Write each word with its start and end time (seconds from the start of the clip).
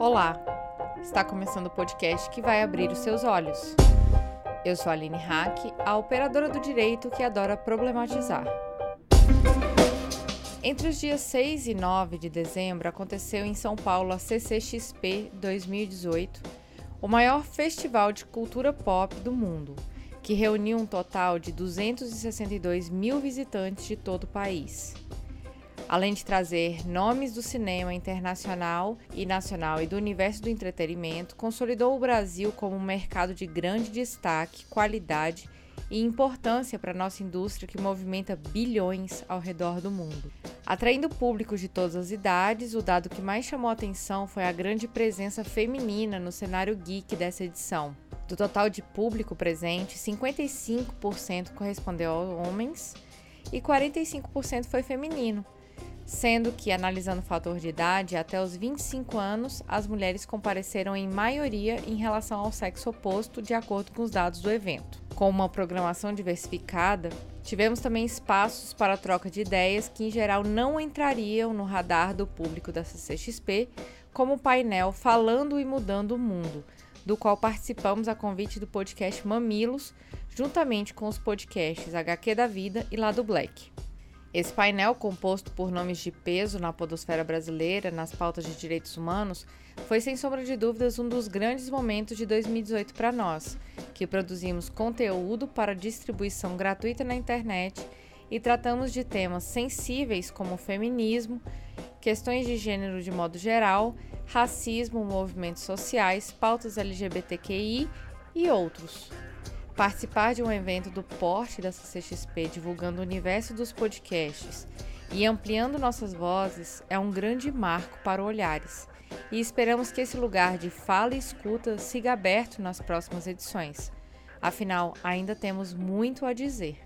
Olá! 0.00 0.42
Está 1.02 1.22
começando 1.22 1.66
o 1.66 1.70
podcast 1.70 2.30
que 2.30 2.40
vai 2.40 2.62
abrir 2.62 2.90
os 2.90 3.00
seus 3.00 3.22
olhos. 3.22 3.76
Eu 4.64 4.74
sou 4.74 4.88
a 4.88 4.94
Aline 4.94 5.18
Hack, 5.18 5.58
a 5.84 5.94
operadora 5.98 6.48
do 6.48 6.58
direito 6.58 7.10
que 7.10 7.22
adora 7.22 7.54
problematizar. 7.54 8.46
Entre 10.62 10.88
os 10.88 10.98
dias 10.98 11.20
6 11.20 11.66
e 11.66 11.74
9 11.74 12.16
de 12.16 12.30
dezembro 12.30 12.88
aconteceu 12.88 13.44
em 13.44 13.52
São 13.52 13.76
Paulo 13.76 14.14
a 14.14 14.18
CCXP 14.18 15.32
2018, 15.34 16.44
o 17.02 17.06
maior 17.06 17.44
festival 17.44 18.10
de 18.10 18.24
cultura 18.24 18.72
pop 18.72 19.14
do 19.16 19.32
mundo, 19.32 19.76
que 20.22 20.32
reuniu 20.32 20.78
um 20.78 20.86
total 20.86 21.38
de 21.38 21.52
262 21.52 22.88
mil 22.88 23.20
visitantes 23.20 23.84
de 23.84 23.96
todo 23.96 24.24
o 24.24 24.28
país 24.28 24.94
além 25.90 26.14
de 26.14 26.24
trazer 26.24 26.86
nomes 26.86 27.34
do 27.34 27.42
cinema 27.42 27.92
internacional 27.92 28.96
e 29.12 29.26
nacional 29.26 29.82
e 29.82 29.88
do 29.88 29.96
universo 29.96 30.40
do 30.40 30.48
entretenimento, 30.48 31.34
consolidou 31.34 31.96
o 31.96 31.98
Brasil 31.98 32.52
como 32.52 32.76
um 32.76 32.80
mercado 32.80 33.34
de 33.34 33.44
grande 33.44 33.90
destaque, 33.90 34.64
qualidade 34.66 35.50
e 35.90 36.00
importância 36.00 36.78
para 36.78 36.92
a 36.92 36.94
nossa 36.94 37.24
indústria 37.24 37.66
que 37.66 37.80
movimenta 37.80 38.36
bilhões 38.36 39.24
ao 39.28 39.40
redor 39.40 39.80
do 39.80 39.90
mundo. 39.90 40.30
Atraindo 40.64 41.08
públicos 41.08 41.58
de 41.58 41.66
todas 41.66 41.96
as 41.96 42.12
idades, 42.12 42.72
o 42.74 42.82
dado 42.82 43.08
que 43.08 43.20
mais 43.20 43.44
chamou 43.44 43.68
atenção 43.68 44.28
foi 44.28 44.44
a 44.44 44.52
grande 44.52 44.86
presença 44.86 45.42
feminina 45.42 46.20
no 46.20 46.30
cenário 46.30 46.76
geek 46.76 47.16
dessa 47.16 47.42
edição. 47.42 47.96
Do 48.28 48.36
total 48.36 48.70
de 48.70 48.80
público 48.80 49.34
presente, 49.34 49.98
55% 49.98 51.52
correspondeu 51.52 52.12
a 52.12 52.46
homens 52.46 52.94
e 53.52 53.60
45% 53.60 54.66
foi 54.66 54.84
feminino 54.84 55.44
sendo 56.10 56.50
que, 56.50 56.72
analisando 56.72 57.20
o 57.20 57.24
fator 57.24 57.60
de 57.60 57.68
idade, 57.68 58.16
até 58.16 58.42
os 58.42 58.56
25 58.56 59.16
anos, 59.16 59.62
as 59.68 59.86
mulheres 59.86 60.26
compareceram 60.26 60.96
em 60.96 61.08
maioria 61.08 61.76
em 61.86 61.94
relação 61.94 62.40
ao 62.40 62.50
sexo 62.50 62.90
oposto, 62.90 63.40
de 63.40 63.54
acordo 63.54 63.92
com 63.92 64.02
os 64.02 64.10
dados 64.10 64.40
do 64.40 64.50
evento. 64.50 65.00
Com 65.14 65.30
uma 65.30 65.48
programação 65.48 66.12
diversificada, 66.12 67.10
tivemos 67.44 67.78
também 67.78 68.04
espaços 68.04 68.72
para 68.74 68.96
troca 68.96 69.30
de 69.30 69.42
ideias 69.42 69.88
que, 69.88 70.02
em 70.02 70.10
geral, 70.10 70.42
não 70.42 70.80
entrariam 70.80 71.54
no 71.54 71.62
radar 71.62 72.12
do 72.12 72.26
público 72.26 72.72
da 72.72 72.82
CCXP, 72.82 73.68
como 74.12 74.34
o 74.34 74.38
painel 74.38 74.90
Falando 74.90 75.60
e 75.60 75.64
Mudando 75.64 76.16
o 76.16 76.18
Mundo, 76.18 76.64
do 77.06 77.16
qual 77.16 77.36
participamos 77.36 78.08
a 78.08 78.16
convite 78.16 78.58
do 78.58 78.66
podcast 78.66 79.24
Mamilos, 79.24 79.94
juntamente 80.28 80.92
com 80.92 81.06
os 81.06 81.18
podcasts 81.18 81.94
HQ 81.94 82.34
da 82.34 82.48
Vida 82.48 82.84
e 82.90 82.96
Lado 82.96 83.22
Black. 83.22 83.70
Esse 84.32 84.52
painel, 84.52 84.94
composto 84.94 85.50
por 85.50 85.72
nomes 85.72 85.98
de 85.98 86.12
peso 86.12 86.60
na 86.60 86.72
podosfera 86.72 87.24
brasileira 87.24 87.90
nas 87.90 88.14
pautas 88.14 88.44
de 88.44 88.54
direitos 88.54 88.96
humanos, 88.96 89.44
foi 89.88 90.00
sem 90.00 90.16
sombra 90.16 90.44
de 90.44 90.56
dúvidas 90.56 91.00
um 91.00 91.08
dos 91.08 91.26
grandes 91.26 91.68
momentos 91.68 92.16
de 92.16 92.24
2018 92.24 92.94
para 92.94 93.10
nós, 93.10 93.58
que 93.92 94.06
produzimos 94.06 94.68
conteúdo 94.68 95.48
para 95.48 95.74
distribuição 95.74 96.56
gratuita 96.56 97.02
na 97.02 97.14
internet 97.14 97.84
e 98.30 98.38
tratamos 98.38 98.92
de 98.92 99.02
temas 99.02 99.42
sensíveis 99.42 100.30
como 100.30 100.56
feminismo, 100.56 101.42
questões 102.00 102.46
de 102.46 102.56
gênero 102.56 103.02
de 103.02 103.10
modo 103.10 103.36
geral, 103.36 103.96
racismo, 104.26 105.04
movimentos 105.04 105.62
sociais, 105.62 106.30
pautas 106.30 106.78
LGBTQI 106.78 107.88
e 108.32 108.48
outros. 108.48 109.10
Participar 109.80 110.34
de 110.34 110.42
um 110.42 110.52
evento 110.52 110.90
do 110.90 111.02
porte 111.02 111.62
da 111.62 111.72
CCXP 111.72 112.48
divulgando 112.48 113.00
o 113.00 113.02
universo 113.02 113.54
dos 113.54 113.72
podcasts 113.72 114.68
e 115.10 115.24
ampliando 115.24 115.78
nossas 115.78 116.12
vozes 116.12 116.82
é 116.90 116.98
um 116.98 117.10
grande 117.10 117.50
marco 117.50 117.98
para 118.04 118.22
Olhares. 118.22 118.86
E 119.32 119.40
esperamos 119.40 119.90
que 119.90 120.02
esse 120.02 120.18
lugar 120.18 120.58
de 120.58 120.68
fala 120.68 121.14
e 121.14 121.18
escuta 121.18 121.78
siga 121.78 122.12
aberto 122.12 122.60
nas 122.60 122.78
próximas 122.78 123.26
edições. 123.26 123.90
Afinal, 124.42 124.92
ainda 125.02 125.34
temos 125.34 125.72
muito 125.72 126.26
a 126.26 126.34
dizer. 126.34 126.78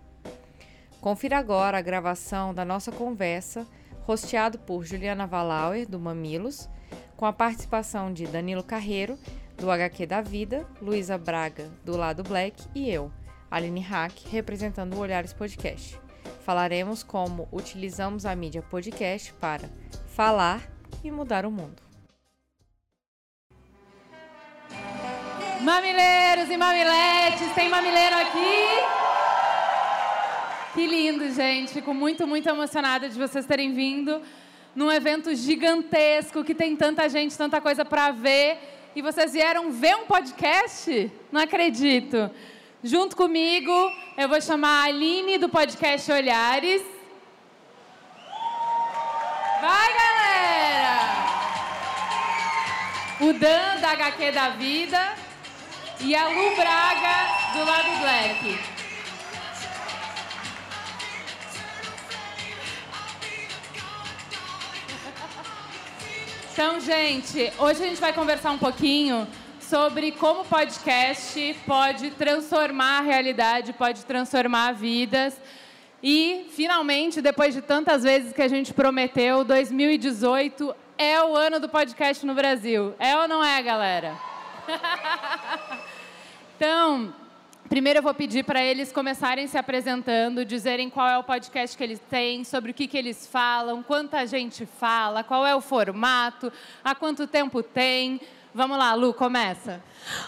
Confira 1.00 1.37
agora 1.37 1.78
a 1.78 1.83
gravação 1.83 2.54
da 2.54 2.65
nossa 2.65 2.93
conversa, 2.93 3.66
rosteado 4.03 4.56
por 4.56 4.84
Juliana 4.84 5.27
Valauer, 5.27 5.84
do 5.84 5.99
Mamilos, 5.99 6.71
com 7.16 7.27
a 7.27 7.33
participação 7.33 8.12
de 8.12 8.25
Danilo 8.28 8.62
Carreiro 8.62 9.19
do 9.56 9.70
HQ 9.70 10.06
da 10.06 10.20
Vida, 10.20 10.66
Luísa 10.81 11.16
Braga, 11.16 11.70
do 11.84 11.97
Lado 11.97 12.22
Black 12.22 12.62
e 12.75 12.91
eu, 12.91 13.10
Aline 13.50 13.81
Hack, 13.81 14.12
representando 14.31 14.94
o 14.94 15.00
Olhares 15.00 15.32
Podcast. 15.32 15.98
Falaremos 16.44 17.03
como 17.03 17.48
utilizamos 17.53 18.26
a 18.26 18.34
mídia 18.34 18.62
podcast 18.62 19.32
para 19.34 19.70
falar 20.09 20.62
e 21.03 21.10
mudar 21.10 21.47
o 21.47 21.50
mundo. 21.50 21.82
Mamileiros 25.60 26.50
e 26.50 26.56
mamiletes, 26.56 27.53
tem 27.54 27.69
mamileiro 27.71 28.16
aqui? 28.16 29.04
Que 30.75 30.86
lindo, 30.86 31.31
gente. 31.31 31.72
Fico 31.72 31.94
muito, 31.94 32.26
muito 32.26 32.48
emocionada 32.48 33.09
de 33.09 33.16
vocês 33.16 33.47
terem 33.47 33.72
vindo 33.72 34.21
num 34.75 34.91
evento 34.91 35.34
gigantesco 35.34 36.42
que 36.42 36.54
tem 36.54 36.76
tanta 36.76 37.09
gente, 37.09 37.38
tanta 37.38 37.60
coisa 37.60 37.84
para 37.84 38.10
ver 38.10 38.59
e 38.94 39.03
vocês 39.03 39.32
vieram 39.32 39.72
ver 39.72 39.97
um 39.97 40.06
podcast? 40.06 41.10
Não 41.32 41.41
acredito. 41.41 42.31
Junto 42.82 43.16
comigo, 43.16 43.72
eu 44.16 44.28
vou 44.28 44.41
chamar 44.41 44.82
a 44.82 44.84
Aline 44.84 45.37
do 45.38 45.49
podcast 45.49 46.10
Olhares. 46.12 46.82
Vai, 49.60 49.94
galera! 49.94 50.99
O 53.21 53.33
Dan 53.33 53.81
da 53.81 53.93
HQ 53.93 54.33
da 54.33 54.50
Vida 54.50 55.15
e 56.00 56.15
a 56.15 56.28
Lu 56.28 56.54
Braga 56.54 57.54
do 57.54 57.65
lado 57.65 57.99
Black. 58.00 58.73
Então, 66.54 66.78
gente, 66.78 67.53
hoje 67.59 67.82
a 67.82 67.87
gente 67.88 68.00
vai 68.00 68.12
conversar 68.12 68.53
um 68.53 68.59
pouquinho 68.59 69.26
sobre 69.59 70.12
como 70.12 70.42
o 70.42 70.44
podcast 70.44 71.53
pode 71.66 72.12
transformar 72.12 72.98
a 72.98 73.00
realidade, 73.00 73.72
pode 73.72 74.04
transformar 74.04 74.70
vidas. 74.70 75.37
E, 76.00 76.47
finalmente, 76.53 77.20
depois 77.20 77.54
de 77.54 77.60
tantas 77.60 78.04
vezes 78.04 78.32
que 78.32 78.41
a 78.41 78.47
gente 78.47 78.72
prometeu, 78.72 79.42
2018 79.42 80.72
é 80.97 81.20
o 81.25 81.34
ano 81.34 81.59
do 81.59 81.69
podcast 81.69 82.25
no 82.25 82.37
Brasil. 82.37 82.94
É 83.00 83.16
ou 83.16 83.26
não 83.26 83.44
é, 83.44 83.60
galera? 83.60 84.15
então, 86.54 87.12
Primeiro 87.74 87.98
eu 87.98 88.02
vou 88.04 88.14
pedir 88.14 88.44
para 88.44 88.62
eles 88.62 88.92
começarem 88.92 89.48
se 89.48 89.58
apresentando, 89.58 90.44
dizerem 90.44 90.88
qual 90.88 91.08
é 91.08 91.18
o 91.18 91.24
podcast 91.24 91.76
que 91.76 91.82
eles 91.82 92.00
têm, 92.08 92.44
sobre 92.44 92.70
o 92.70 92.74
que, 92.74 92.86
que 92.86 92.96
eles 92.96 93.26
falam, 93.26 93.82
quanta 93.82 94.24
gente 94.28 94.64
fala, 94.64 95.24
qual 95.24 95.44
é 95.44 95.56
o 95.56 95.60
formato, 95.60 96.52
há 96.84 96.94
quanto 96.94 97.26
tempo 97.26 97.64
tem. 97.64 98.20
Vamos 98.54 98.78
lá, 98.78 98.94
Lu, 98.94 99.12
começa. 99.12 99.82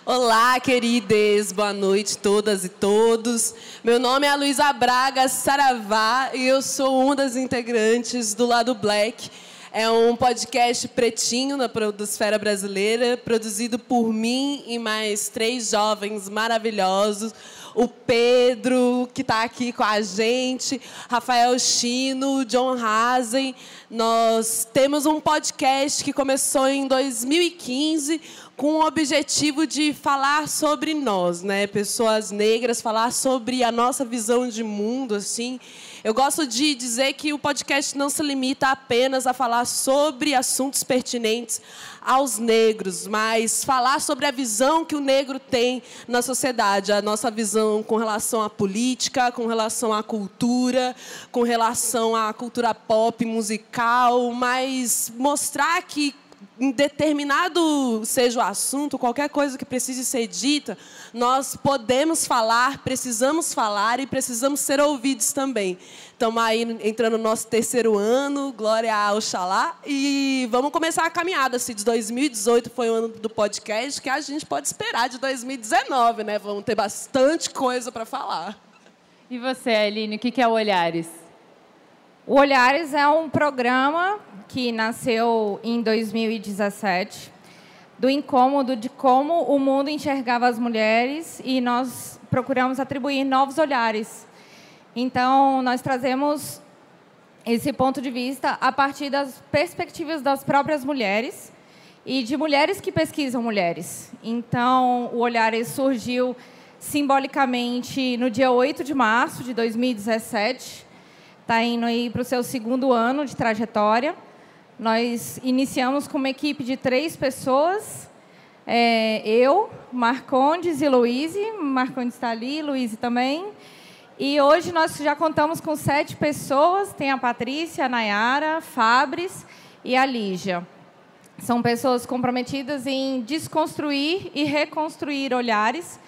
Olá, 0.04 0.58
queridas, 0.58 1.52
boa 1.52 1.72
noite 1.72 2.18
todas 2.18 2.64
e 2.64 2.68
todos. 2.68 3.54
Meu 3.84 4.00
nome 4.00 4.26
é 4.26 4.34
Luísa 4.34 4.72
Braga 4.72 5.28
Saravá 5.28 6.30
e 6.34 6.48
eu 6.48 6.60
sou 6.60 7.00
uma 7.00 7.14
das 7.14 7.36
integrantes 7.36 8.34
do 8.34 8.44
Lado 8.44 8.74
Black 8.74 9.30
é 9.78 9.90
um 9.90 10.16
podcast 10.16 10.88
pretinho 10.88 11.54
na 11.58 11.68
Produsfera 11.68 12.38
Brasileira, 12.38 13.14
produzido 13.14 13.78
por 13.78 14.10
mim 14.10 14.64
e 14.66 14.78
mais 14.78 15.28
três 15.28 15.68
jovens 15.68 16.30
maravilhosos. 16.30 17.34
O 17.74 17.86
Pedro, 17.86 19.06
que 19.12 19.20
está 19.20 19.42
aqui 19.42 19.74
com 19.74 19.82
a 19.82 20.00
gente, 20.00 20.80
Rafael 21.10 21.58
Chino, 21.58 22.42
John 22.46 22.74
Hazen. 22.82 23.54
Nós 23.90 24.66
temos 24.72 25.04
um 25.04 25.20
podcast 25.20 26.02
que 26.02 26.10
começou 26.10 26.66
em 26.66 26.86
2015 26.86 28.18
com 28.56 28.76
o 28.76 28.86
objetivo 28.86 29.66
de 29.66 29.92
falar 29.92 30.48
sobre 30.48 30.94
nós, 30.94 31.42
né, 31.42 31.66
pessoas 31.66 32.30
negras, 32.30 32.80
falar 32.80 33.12
sobre 33.12 33.62
a 33.62 33.70
nossa 33.70 34.06
visão 34.06 34.48
de 34.48 34.64
mundo, 34.64 35.16
assim. 35.16 35.60
Eu 36.06 36.14
gosto 36.14 36.46
de 36.46 36.72
dizer 36.76 37.14
que 37.14 37.32
o 37.32 37.38
podcast 37.38 37.98
não 37.98 38.08
se 38.08 38.22
limita 38.22 38.68
apenas 38.68 39.26
a 39.26 39.32
falar 39.32 39.64
sobre 39.64 40.36
assuntos 40.36 40.84
pertinentes 40.84 41.60
aos 42.00 42.38
negros, 42.38 43.08
mas 43.08 43.64
falar 43.64 44.00
sobre 44.00 44.24
a 44.24 44.30
visão 44.30 44.84
que 44.84 44.94
o 44.94 45.00
negro 45.00 45.40
tem 45.40 45.82
na 46.06 46.22
sociedade, 46.22 46.92
a 46.92 47.02
nossa 47.02 47.28
visão 47.28 47.82
com 47.82 47.96
relação 47.96 48.40
à 48.40 48.48
política, 48.48 49.32
com 49.32 49.48
relação 49.48 49.92
à 49.92 50.00
cultura, 50.00 50.94
com 51.32 51.42
relação 51.42 52.14
à 52.14 52.32
cultura 52.32 52.72
pop 52.72 53.26
musical, 53.26 54.30
mas 54.30 55.12
mostrar 55.16 55.82
que 55.82 56.14
em 56.58 56.70
determinado 56.70 58.02
seja 58.04 58.40
o 58.40 58.42
assunto, 58.42 58.98
qualquer 58.98 59.28
coisa 59.28 59.58
que 59.58 59.64
precise 59.64 60.04
ser 60.04 60.26
dita, 60.26 60.76
nós 61.12 61.56
podemos 61.56 62.26
falar, 62.26 62.78
precisamos 62.78 63.52
falar 63.52 64.00
e 64.00 64.06
precisamos 64.06 64.60
ser 64.60 64.80
ouvidos 64.80 65.32
também. 65.32 65.78
Estamos 66.12 66.42
aí 66.42 66.62
entrando 66.82 67.18
no 67.18 67.22
nosso 67.22 67.46
terceiro 67.46 67.98
ano, 67.98 68.52
glória 68.52 68.94
ao 68.94 69.20
Xalá, 69.20 69.78
e 69.86 70.48
vamos 70.50 70.70
começar 70.70 71.04
a 71.04 71.10
caminhada. 71.10 71.58
Se 71.58 71.74
de 71.74 71.84
2018 71.84 72.70
foi 72.70 72.88
o 72.88 72.94
ano 72.94 73.08
do 73.08 73.28
podcast, 73.28 74.00
que 74.00 74.08
a 74.08 74.20
gente 74.20 74.46
pode 74.46 74.66
esperar 74.66 75.10
de 75.10 75.18
2019, 75.18 76.24
né? 76.24 76.38
Vamos 76.38 76.64
ter 76.64 76.74
bastante 76.74 77.50
coisa 77.50 77.92
para 77.92 78.06
falar. 78.06 78.58
E 79.28 79.38
você, 79.38 79.70
Aline, 79.70 80.16
o 80.16 80.18
que 80.18 80.40
é 80.40 80.48
o 80.48 80.52
Olhares? 80.52 81.08
O 82.26 82.38
Olhares 82.40 82.94
é 82.94 83.06
um 83.06 83.28
programa 83.28 84.18
que 84.48 84.72
nasceu 84.72 85.60
em 85.62 85.82
2017, 85.82 87.32
do 87.98 88.10
incômodo 88.10 88.76
de 88.76 88.88
como 88.88 89.42
o 89.44 89.58
mundo 89.58 89.88
enxergava 89.88 90.46
as 90.46 90.58
mulheres 90.58 91.40
e 91.44 91.60
nós 91.60 92.20
procuramos 92.30 92.78
atribuir 92.78 93.24
novos 93.24 93.58
olhares. 93.58 94.26
Então, 94.94 95.62
nós 95.62 95.80
trazemos 95.82 96.60
esse 97.44 97.72
ponto 97.72 98.02
de 98.02 98.10
vista 98.10 98.58
a 98.60 98.72
partir 98.72 99.08
das 99.08 99.42
perspectivas 99.50 100.20
das 100.20 100.42
próprias 100.42 100.84
mulheres 100.84 101.52
e 102.04 102.22
de 102.22 102.36
mulheres 102.36 102.80
que 102.80 102.92
pesquisam 102.92 103.42
mulheres. 103.42 104.12
Então, 104.22 105.10
o 105.12 105.18
Olhares 105.18 105.68
surgiu 105.68 106.36
simbolicamente 106.78 108.16
no 108.16 108.30
dia 108.30 108.50
8 108.50 108.84
de 108.84 108.94
março 108.94 109.42
de 109.42 109.52
2017, 109.52 110.86
está 111.42 111.62
indo 111.62 111.86
aí 111.86 112.08
para 112.10 112.22
o 112.22 112.24
seu 112.24 112.42
segundo 112.42 112.92
ano 112.92 113.24
de 113.24 113.34
trajetória. 113.34 114.14
Nós 114.78 115.40
iniciamos 115.42 116.06
com 116.06 116.18
uma 116.18 116.28
equipe 116.28 116.62
de 116.62 116.76
três 116.76 117.16
pessoas, 117.16 118.10
é, 118.66 119.26
eu, 119.26 119.70
Marcondes 119.90 120.82
e 120.82 120.88
Luíse, 120.88 121.40
Marcondes 121.52 122.14
está 122.14 122.28
ali, 122.28 122.60
Luíse 122.60 122.98
também. 122.98 123.46
E 124.18 124.38
hoje 124.38 124.72
nós 124.72 124.94
já 124.98 125.16
contamos 125.16 125.62
com 125.62 125.74
sete 125.76 126.14
pessoas, 126.14 126.92
tem 126.92 127.10
a 127.10 127.16
Patrícia, 127.16 127.86
a 127.86 127.88
Nayara, 127.88 128.60
Fabris 128.60 129.46
e 129.82 129.96
a 129.96 130.04
Lígia. 130.04 130.66
São 131.38 131.62
pessoas 131.62 132.04
comprometidas 132.04 132.86
em 132.86 133.22
desconstruir 133.22 134.30
e 134.34 134.44
reconstruir 134.44 135.32
olhares 135.32 135.98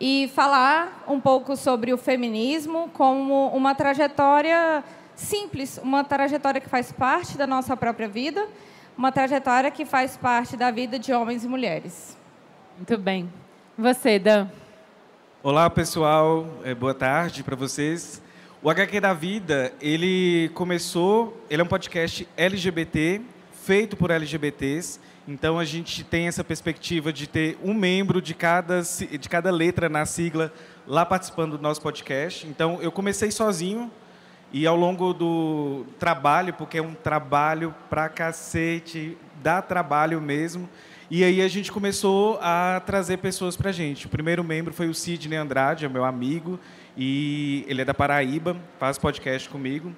e 0.00 0.30
falar 0.34 1.04
um 1.06 1.20
pouco 1.20 1.56
sobre 1.56 1.92
o 1.92 1.98
feminismo 1.98 2.88
como 2.94 3.48
uma 3.48 3.74
trajetória 3.74 4.82
simples, 5.18 5.78
uma 5.82 6.04
trajetória 6.04 6.60
que 6.60 6.68
faz 6.68 6.92
parte 6.92 7.36
da 7.36 7.46
nossa 7.46 7.76
própria 7.76 8.08
vida, 8.08 8.46
uma 8.96 9.12
trajetória 9.12 9.70
que 9.70 9.84
faz 9.84 10.16
parte 10.16 10.56
da 10.56 10.70
vida 10.70 10.98
de 10.98 11.12
homens 11.12 11.44
e 11.44 11.48
mulheres. 11.48 12.16
Muito 12.76 12.96
bem. 12.96 13.30
Você, 13.76 14.18
Dan? 14.18 14.48
Olá, 15.42 15.68
pessoal. 15.68 16.46
É, 16.64 16.74
boa 16.74 16.94
tarde 16.94 17.42
para 17.42 17.56
vocês. 17.56 18.22
O 18.62 18.70
HQ 18.70 19.00
da 19.00 19.12
Vida, 19.12 19.72
ele 19.80 20.50
começou, 20.54 21.36
ele 21.50 21.62
é 21.62 21.64
um 21.64 21.68
podcast 21.68 22.26
LGBT, 22.36 23.20
feito 23.64 23.96
por 23.96 24.10
LGBTs, 24.10 24.98
então 25.28 25.58
a 25.58 25.64
gente 25.64 26.02
tem 26.02 26.26
essa 26.26 26.42
perspectiva 26.42 27.12
de 27.12 27.28
ter 27.28 27.56
um 27.62 27.74
membro 27.74 28.20
de 28.20 28.34
cada, 28.34 28.82
de 28.82 29.28
cada 29.28 29.50
letra 29.50 29.88
na 29.88 30.06
sigla 30.06 30.52
lá 30.86 31.04
participando 31.04 31.56
do 31.56 31.62
nosso 31.62 31.80
podcast. 31.80 32.46
Então 32.46 32.80
eu 32.80 32.90
comecei 32.90 33.30
sozinho 33.30 33.90
e 34.52 34.66
ao 34.66 34.76
longo 34.76 35.12
do 35.12 35.84
trabalho, 35.98 36.54
porque 36.54 36.78
é 36.78 36.82
um 36.82 36.94
trabalho 36.94 37.74
pra 37.90 38.08
cacete, 38.08 39.16
dá 39.42 39.60
trabalho 39.60 40.20
mesmo. 40.20 40.68
E 41.10 41.24
aí 41.24 41.40
a 41.40 41.48
gente 41.48 41.72
começou 41.72 42.38
a 42.42 42.82
trazer 42.84 43.18
pessoas 43.18 43.56
para 43.56 43.70
a 43.70 43.72
gente. 43.72 44.06
O 44.06 44.08
primeiro 44.08 44.44
membro 44.44 44.74
foi 44.74 44.88
o 44.88 44.94
Sidney 44.94 45.38
Andrade, 45.38 45.84
é 45.84 45.88
meu 45.88 46.04
amigo, 46.04 46.58
e 46.96 47.64
ele 47.66 47.82
é 47.82 47.84
da 47.84 47.94
Paraíba, 47.94 48.56
faz 48.78 48.98
podcast 48.98 49.48
comigo. 49.48 49.94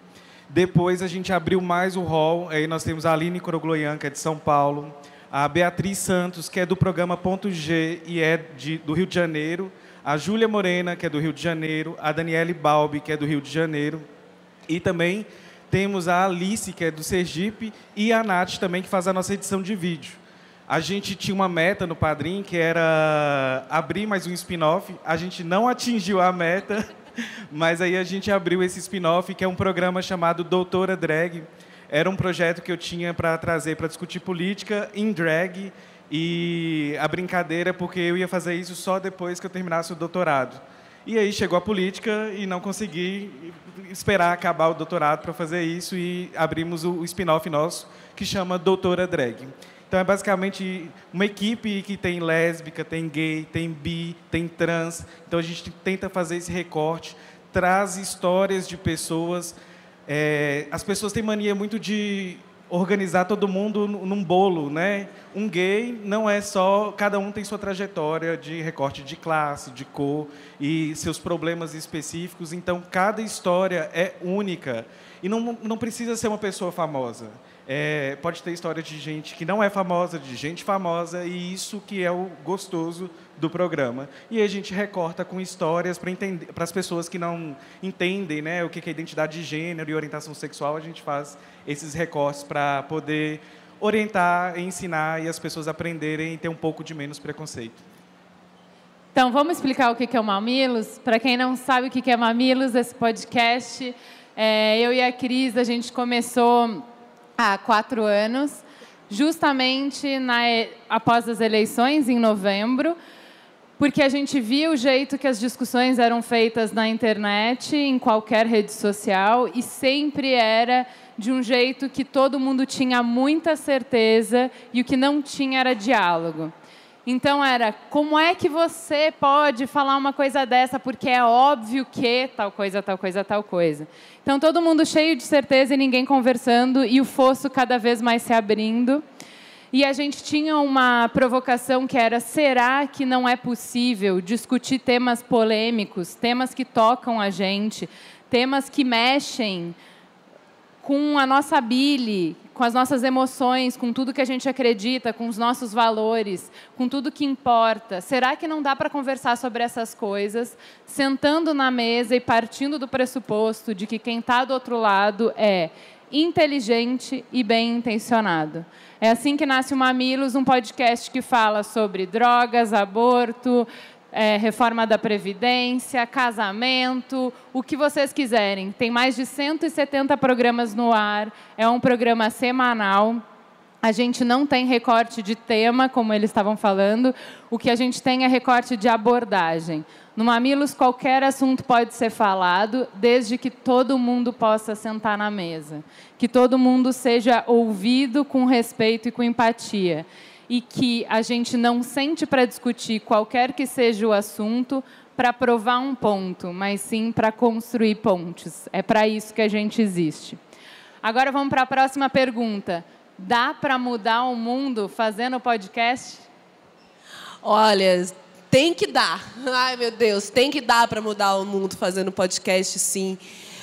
Depois 0.48 1.02
a 1.02 1.06
gente 1.06 1.32
abriu 1.32 1.60
mais 1.60 1.96
o 1.96 2.02
hall, 2.02 2.48
aí 2.48 2.66
nós 2.66 2.82
temos 2.82 3.06
a 3.06 3.12
Aline 3.12 3.40
Corogloian, 3.40 3.96
que 3.96 4.06
é 4.06 4.10
de 4.10 4.18
São 4.18 4.36
Paulo, 4.36 4.92
a 5.30 5.46
Beatriz 5.48 5.98
Santos, 5.98 6.48
que 6.48 6.58
é 6.58 6.66
do 6.66 6.76
programa 6.76 7.16
Ponto 7.16 7.50
G 7.50 8.00
e 8.04 8.20
é 8.20 8.36
de, 8.56 8.78
do 8.78 8.92
Rio 8.92 9.06
de 9.06 9.14
Janeiro, 9.14 9.70
a 10.04 10.16
Júlia 10.16 10.48
Morena, 10.48 10.96
que 10.96 11.06
é 11.06 11.08
do 11.08 11.20
Rio 11.20 11.32
de 11.32 11.40
Janeiro, 11.40 11.96
a 12.00 12.10
Daniele 12.10 12.52
Balbi, 12.52 13.00
que 13.00 13.12
é 13.12 13.16
do 13.16 13.26
Rio 13.26 13.40
de 13.40 13.50
Janeiro, 13.50 14.02
e 14.70 14.78
também 14.78 15.26
temos 15.70 16.08
a 16.08 16.24
Alice, 16.24 16.72
que 16.72 16.84
é 16.84 16.90
do 16.90 17.02
Sergipe, 17.02 17.72
e 17.96 18.12
a 18.12 18.22
Nath 18.22 18.58
também, 18.58 18.82
que 18.82 18.88
faz 18.88 19.08
a 19.08 19.12
nossa 19.12 19.34
edição 19.34 19.60
de 19.60 19.74
vídeo. 19.74 20.12
A 20.66 20.78
gente 20.78 21.16
tinha 21.16 21.34
uma 21.34 21.48
meta 21.48 21.86
no 21.86 21.96
Padrim, 21.96 22.44
que 22.44 22.56
era 22.56 23.66
abrir 23.68 24.06
mais 24.06 24.26
um 24.26 24.32
spin-off. 24.32 24.94
A 25.04 25.16
gente 25.16 25.42
não 25.42 25.68
atingiu 25.68 26.20
a 26.20 26.32
meta, 26.32 26.88
mas 27.50 27.80
aí 27.80 27.96
a 27.96 28.04
gente 28.04 28.30
abriu 28.30 28.62
esse 28.62 28.78
spin-off, 28.78 29.34
que 29.34 29.42
é 29.42 29.48
um 29.48 29.54
programa 29.56 30.00
chamado 30.00 30.44
Doutora 30.44 30.96
Drag, 30.96 31.42
era 31.88 32.08
um 32.08 32.14
projeto 32.14 32.62
que 32.62 32.70
eu 32.70 32.76
tinha 32.76 33.12
para 33.12 33.36
trazer 33.36 33.76
para 33.76 33.88
discutir 33.88 34.20
política 34.20 34.88
em 34.94 35.10
drag 35.10 35.72
e 36.08 36.96
a 37.00 37.08
brincadeira 37.08 37.74
porque 37.74 37.98
eu 37.98 38.16
ia 38.16 38.28
fazer 38.28 38.54
isso 38.54 38.76
só 38.76 39.00
depois 39.00 39.40
que 39.40 39.46
eu 39.46 39.50
terminasse 39.50 39.92
o 39.92 39.96
doutorado. 39.96 40.60
E 41.06 41.18
aí 41.18 41.32
chegou 41.32 41.56
a 41.56 41.60
política 41.60 42.30
e 42.36 42.46
não 42.46 42.60
consegui 42.60 43.52
esperar 43.90 44.32
acabar 44.32 44.68
o 44.68 44.74
doutorado 44.74 45.22
para 45.22 45.32
fazer 45.32 45.62
isso 45.62 45.96
e 45.96 46.30
abrimos 46.36 46.84
o 46.84 47.02
spin-off 47.04 47.48
nosso 47.48 47.88
que 48.14 48.24
chama 48.24 48.58
Doutora 48.58 49.06
Drag. 49.06 49.48
Então 49.88 49.98
é 49.98 50.04
basicamente 50.04 50.90
uma 51.12 51.24
equipe 51.24 51.82
que 51.82 51.96
tem 51.96 52.20
lésbica, 52.20 52.84
tem 52.84 53.08
gay, 53.08 53.48
tem 53.50 53.70
bi, 53.70 54.14
tem 54.30 54.46
trans. 54.46 55.04
Então 55.26 55.38
a 55.38 55.42
gente 55.42 55.70
tenta 55.70 56.08
fazer 56.08 56.36
esse 56.36 56.52
recorte, 56.52 57.16
traz 57.52 57.96
histórias 57.96 58.68
de 58.68 58.76
pessoas 58.76 59.56
é, 60.12 60.66
as 60.72 60.82
pessoas 60.82 61.12
têm 61.12 61.22
mania 61.22 61.54
muito 61.54 61.78
de 61.78 62.36
organizar 62.70 63.24
todo 63.24 63.48
mundo 63.48 63.86
num 63.86 64.22
bolo, 64.22 64.70
né? 64.70 65.08
Um 65.34 65.48
gay 65.48 66.00
não 66.04 66.30
é 66.30 66.40
só, 66.40 66.92
cada 66.92 67.18
um 67.18 67.30
tem 67.32 67.44
sua 67.44 67.58
trajetória 67.58 68.36
de 68.36 68.62
recorte 68.62 69.02
de 69.02 69.16
classe, 69.16 69.70
de 69.70 69.84
cor 69.84 70.28
e 70.60 70.94
seus 70.96 71.18
problemas 71.18 71.74
específicos, 71.74 72.52
então 72.52 72.82
cada 72.90 73.20
história 73.20 73.90
é 73.92 74.14
única 74.22 74.86
e 75.22 75.28
não, 75.28 75.58
não 75.62 75.76
precisa 75.76 76.16
ser 76.16 76.28
uma 76.28 76.38
pessoa 76.38 76.72
famosa. 76.72 77.30
É, 77.68 78.16
pode 78.16 78.42
ter 78.42 78.50
história 78.50 78.82
de 78.82 78.98
gente 78.98 79.36
que 79.36 79.44
não 79.44 79.62
é 79.62 79.70
famosa, 79.70 80.18
de 80.18 80.34
gente 80.34 80.64
famosa, 80.64 81.24
e 81.24 81.52
isso 81.52 81.80
que 81.86 82.02
é 82.02 82.10
o 82.10 82.28
gostoso 82.42 83.08
do 83.38 83.48
programa. 83.48 84.08
E 84.28 84.42
a 84.42 84.48
gente 84.48 84.74
recorta 84.74 85.24
com 85.24 85.40
histórias 85.40 85.96
para 85.96 86.64
as 86.64 86.72
pessoas 86.72 87.08
que 87.08 87.18
não 87.18 87.56
entendem 87.80 88.42
né, 88.42 88.64
o 88.64 88.68
que 88.68 88.80
é 88.84 88.90
identidade 88.90 89.38
de 89.38 89.44
gênero 89.44 89.88
e 89.88 89.94
orientação 89.94 90.34
sexual, 90.34 90.76
a 90.76 90.80
gente 90.80 91.00
faz 91.00 91.38
esses 91.66 91.94
recortes 91.94 92.42
para 92.42 92.82
poder 92.84 93.40
orientar, 93.80 94.58
ensinar 94.58 95.24
e 95.24 95.28
as 95.28 95.38
pessoas 95.38 95.66
aprenderem 95.66 96.34
e 96.34 96.36
ter 96.36 96.48
um 96.48 96.54
pouco 96.54 96.84
de 96.84 96.94
menos 96.94 97.18
preconceito. 97.18 97.82
Então, 99.12 99.32
vamos 99.32 99.56
explicar 99.56 99.90
o 99.90 99.96
que 99.96 100.16
é 100.16 100.20
o 100.20 100.24
Mamilos? 100.24 101.00
Para 101.02 101.18
quem 101.18 101.36
não 101.36 101.56
sabe 101.56 101.88
o 101.88 101.90
que 101.90 102.10
é 102.10 102.16
Mamilos, 102.16 102.74
esse 102.74 102.94
podcast, 102.94 103.94
é, 104.36 104.78
eu 104.80 104.92
e 104.92 105.02
a 105.02 105.10
Cris, 105.10 105.56
a 105.56 105.64
gente 105.64 105.92
começou 105.92 106.84
há 107.36 107.58
quatro 107.58 108.04
anos, 108.04 108.62
justamente 109.08 110.18
na, 110.18 110.42
após 110.88 111.28
as 111.28 111.40
eleições, 111.40 112.08
em 112.08 112.18
novembro, 112.18 112.96
porque 113.78 114.02
a 114.02 114.08
gente 114.08 114.38
via 114.38 114.70
o 114.70 114.76
jeito 114.76 115.18
que 115.18 115.26
as 115.26 115.40
discussões 115.40 115.98
eram 115.98 116.22
feitas 116.22 116.70
na 116.70 116.86
internet, 116.86 117.74
em 117.74 117.98
qualquer 117.98 118.46
rede 118.46 118.70
social, 118.72 119.48
e 119.52 119.62
sempre 119.62 120.34
era 120.34 120.86
de 121.20 121.30
um 121.30 121.42
jeito 121.42 121.90
que 121.90 122.02
todo 122.02 122.40
mundo 122.40 122.64
tinha 122.64 123.02
muita 123.02 123.54
certeza 123.54 124.50
e 124.72 124.80
o 124.80 124.84
que 124.84 124.96
não 124.96 125.20
tinha 125.20 125.60
era 125.60 125.74
diálogo. 125.74 126.50
Então 127.06 127.44
era, 127.44 127.72
como 127.72 128.18
é 128.18 128.34
que 128.34 128.48
você 128.48 129.12
pode 129.18 129.66
falar 129.66 129.96
uma 129.96 130.12
coisa 130.12 130.46
dessa 130.46 130.80
porque 130.80 131.08
é 131.08 131.22
óbvio 131.22 131.84
que 131.84 132.30
tal 132.36 132.50
coisa, 132.50 132.82
tal 132.82 132.96
coisa, 132.96 133.22
tal 133.22 133.42
coisa. 133.42 133.86
Então 134.22 134.40
todo 134.40 134.62
mundo 134.62 134.86
cheio 134.86 135.14
de 135.14 135.22
certeza 135.22 135.74
e 135.74 135.76
ninguém 135.76 136.04
conversando 136.04 136.84
e 136.84 137.00
o 137.00 137.04
fosso 137.04 137.50
cada 137.50 137.78
vez 137.78 138.00
mais 138.00 138.22
se 138.22 138.32
abrindo. 138.32 139.02
E 139.72 139.84
a 139.84 139.92
gente 139.92 140.24
tinha 140.24 140.56
uma 140.58 141.08
provocação 141.08 141.86
que 141.86 141.98
era: 141.98 142.18
será 142.18 142.86
que 142.86 143.04
não 143.04 143.28
é 143.28 143.36
possível 143.36 144.20
discutir 144.20 144.78
temas 144.78 145.22
polêmicos, 145.22 146.14
temas 146.14 146.52
que 146.54 146.64
tocam 146.64 147.20
a 147.20 147.30
gente, 147.30 147.88
temas 148.28 148.68
que 148.68 148.84
mexem 148.84 149.74
com 150.82 151.18
a 151.18 151.26
nossa 151.26 151.60
bile, 151.60 152.36
com 152.54 152.64
as 152.64 152.74
nossas 152.74 153.02
emoções, 153.02 153.76
com 153.76 153.92
tudo 153.92 154.12
que 154.12 154.20
a 154.20 154.24
gente 154.24 154.48
acredita, 154.48 155.12
com 155.12 155.28
os 155.28 155.38
nossos 155.38 155.72
valores, 155.72 156.50
com 156.76 156.88
tudo 156.88 157.12
que 157.12 157.24
importa. 157.24 158.00
Será 158.00 158.36
que 158.36 158.48
não 158.48 158.60
dá 158.60 158.74
para 158.74 158.90
conversar 158.90 159.36
sobre 159.36 159.62
essas 159.62 159.94
coisas, 159.94 160.56
sentando 160.84 161.54
na 161.54 161.70
mesa 161.70 162.16
e 162.16 162.20
partindo 162.20 162.78
do 162.78 162.88
pressuposto 162.88 163.74
de 163.74 163.86
que 163.86 163.98
quem 163.98 164.18
está 164.18 164.44
do 164.44 164.52
outro 164.52 164.78
lado 164.78 165.32
é 165.36 165.70
inteligente 166.12 167.24
e 167.32 167.42
bem 167.42 167.76
intencionado. 167.76 168.66
É 169.00 169.10
assim 169.10 169.36
que 169.36 169.46
nasce 169.46 169.72
o 169.72 169.76
Mamilos, 169.76 170.34
um 170.34 170.44
podcast 170.44 171.10
que 171.10 171.22
fala 171.22 171.62
sobre 171.62 172.04
drogas, 172.04 172.72
aborto, 172.72 173.66
é, 174.12 174.36
reforma 174.36 174.86
da 174.86 174.98
Previdência, 174.98 176.06
casamento, 176.06 177.32
o 177.52 177.62
que 177.62 177.76
vocês 177.76 178.12
quiserem. 178.12 178.72
Tem 178.72 178.90
mais 178.90 179.16
de 179.16 179.24
170 179.24 180.16
programas 180.16 180.74
no 180.74 180.92
ar, 180.92 181.32
é 181.56 181.68
um 181.68 181.80
programa 181.80 182.30
semanal. 182.30 183.16
A 183.82 183.92
gente 183.92 184.24
não 184.24 184.46
tem 184.46 184.66
recorte 184.66 185.22
de 185.22 185.34
tema, 185.34 185.88
como 185.88 186.12
eles 186.12 186.28
estavam 186.28 186.54
falando, 186.54 187.14
o 187.50 187.58
que 187.58 187.70
a 187.70 187.76
gente 187.76 188.02
tem 188.02 188.24
é 188.24 188.28
recorte 188.28 188.76
de 188.76 188.88
abordagem. 188.88 189.86
No 190.14 190.22
Mamilos, 190.22 190.74
qualquer 190.74 191.22
assunto 191.22 191.64
pode 191.64 191.94
ser 191.94 192.10
falado, 192.10 192.86
desde 192.92 193.38
que 193.38 193.48
todo 193.48 193.96
mundo 193.96 194.34
possa 194.34 194.74
sentar 194.74 195.16
na 195.16 195.30
mesa. 195.30 195.82
Que 196.18 196.28
todo 196.28 196.58
mundo 196.58 196.92
seja 196.92 197.42
ouvido 197.46 198.22
com 198.22 198.44
respeito 198.44 199.08
e 199.08 199.10
com 199.10 199.22
empatia. 199.22 200.04
E 200.50 200.60
que 200.60 201.06
a 201.08 201.22
gente 201.22 201.56
não 201.56 201.82
sente 201.82 202.26
para 202.26 202.44
discutir 202.44 203.00
qualquer 203.00 203.52
que 203.52 203.66
seja 203.66 204.06
o 204.06 204.12
assunto 204.12 204.84
para 205.16 205.32
provar 205.32 205.78
um 205.78 205.94
ponto, 205.94 206.52
mas 206.52 206.80
sim 206.80 207.12
para 207.12 207.30
construir 207.30 207.94
pontes. 207.96 208.68
É 208.72 208.82
para 208.82 209.06
isso 209.06 209.32
que 209.32 209.40
a 209.40 209.48
gente 209.48 209.80
existe. 209.80 210.36
Agora 211.02 211.30
vamos 211.30 211.50
para 211.50 211.62
a 211.62 211.66
próxima 211.66 212.10
pergunta. 212.10 212.84
Dá 213.16 213.54
para 213.54 213.78
mudar 213.78 214.24
o 214.24 214.34
mundo 214.34 214.88
fazendo 214.88 215.38
podcast? 215.38 216.18
Olha, 217.42 218.06
tem 218.50 218.74
que 218.74 218.86
dar. 218.86 219.22
Ai, 219.46 219.76
meu 219.76 219.90
Deus, 219.90 220.30
tem 220.30 220.50
que 220.50 220.60
dar 220.60 220.88
para 220.88 221.00
mudar 221.00 221.36
o 221.36 221.46
mundo 221.46 221.76
fazendo 221.76 222.10
podcast, 222.10 222.78
sim. 222.78 223.16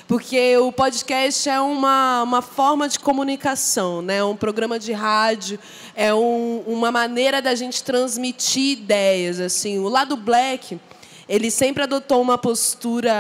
Porque 0.08 0.56
o 0.58 0.72
podcast 0.72 1.50
é 1.50 1.60
uma, 1.60 2.24
uma 2.24 2.42
forma 2.42 2.88
de 2.88 2.98
comunicação, 2.98 4.02
né? 4.02 4.24
um 4.24 4.38
programa 4.38 4.80
de 4.80 4.94
rádio, 4.94 5.60
é 5.94 6.14
um, 6.14 6.64
uma 6.66 6.92
maneira 6.92 7.42
da 7.42 7.54
gente 7.54 7.84
transmitir 7.84 8.78
ideias. 8.78 9.42
assim. 9.42 9.80
O 9.80 9.90
lado 9.90 10.16
black 10.16 10.80
ele 11.27 11.51
sempre 11.51 11.84
adotou 11.84 12.22
uma 12.22 12.38
postura, 12.38 13.13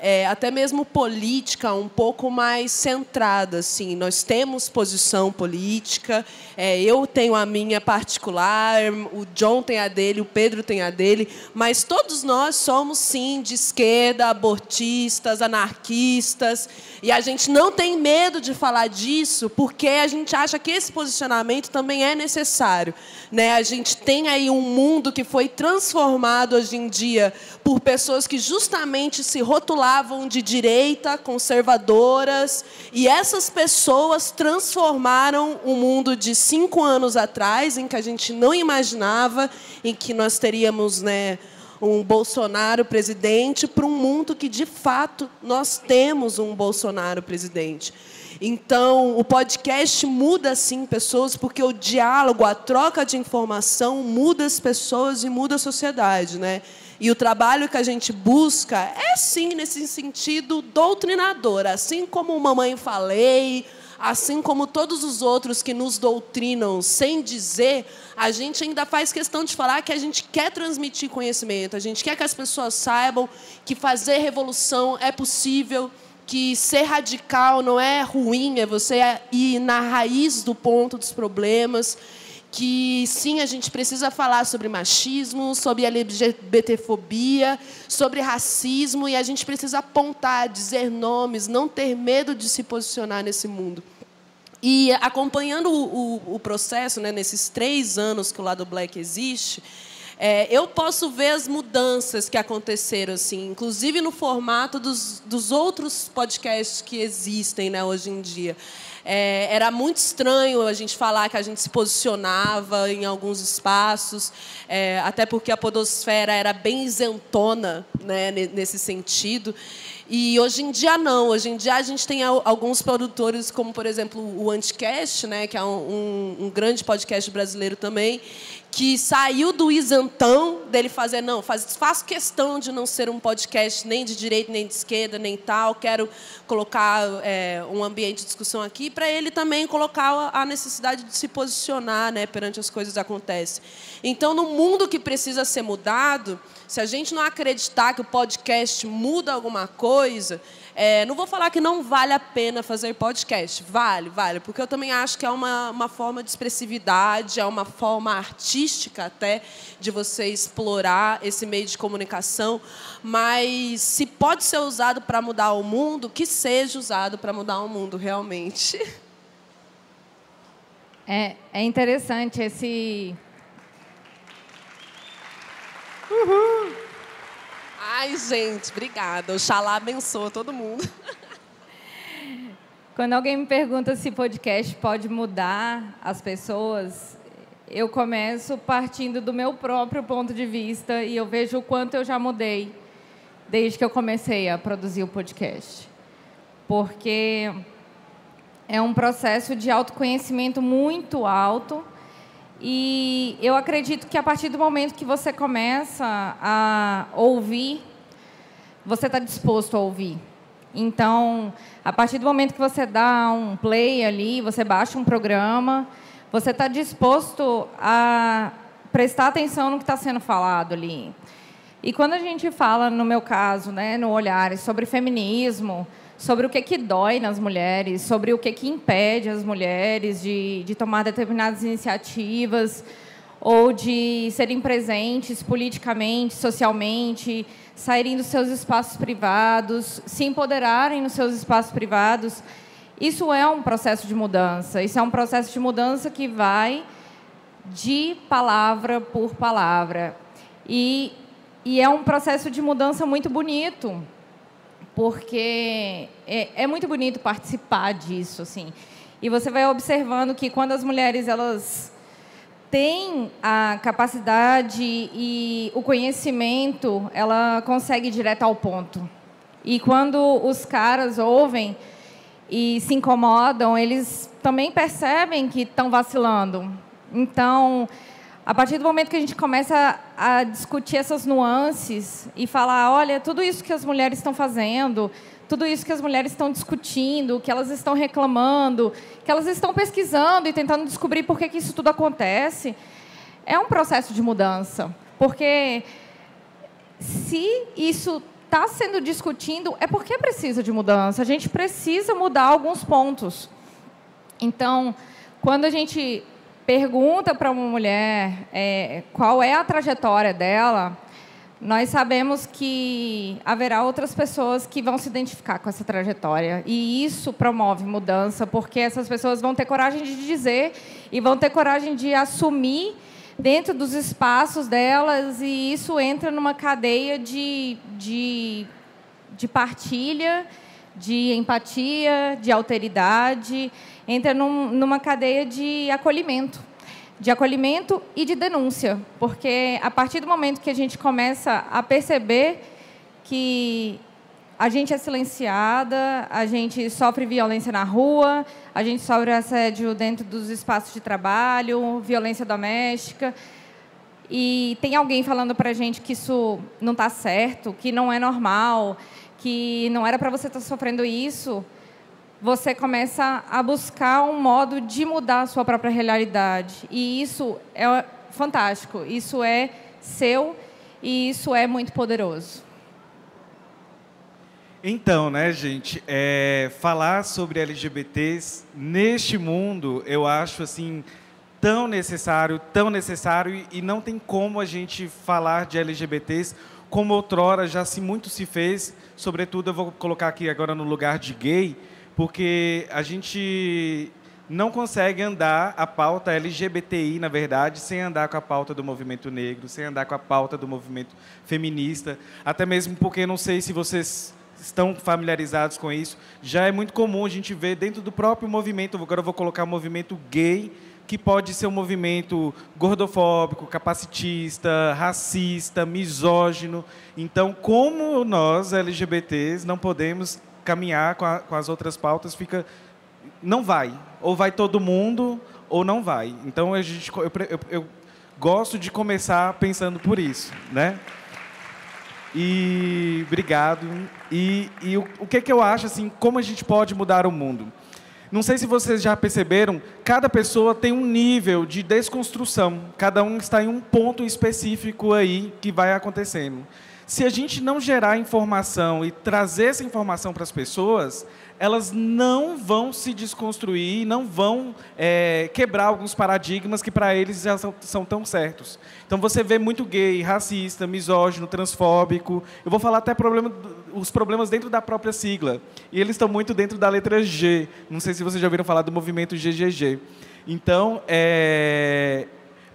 é, 0.00 0.26
até 0.26 0.50
mesmo 0.50 0.84
política, 0.84 1.72
um 1.72 1.88
pouco 1.88 2.28
mais 2.28 2.72
centrada. 2.72 3.58
Assim. 3.58 3.94
Nós 3.94 4.24
temos 4.24 4.68
posição 4.68 5.30
política, 5.30 6.26
é, 6.56 6.80
eu 6.80 7.06
tenho 7.06 7.36
a 7.36 7.46
minha 7.46 7.80
particular, 7.80 8.82
o 9.12 9.24
John 9.32 9.62
tem 9.62 9.78
a 9.78 9.86
dele, 9.86 10.20
o 10.20 10.24
Pedro 10.24 10.64
tem 10.64 10.82
a 10.82 10.90
dele, 10.90 11.28
mas 11.54 11.84
todos 11.84 12.24
nós 12.24 12.56
somos, 12.56 12.98
sim, 12.98 13.40
de 13.42 13.54
esquerda, 13.54 14.26
abortistas, 14.26 15.40
anarquistas, 15.40 16.68
e 17.00 17.12
a 17.12 17.20
gente 17.20 17.48
não 17.48 17.70
tem 17.70 17.96
medo 17.96 18.40
de 18.40 18.52
falar 18.54 18.88
disso, 18.88 19.48
porque 19.48 19.86
a 19.86 20.06
gente 20.08 20.34
acha 20.34 20.58
que 20.58 20.70
esse 20.70 20.90
posicionamento 20.90 21.70
também 21.70 22.04
é 22.04 22.14
necessário. 22.14 22.92
Né? 23.30 23.52
A 23.52 23.62
gente 23.62 23.96
tem 23.96 24.28
aí 24.28 24.50
um 24.50 24.60
mundo 24.60 25.12
que 25.12 25.22
foi 25.22 25.48
transformado 25.48 26.56
hoje 26.56 26.76
em 26.76 26.88
dia 26.88 27.19
por 27.62 27.80
pessoas 27.80 28.26
que 28.26 28.38
justamente 28.38 29.22
se 29.22 29.40
rotulavam 29.40 30.26
de 30.28 30.42
direita, 30.42 31.18
conservadoras, 31.18 32.64
e 32.92 33.06
essas 33.08 33.50
pessoas 33.50 34.30
transformaram 34.30 35.60
o 35.64 35.74
mundo 35.76 36.16
de 36.16 36.34
cinco 36.34 36.82
anos 36.82 37.16
atrás, 37.16 37.76
em 37.76 37.86
que 37.86 37.96
a 37.96 38.00
gente 38.00 38.32
não 38.32 38.54
imaginava, 38.54 39.50
em 39.82 39.94
que 39.94 40.14
nós 40.14 40.38
teríamos 40.38 41.02
né, 41.02 41.38
um 41.80 42.02
Bolsonaro 42.02 42.84
presidente, 42.84 43.66
para 43.66 43.86
um 43.86 43.90
mundo 43.90 44.34
que, 44.36 44.48
de 44.48 44.66
fato, 44.66 45.30
nós 45.42 45.78
temos 45.78 46.38
um 46.38 46.54
Bolsonaro 46.54 47.22
presidente. 47.22 47.92
Então, 48.42 49.18
o 49.18 49.24
podcast 49.24 50.06
muda, 50.06 50.54
sim, 50.54 50.86
pessoas, 50.86 51.36
porque 51.36 51.62
o 51.62 51.72
diálogo, 51.72 52.42
a 52.42 52.54
troca 52.54 53.04
de 53.04 53.18
informação 53.18 53.96
muda 54.02 54.46
as 54.46 54.58
pessoas 54.58 55.24
e 55.24 55.28
muda 55.28 55.56
a 55.56 55.58
sociedade. 55.58 56.38
Né? 56.38 56.62
E 57.00 57.10
o 57.10 57.14
trabalho 57.14 57.66
que 57.66 57.78
a 57.78 57.82
gente 57.82 58.12
busca 58.12 58.78
é, 58.78 59.16
sim, 59.16 59.54
nesse 59.54 59.88
sentido 59.88 60.60
doutrinador. 60.60 61.66
Assim 61.66 62.04
como 62.04 62.38
Mamãe 62.38 62.76
Falei, 62.76 63.64
assim 63.98 64.42
como 64.42 64.66
todos 64.66 65.02
os 65.02 65.22
outros 65.22 65.62
que 65.62 65.72
nos 65.72 65.96
doutrinam 65.96 66.82
sem 66.82 67.22
dizer, 67.22 67.86
a 68.14 68.30
gente 68.30 68.62
ainda 68.62 68.84
faz 68.84 69.14
questão 69.14 69.44
de 69.44 69.56
falar 69.56 69.80
que 69.80 69.92
a 69.92 69.96
gente 69.96 70.24
quer 70.24 70.50
transmitir 70.50 71.08
conhecimento, 71.08 71.74
a 71.74 71.80
gente 71.80 72.04
quer 72.04 72.14
que 72.14 72.22
as 72.22 72.34
pessoas 72.34 72.74
saibam 72.74 73.26
que 73.64 73.74
fazer 73.74 74.18
revolução 74.18 74.98
é 75.00 75.10
possível, 75.10 75.90
que 76.26 76.54
ser 76.54 76.82
radical 76.82 77.62
não 77.62 77.80
é 77.80 78.02
ruim, 78.02 78.60
é 78.60 78.66
você 78.66 79.00
ir 79.32 79.58
na 79.58 79.80
raiz 79.80 80.42
do 80.42 80.54
ponto 80.54 80.98
dos 80.98 81.12
problemas 81.12 81.96
que 82.50 83.04
sim, 83.06 83.40
a 83.40 83.46
gente 83.46 83.70
precisa 83.70 84.10
falar 84.10 84.44
sobre 84.44 84.68
machismo, 84.68 85.54
sobre 85.54 85.84
LGBTfobia, 85.84 87.58
sobre 87.88 88.20
racismo, 88.20 89.08
e 89.08 89.14
a 89.14 89.22
gente 89.22 89.46
precisa 89.46 89.78
apontar, 89.78 90.48
dizer 90.48 90.90
nomes, 90.90 91.46
não 91.46 91.68
ter 91.68 91.94
medo 91.94 92.34
de 92.34 92.48
se 92.48 92.62
posicionar 92.62 93.22
nesse 93.22 93.46
mundo. 93.46 93.82
E 94.62 94.92
acompanhando 94.94 95.70
o, 95.70 96.16
o, 96.16 96.34
o 96.34 96.40
processo, 96.40 97.00
né, 97.00 97.12
nesses 97.12 97.48
três 97.48 97.96
anos 97.96 98.32
que 98.32 98.40
o 98.40 98.44
lado 98.44 98.66
black 98.66 98.98
existe, 98.98 99.62
é, 100.22 100.46
eu 100.54 100.68
posso 100.68 101.10
ver 101.10 101.30
as 101.30 101.48
mudanças 101.48 102.28
que 102.28 102.36
aconteceram, 102.36 103.14
assim, 103.14 103.48
inclusive 103.48 104.02
no 104.02 104.10
formato 104.10 104.78
dos, 104.78 105.22
dos 105.24 105.50
outros 105.50 106.10
podcasts 106.14 106.82
que 106.82 106.98
existem 106.98 107.70
né, 107.70 107.82
hoje 107.82 108.10
em 108.10 108.20
dia. 108.20 108.54
É, 109.04 109.48
era 109.50 109.70
muito 109.70 109.96
estranho 109.96 110.66
a 110.66 110.72
gente 110.72 110.96
falar 110.96 111.28
que 111.28 111.36
a 111.36 111.42
gente 111.42 111.60
se 111.60 111.68
posicionava 111.68 112.90
em 112.90 113.04
alguns 113.04 113.40
espaços, 113.40 114.32
é, 114.68 115.00
até 115.00 115.24
porque 115.26 115.50
a 115.50 115.56
podosfera 115.56 116.32
era 116.32 116.52
bem 116.52 116.84
isentona 116.84 117.86
né, 118.04 118.30
nesse 118.30 118.78
sentido. 118.78 119.54
E 120.12 120.40
hoje 120.40 120.64
em 120.64 120.72
dia 120.72 120.98
não. 120.98 121.28
Hoje 121.28 121.48
em 121.48 121.56
dia 121.56 121.76
a 121.76 121.82
gente 121.82 122.04
tem 122.04 122.24
alguns 122.24 122.82
produtores, 122.82 123.48
como 123.48 123.72
por 123.72 123.86
exemplo 123.86 124.20
o 124.20 124.50
Anticast, 124.50 125.24
né, 125.28 125.46
que 125.46 125.56
é 125.56 125.62
um, 125.62 126.36
um, 126.40 126.50
grande 126.50 126.82
podcast 126.82 127.30
brasileiro 127.30 127.76
também, 127.76 128.20
que 128.72 128.98
saiu 128.98 129.52
do 129.52 129.70
isentão 129.70 130.62
dele 130.68 130.88
fazer, 130.88 131.20
não, 131.20 131.40
faz, 131.42 131.76
faço 131.76 132.04
questão 132.04 132.58
de 132.58 132.72
não 132.72 132.86
ser 132.86 133.08
um 133.08 133.20
podcast 133.20 133.86
nem 133.86 134.04
de 134.04 134.16
direita, 134.16 134.50
nem 134.50 134.66
de 134.66 134.74
esquerda, 134.74 135.16
nem 135.16 135.36
tal, 135.36 135.76
quero 135.76 136.08
colocar 136.44 137.06
é, 137.22 137.62
um 137.70 137.84
ambiente 137.84 138.18
de 138.18 138.24
discussão 138.24 138.62
aqui, 138.62 138.90
para 138.90 139.08
ele 139.08 139.30
também 139.30 139.64
colocar 139.66 140.30
a 140.32 140.44
necessidade 140.44 141.04
de 141.04 141.16
se 141.16 141.28
posicionar 141.28 142.12
né, 142.12 142.26
perante 142.26 142.58
as 142.58 142.68
coisas 142.68 142.94
que 142.94 143.00
acontecem. 143.00 143.62
Então, 144.02 144.34
no 144.34 144.44
mundo 144.44 144.88
que 144.88 144.98
precisa 144.98 145.44
ser 145.44 145.62
mudado, 145.62 146.40
se 146.66 146.80
a 146.80 146.86
gente 146.86 147.14
não 147.14 147.22
acreditar 147.22 147.89
que 147.94 148.00
o 148.00 148.04
podcast 148.04 148.86
muda 148.86 149.32
alguma 149.32 149.66
coisa, 149.66 150.40
é, 150.74 151.04
não 151.04 151.14
vou 151.14 151.26
falar 151.26 151.50
que 151.50 151.60
não 151.60 151.82
vale 151.82 152.12
a 152.12 152.18
pena 152.18 152.62
fazer 152.62 152.94
podcast. 152.94 153.62
Vale, 153.68 154.08
vale, 154.08 154.40
porque 154.40 154.62
eu 154.62 154.66
também 154.66 154.92
acho 154.92 155.18
que 155.18 155.26
é 155.26 155.30
uma, 155.30 155.70
uma 155.70 155.88
forma 155.88 156.22
de 156.22 156.30
expressividade, 156.30 157.40
é 157.40 157.44
uma 157.44 157.64
forma 157.64 158.12
artística 158.12 159.04
até 159.06 159.42
de 159.78 159.90
você 159.90 160.26
explorar 160.28 161.18
esse 161.22 161.44
meio 161.44 161.66
de 161.66 161.76
comunicação. 161.76 162.60
Mas 163.02 163.82
se 163.82 164.06
pode 164.06 164.44
ser 164.44 164.58
usado 164.58 165.00
para 165.00 165.20
mudar 165.20 165.52
o 165.52 165.62
mundo, 165.62 166.08
que 166.08 166.24
seja 166.24 166.78
usado 166.78 167.18
para 167.18 167.32
mudar 167.32 167.60
o 167.60 167.68
mundo 167.68 167.96
realmente. 167.96 168.80
É, 171.06 171.34
é 171.52 171.62
interessante 171.62 172.40
esse. 172.40 173.16
Uhul. 176.08 176.89
Ai, 177.92 178.16
gente, 178.16 178.70
obrigada. 178.70 179.34
Oxalá 179.34 179.74
abençoa 179.74 180.30
todo 180.30 180.52
mundo. 180.52 180.88
Quando 182.94 183.14
alguém 183.14 183.36
me 183.36 183.46
pergunta 183.46 183.96
se 183.96 184.12
podcast 184.12 184.76
pode 184.76 185.08
mudar 185.08 185.98
as 186.00 186.22
pessoas, 186.22 187.18
eu 187.68 187.88
começo 187.88 188.56
partindo 188.56 189.20
do 189.20 189.32
meu 189.32 189.54
próprio 189.54 190.04
ponto 190.04 190.32
de 190.32 190.46
vista 190.46 191.02
e 191.02 191.16
eu 191.16 191.26
vejo 191.26 191.58
o 191.58 191.62
quanto 191.62 191.94
eu 191.94 192.04
já 192.04 192.16
mudei 192.16 192.72
desde 193.48 193.76
que 193.76 193.84
eu 193.84 193.90
comecei 193.90 194.48
a 194.48 194.56
produzir 194.56 195.02
o 195.02 195.08
podcast. 195.08 195.88
Porque 196.68 197.52
é 198.68 198.80
um 198.80 198.94
processo 198.94 199.56
de 199.56 199.68
autoconhecimento 199.68 200.62
muito 200.62 201.26
alto 201.26 201.84
e 202.60 203.38
eu 203.40 203.56
acredito 203.56 204.06
que 204.06 204.18
a 204.18 204.22
partir 204.22 204.50
do 204.50 204.58
momento 204.58 204.94
que 204.94 205.04
você 205.04 205.32
começa 205.32 206.04
a 206.42 207.06
ouvir, 207.14 207.82
você 208.84 209.06
está 209.06 209.18
disposto 209.18 209.76
a 209.76 209.80
ouvir. 209.80 210.18
Então, 210.74 211.52
a 211.84 211.92
partir 211.92 212.18
do 212.18 212.24
momento 212.24 212.52
que 212.52 212.60
você 212.60 212.84
dá 212.84 213.32
um 213.32 213.56
play 213.56 214.04
ali, 214.04 214.40
você 214.40 214.62
baixa 214.62 214.98
um 214.98 215.04
programa, 215.04 215.88
você 216.30 216.50
está 216.50 216.68
disposto 216.68 217.66
a 217.78 218.52
prestar 218.92 219.28
atenção 219.28 219.70
no 219.70 219.78
que 219.78 219.82
está 219.82 219.96
sendo 219.96 220.20
falado 220.20 220.72
ali. 220.74 221.14
E 221.82 221.92
quando 221.92 222.12
a 222.12 222.18
gente 222.18 222.50
fala, 222.50 222.90
no 222.90 223.04
meu 223.04 223.22
caso, 223.22 223.72
né, 223.72 223.96
no 223.96 224.10
Olhares, 224.10 224.60
sobre 224.60 224.84
feminismo, 224.84 225.86
sobre 226.20 226.44
o 226.44 226.50
que, 226.50 226.60
que 226.60 226.76
dói 226.76 227.18
nas 227.18 227.38
mulheres, 227.38 228.02
sobre 228.02 228.34
o 228.34 228.38
que, 228.38 228.52
que 228.52 228.68
impede 228.68 229.30
as 229.30 229.42
mulheres 229.42 230.20
de, 230.20 230.62
de 230.64 230.74
tomar 230.74 231.02
determinadas 231.02 231.64
iniciativas 231.64 232.84
ou 233.40 233.72
de 233.72 234.30
serem 234.32 234.60
presentes 234.60 235.42
politicamente, 235.42 236.34
socialmente, 236.34 237.46
saírem 237.74 238.18
dos 238.18 238.26
seus 238.26 238.48
espaços 238.48 238.98
privados, 238.98 240.02
se 240.04 240.24
empoderarem 240.24 241.00
nos 241.00 241.12
seus 241.12 241.32
espaços 241.32 241.72
privados. 241.72 242.42
Isso 243.00 243.32
é 243.32 243.48
um 243.48 243.62
processo 243.62 244.06
de 244.06 244.14
mudança. 244.14 244.82
Isso 244.82 244.98
é 244.98 245.02
um 245.02 245.10
processo 245.10 245.50
de 245.50 245.58
mudança 245.58 246.10
que 246.10 246.28
vai 246.28 246.84
de 247.72 248.14
palavra 248.28 249.00
por 249.00 249.34
palavra. 249.34 250.14
E, 250.68 251.14
e 251.64 251.80
é 251.80 251.88
um 251.88 252.04
processo 252.04 252.50
de 252.50 252.60
mudança 252.60 253.06
muito 253.06 253.30
bonito, 253.30 254.02
porque 254.94 256.08
é, 256.26 256.48
é 256.54 256.66
muito 256.66 256.86
bonito 256.88 257.18
participar 257.18 257.92
disso, 257.92 258.42
assim. 258.42 258.72
E 259.22 259.28
você 259.28 259.50
vai 259.50 259.66
observando 259.66 260.34
que 260.34 260.48
quando 260.50 260.72
as 260.72 260.82
mulheres 260.82 261.28
elas 261.28 261.92
têm 262.70 263.30
a 263.42 263.78
capacidade 263.82 264.82
e 264.82 265.72
o 265.74 265.82
conhecimento, 265.82 267.10
ela 267.12 267.62
consegue 267.66 268.08
ir 268.08 268.10
direto 268.12 268.44
ao 268.44 268.54
ponto. 268.54 269.08
E 269.64 269.78
quando 269.78 270.18
os 270.42 270.64
caras 270.64 271.18
ouvem 271.18 271.76
e 272.48 272.80
se 272.80 272.94
incomodam, 272.94 273.76
eles 273.76 274.30
também 274.42 274.70
percebem 274.70 275.48
que 275.48 275.62
estão 275.62 275.90
vacilando. 275.90 276.70
Então, 277.12 277.88
a 278.50 278.54
partir 278.54 278.78
do 278.78 278.82
momento 278.82 279.08
que 279.08 279.16
a 279.16 279.20
gente 279.20 279.36
começa 279.36 280.00
a 280.16 280.42
discutir 280.42 280.96
essas 280.96 281.24
nuances 281.24 282.28
e 282.34 282.48
falar, 282.48 282.90
olha, 282.90 283.20
tudo 283.20 283.40
isso 283.40 283.62
que 283.62 283.72
as 283.72 283.84
mulheres 283.84 284.18
estão 284.18 284.34
fazendo, 284.34 285.08
tudo 285.48 285.64
isso 285.64 285.86
que 285.86 285.92
as 285.92 286.00
mulheres 286.00 286.32
estão 286.32 286.50
discutindo, 286.50 287.38
que 287.38 287.48
elas 287.48 287.70
estão 287.70 287.94
reclamando, 287.94 288.92
que 289.24 289.30
elas 289.30 289.46
estão 289.46 289.72
pesquisando 289.72 290.48
e 290.48 290.52
tentando 290.52 290.84
descobrir 290.84 291.22
por 291.22 291.38
que, 291.38 291.48
que 291.48 291.58
isso 291.58 291.72
tudo 291.72 291.90
acontece, 291.90 292.74
é 293.46 293.56
um 293.56 293.66
processo 293.66 294.12
de 294.12 294.20
mudança. 294.20 294.92
Porque 295.16 295.84
se 296.98 297.46
isso 297.76 298.20
está 298.46 298.66
sendo 298.66 299.00
discutido, 299.00 299.76
é 299.78 299.86
porque 299.86 300.18
precisa 300.18 300.60
de 300.60 300.72
mudança. 300.72 301.22
A 301.22 301.24
gente 301.24 301.48
precisa 301.48 302.16
mudar 302.16 302.46
alguns 302.46 302.82
pontos. 302.82 303.48
Então, 304.40 304.92
quando 305.40 305.66
a 305.66 305.70
gente 305.70 306.24
pergunta 306.66 307.34
para 307.34 307.50
uma 307.50 307.68
mulher 307.68 308.32
é, 308.52 309.02
qual 309.12 309.42
é 309.42 309.54
a 309.54 309.64
trajetória 309.64 310.32
dela, 310.32 310.96
nós 311.60 311.90
sabemos 311.90 312.46
que 312.46 313.38
haverá 313.44 313.82
outras 313.84 314.14
pessoas 314.14 314.66
que 314.66 314.80
vão 314.80 314.96
se 314.96 315.08
identificar 315.08 315.58
com 315.58 315.68
essa 315.68 315.84
trajetória. 315.84 316.62
E 316.64 317.04
isso 317.04 317.32
promove 317.32 317.84
mudança, 317.84 318.46
porque 318.46 318.80
essas 318.80 319.08
pessoas 319.08 319.42
vão 319.42 319.54
ter 319.54 319.66
coragem 319.66 320.02
de 320.02 320.26
dizer 320.26 320.72
e 321.12 321.20
vão 321.20 321.36
ter 321.36 321.50
coragem 321.50 321.94
de 321.94 322.14
assumir 322.14 322.96
dentro 323.38 323.74
dos 323.74 323.92
espaços 323.94 324.68
delas, 324.68 325.40
e 325.40 325.72
isso 325.72 325.98
entra 325.98 326.30
numa 326.30 326.54
cadeia 326.54 327.18
de, 327.18 327.78
de, 327.96 328.66
de 329.36 329.48
partilha, 329.48 330.46
de 330.96 331.32
empatia, 331.32 332.38
de 332.40 332.50
alteridade 332.52 333.70
entra 334.06 334.34
num, 334.34 334.70
numa 334.70 334.98
cadeia 334.98 335.46
de 335.46 335.88
acolhimento. 335.90 336.58
De 337.18 337.30
acolhimento 337.30 338.02
e 338.16 338.24
de 338.24 338.34
denúncia. 338.34 339.00
Porque 339.18 339.78
a 339.82 339.90
partir 339.90 340.20
do 340.20 340.26
momento 340.26 340.60
que 340.60 340.70
a 340.70 340.74
gente 340.74 340.98
começa 340.98 341.64
a 341.70 341.82
perceber 341.82 342.60
que 343.22 344.00
a 344.58 344.68
gente 344.68 344.92
é 344.92 344.98
silenciada, 344.98 346.26
a 346.28 346.44
gente 346.44 346.90
sofre 346.90 347.24
violência 347.24 347.70
na 347.70 347.84
rua, 347.84 348.44
a 348.74 348.82
gente 348.82 349.00
sofre 349.00 349.30
assédio 349.30 349.94
dentro 349.94 350.24
dos 350.24 350.50
espaços 350.50 350.92
de 350.92 351.00
trabalho, 351.00 352.00
violência 352.00 352.44
doméstica. 352.44 353.34
E 354.28 354.76
tem 354.80 354.96
alguém 354.96 355.22
falando 355.22 355.54
para 355.54 355.70
a 355.70 355.72
gente 355.72 356.00
que 356.00 356.12
isso 356.12 356.58
não 356.80 356.92
está 356.92 357.08
certo, 357.08 357.74
que 357.78 357.90
não 357.90 358.12
é 358.12 358.18
normal, 358.18 358.96
que 359.40 359.90
não 359.90 360.06
era 360.06 360.18
para 360.18 360.30
você 360.30 360.46
estar 360.46 360.60
tá 360.60 360.64
sofrendo 360.64 361.04
isso 361.04 361.64
você 362.42 362.74
começa 362.74 363.44
a 363.50 363.62
buscar 363.62 364.22
um 364.22 364.40
modo 364.40 364.80
de 364.80 365.04
mudar 365.04 365.42
a 365.42 365.46
sua 365.46 365.64
própria 365.64 365.90
realidade. 365.90 366.88
E 366.90 367.20
isso 367.20 367.58
é 367.74 368.04
fantástico, 368.30 369.04
isso 369.06 369.42
é 369.42 369.70
seu 370.00 370.56
e 371.02 371.28
isso 371.28 371.54
é 371.54 371.66
muito 371.66 371.92
poderoso. 371.92 372.64
Então, 374.82 375.28
né, 375.28 375.52
gente, 375.52 376.02
é, 376.08 376.72
falar 376.80 377.24
sobre 377.24 377.60
LGBTs 377.60 378.64
neste 378.74 379.36
mundo, 379.36 380.02
eu 380.06 380.26
acho 380.26 380.62
assim 380.62 381.04
tão 381.60 381.86
necessário, 381.86 382.58
tão 382.72 382.88
necessário 382.88 383.66
e 383.70 383.82
não 383.82 384.00
tem 384.00 384.18
como 384.18 384.58
a 384.58 384.64
gente 384.64 385.06
falar 385.06 385.66
de 385.66 385.76
LGBTs 385.76 386.56
como 386.90 387.14
outrora 387.14 387.68
já 387.68 387.84
se 387.84 388.00
muito 388.00 388.28
se 388.28 388.44
fez, 388.44 388.94
sobretudo 389.16 389.70
eu 389.70 389.74
vou 389.74 389.92
colocar 389.92 390.26
aqui 390.26 390.50
agora 390.50 390.74
no 390.74 390.82
lugar 390.82 391.18
de 391.18 391.32
gay, 391.32 391.76
porque 392.16 392.86
a 392.90 393.00
gente 393.00 394.10
não 394.48 394.72
consegue 394.72 395.22
andar 395.22 395.72
a 395.76 395.86
pauta 395.86 396.32
LGBTI, 396.32 397.20
na 397.20 397.28
verdade, 397.28 397.78
sem 397.78 398.00
andar 398.00 398.26
com 398.26 398.36
a 398.36 398.40
pauta 398.40 398.74
do 398.74 398.82
movimento 398.82 399.30
negro, 399.30 399.68
sem 399.68 399.84
andar 399.84 400.04
com 400.04 400.14
a 400.16 400.18
pauta 400.18 400.58
do 400.58 400.66
movimento 400.66 401.14
feminista, 401.46 402.18
até 402.44 402.66
mesmo 402.66 402.96
porque 402.96 403.24
não 403.24 403.36
sei 403.36 403.60
se 403.60 403.72
vocês 403.72 404.34
estão 404.60 404.94
familiarizados 404.94 405.78
com 405.78 405.92
isso, 405.92 406.18
já 406.42 406.66
é 406.66 406.72
muito 406.72 406.92
comum 406.92 407.24
a 407.24 407.28
gente 407.28 407.54
ver 407.54 407.76
dentro 407.76 408.02
do 408.02 408.10
próprio 408.10 408.48
movimento, 408.48 408.96
agora 408.96 409.20
eu 409.20 409.24
vou 409.24 409.32
colocar 409.32 409.62
o 409.62 409.66
movimento 409.66 410.18
gay, 410.28 410.72
que 411.10 411.18
pode 411.18 411.54
ser 411.54 411.66
um 411.66 411.72
movimento 411.72 412.54
gordofóbico, 412.76 413.66
capacitista, 413.66 414.94
racista, 414.96 415.84
misógino. 415.84 416.84
Então, 417.16 417.52
como 417.52 418.24
nós, 418.24 418.72
LGBTs, 418.72 419.66
não 419.66 419.76
podemos 419.76 420.40
caminhar 420.64 421.16
com, 421.16 421.24
a, 421.24 421.40
com 421.40 421.56
as 421.56 421.68
outras 421.68 421.96
pautas, 421.96 422.32
fica. 422.32 422.64
Não 423.42 423.64
vai. 423.64 423.92
Ou 424.20 424.36
vai 424.36 424.52
todo 424.52 424.78
mundo, 424.78 425.40
ou 425.68 425.82
não 425.82 426.00
vai. 426.00 426.32
Então, 426.46 426.74
a 426.74 426.80
gente, 426.80 427.10
eu, 427.10 427.24
eu, 427.24 427.60
eu 427.68 427.86
gosto 428.38 428.78
de 428.78 428.88
começar 428.88 429.54
pensando 429.54 429.98
por 429.98 430.16
isso. 430.16 430.52
Né? 430.70 430.96
E 432.32 433.24
obrigado. 433.26 433.84
E, 434.30 434.70
e 434.80 434.96
o, 434.96 435.08
o 435.18 435.26
que, 435.26 435.40
que 435.40 435.50
eu 435.50 435.60
acho, 435.60 435.86
assim, 435.86 436.08
como 436.20 436.38
a 436.38 436.42
gente 436.42 436.64
pode 436.64 436.94
mudar 436.94 437.26
o 437.26 437.32
mundo? 437.32 437.66
Não 438.30 438.42
sei 438.44 438.56
se 438.56 438.66
vocês 438.66 439.02
já 439.02 439.16
perceberam, 439.16 439.82
cada 440.04 440.28
pessoa 440.28 440.72
tem 440.72 440.92
um 440.92 441.04
nível 441.04 441.66
de 441.66 441.82
desconstrução. 441.82 442.84
Cada 442.96 443.24
um 443.24 443.36
está 443.38 443.62
em 443.62 443.66
um 443.66 443.80
ponto 443.80 444.24
específico 444.24 445.12
aí 445.12 445.52
que 445.60 445.72
vai 445.72 445.92
acontecendo. 445.92 446.64
Se 447.10 447.24
a 447.24 447.28
gente 447.28 447.60
não 447.60 447.80
gerar 447.80 448.18
informação 448.18 449.04
e 449.04 449.10
trazer 449.10 449.64
essa 449.64 449.82
informação 449.82 450.32
para 450.32 450.44
as 450.44 450.52
pessoas, 450.52 451.26
elas 451.58 451.90
não 451.90 452.56
vão 452.56 452.92
se 452.92 453.12
desconstruir, 453.12 454.06
não 454.06 454.24
vão 454.24 454.72
é, 454.96 455.50
quebrar 455.52 455.86
alguns 455.86 456.14
paradigmas 456.14 456.80
que 456.80 456.90
para 456.90 457.12
eles 457.14 457.42
já 457.42 457.58
são, 457.58 457.74
são, 457.80 458.04
tão 458.04 458.24
certos. 458.24 458.78
Então 459.06 459.18
você 459.18 459.42
vê 459.42 459.58
muito 459.58 459.84
gay, 459.84 460.22
racista, 460.22 460.86
misógino, 460.86 461.48
transfóbico. 461.48 462.44
Eu 462.64 462.70
vou 462.70 462.78
falar 462.78 462.98
até 462.98 463.12
problema, 463.12 463.52
os 463.92 464.10
problemas 464.10 464.50
dentro 464.50 464.68
da 464.70 464.80
própria 464.80 465.12
sigla. 465.12 465.60
E 465.92 466.00
eles 466.00 466.14
estão 466.14 466.28
muito 466.28 466.54
dentro 466.54 466.78
da 466.78 466.88
letra 466.88 467.22
G. 467.22 467.68
Não 467.88 468.00
sei 468.00 468.14
se 468.14 468.22
vocês 468.22 468.40
já 468.40 468.46
ouviram 468.46 468.64
falar 468.64 468.82
do 468.82 468.92
movimento 468.92 469.36
GGG. 469.36 469.98
Então, 470.46 471.02
é, 471.06 472.26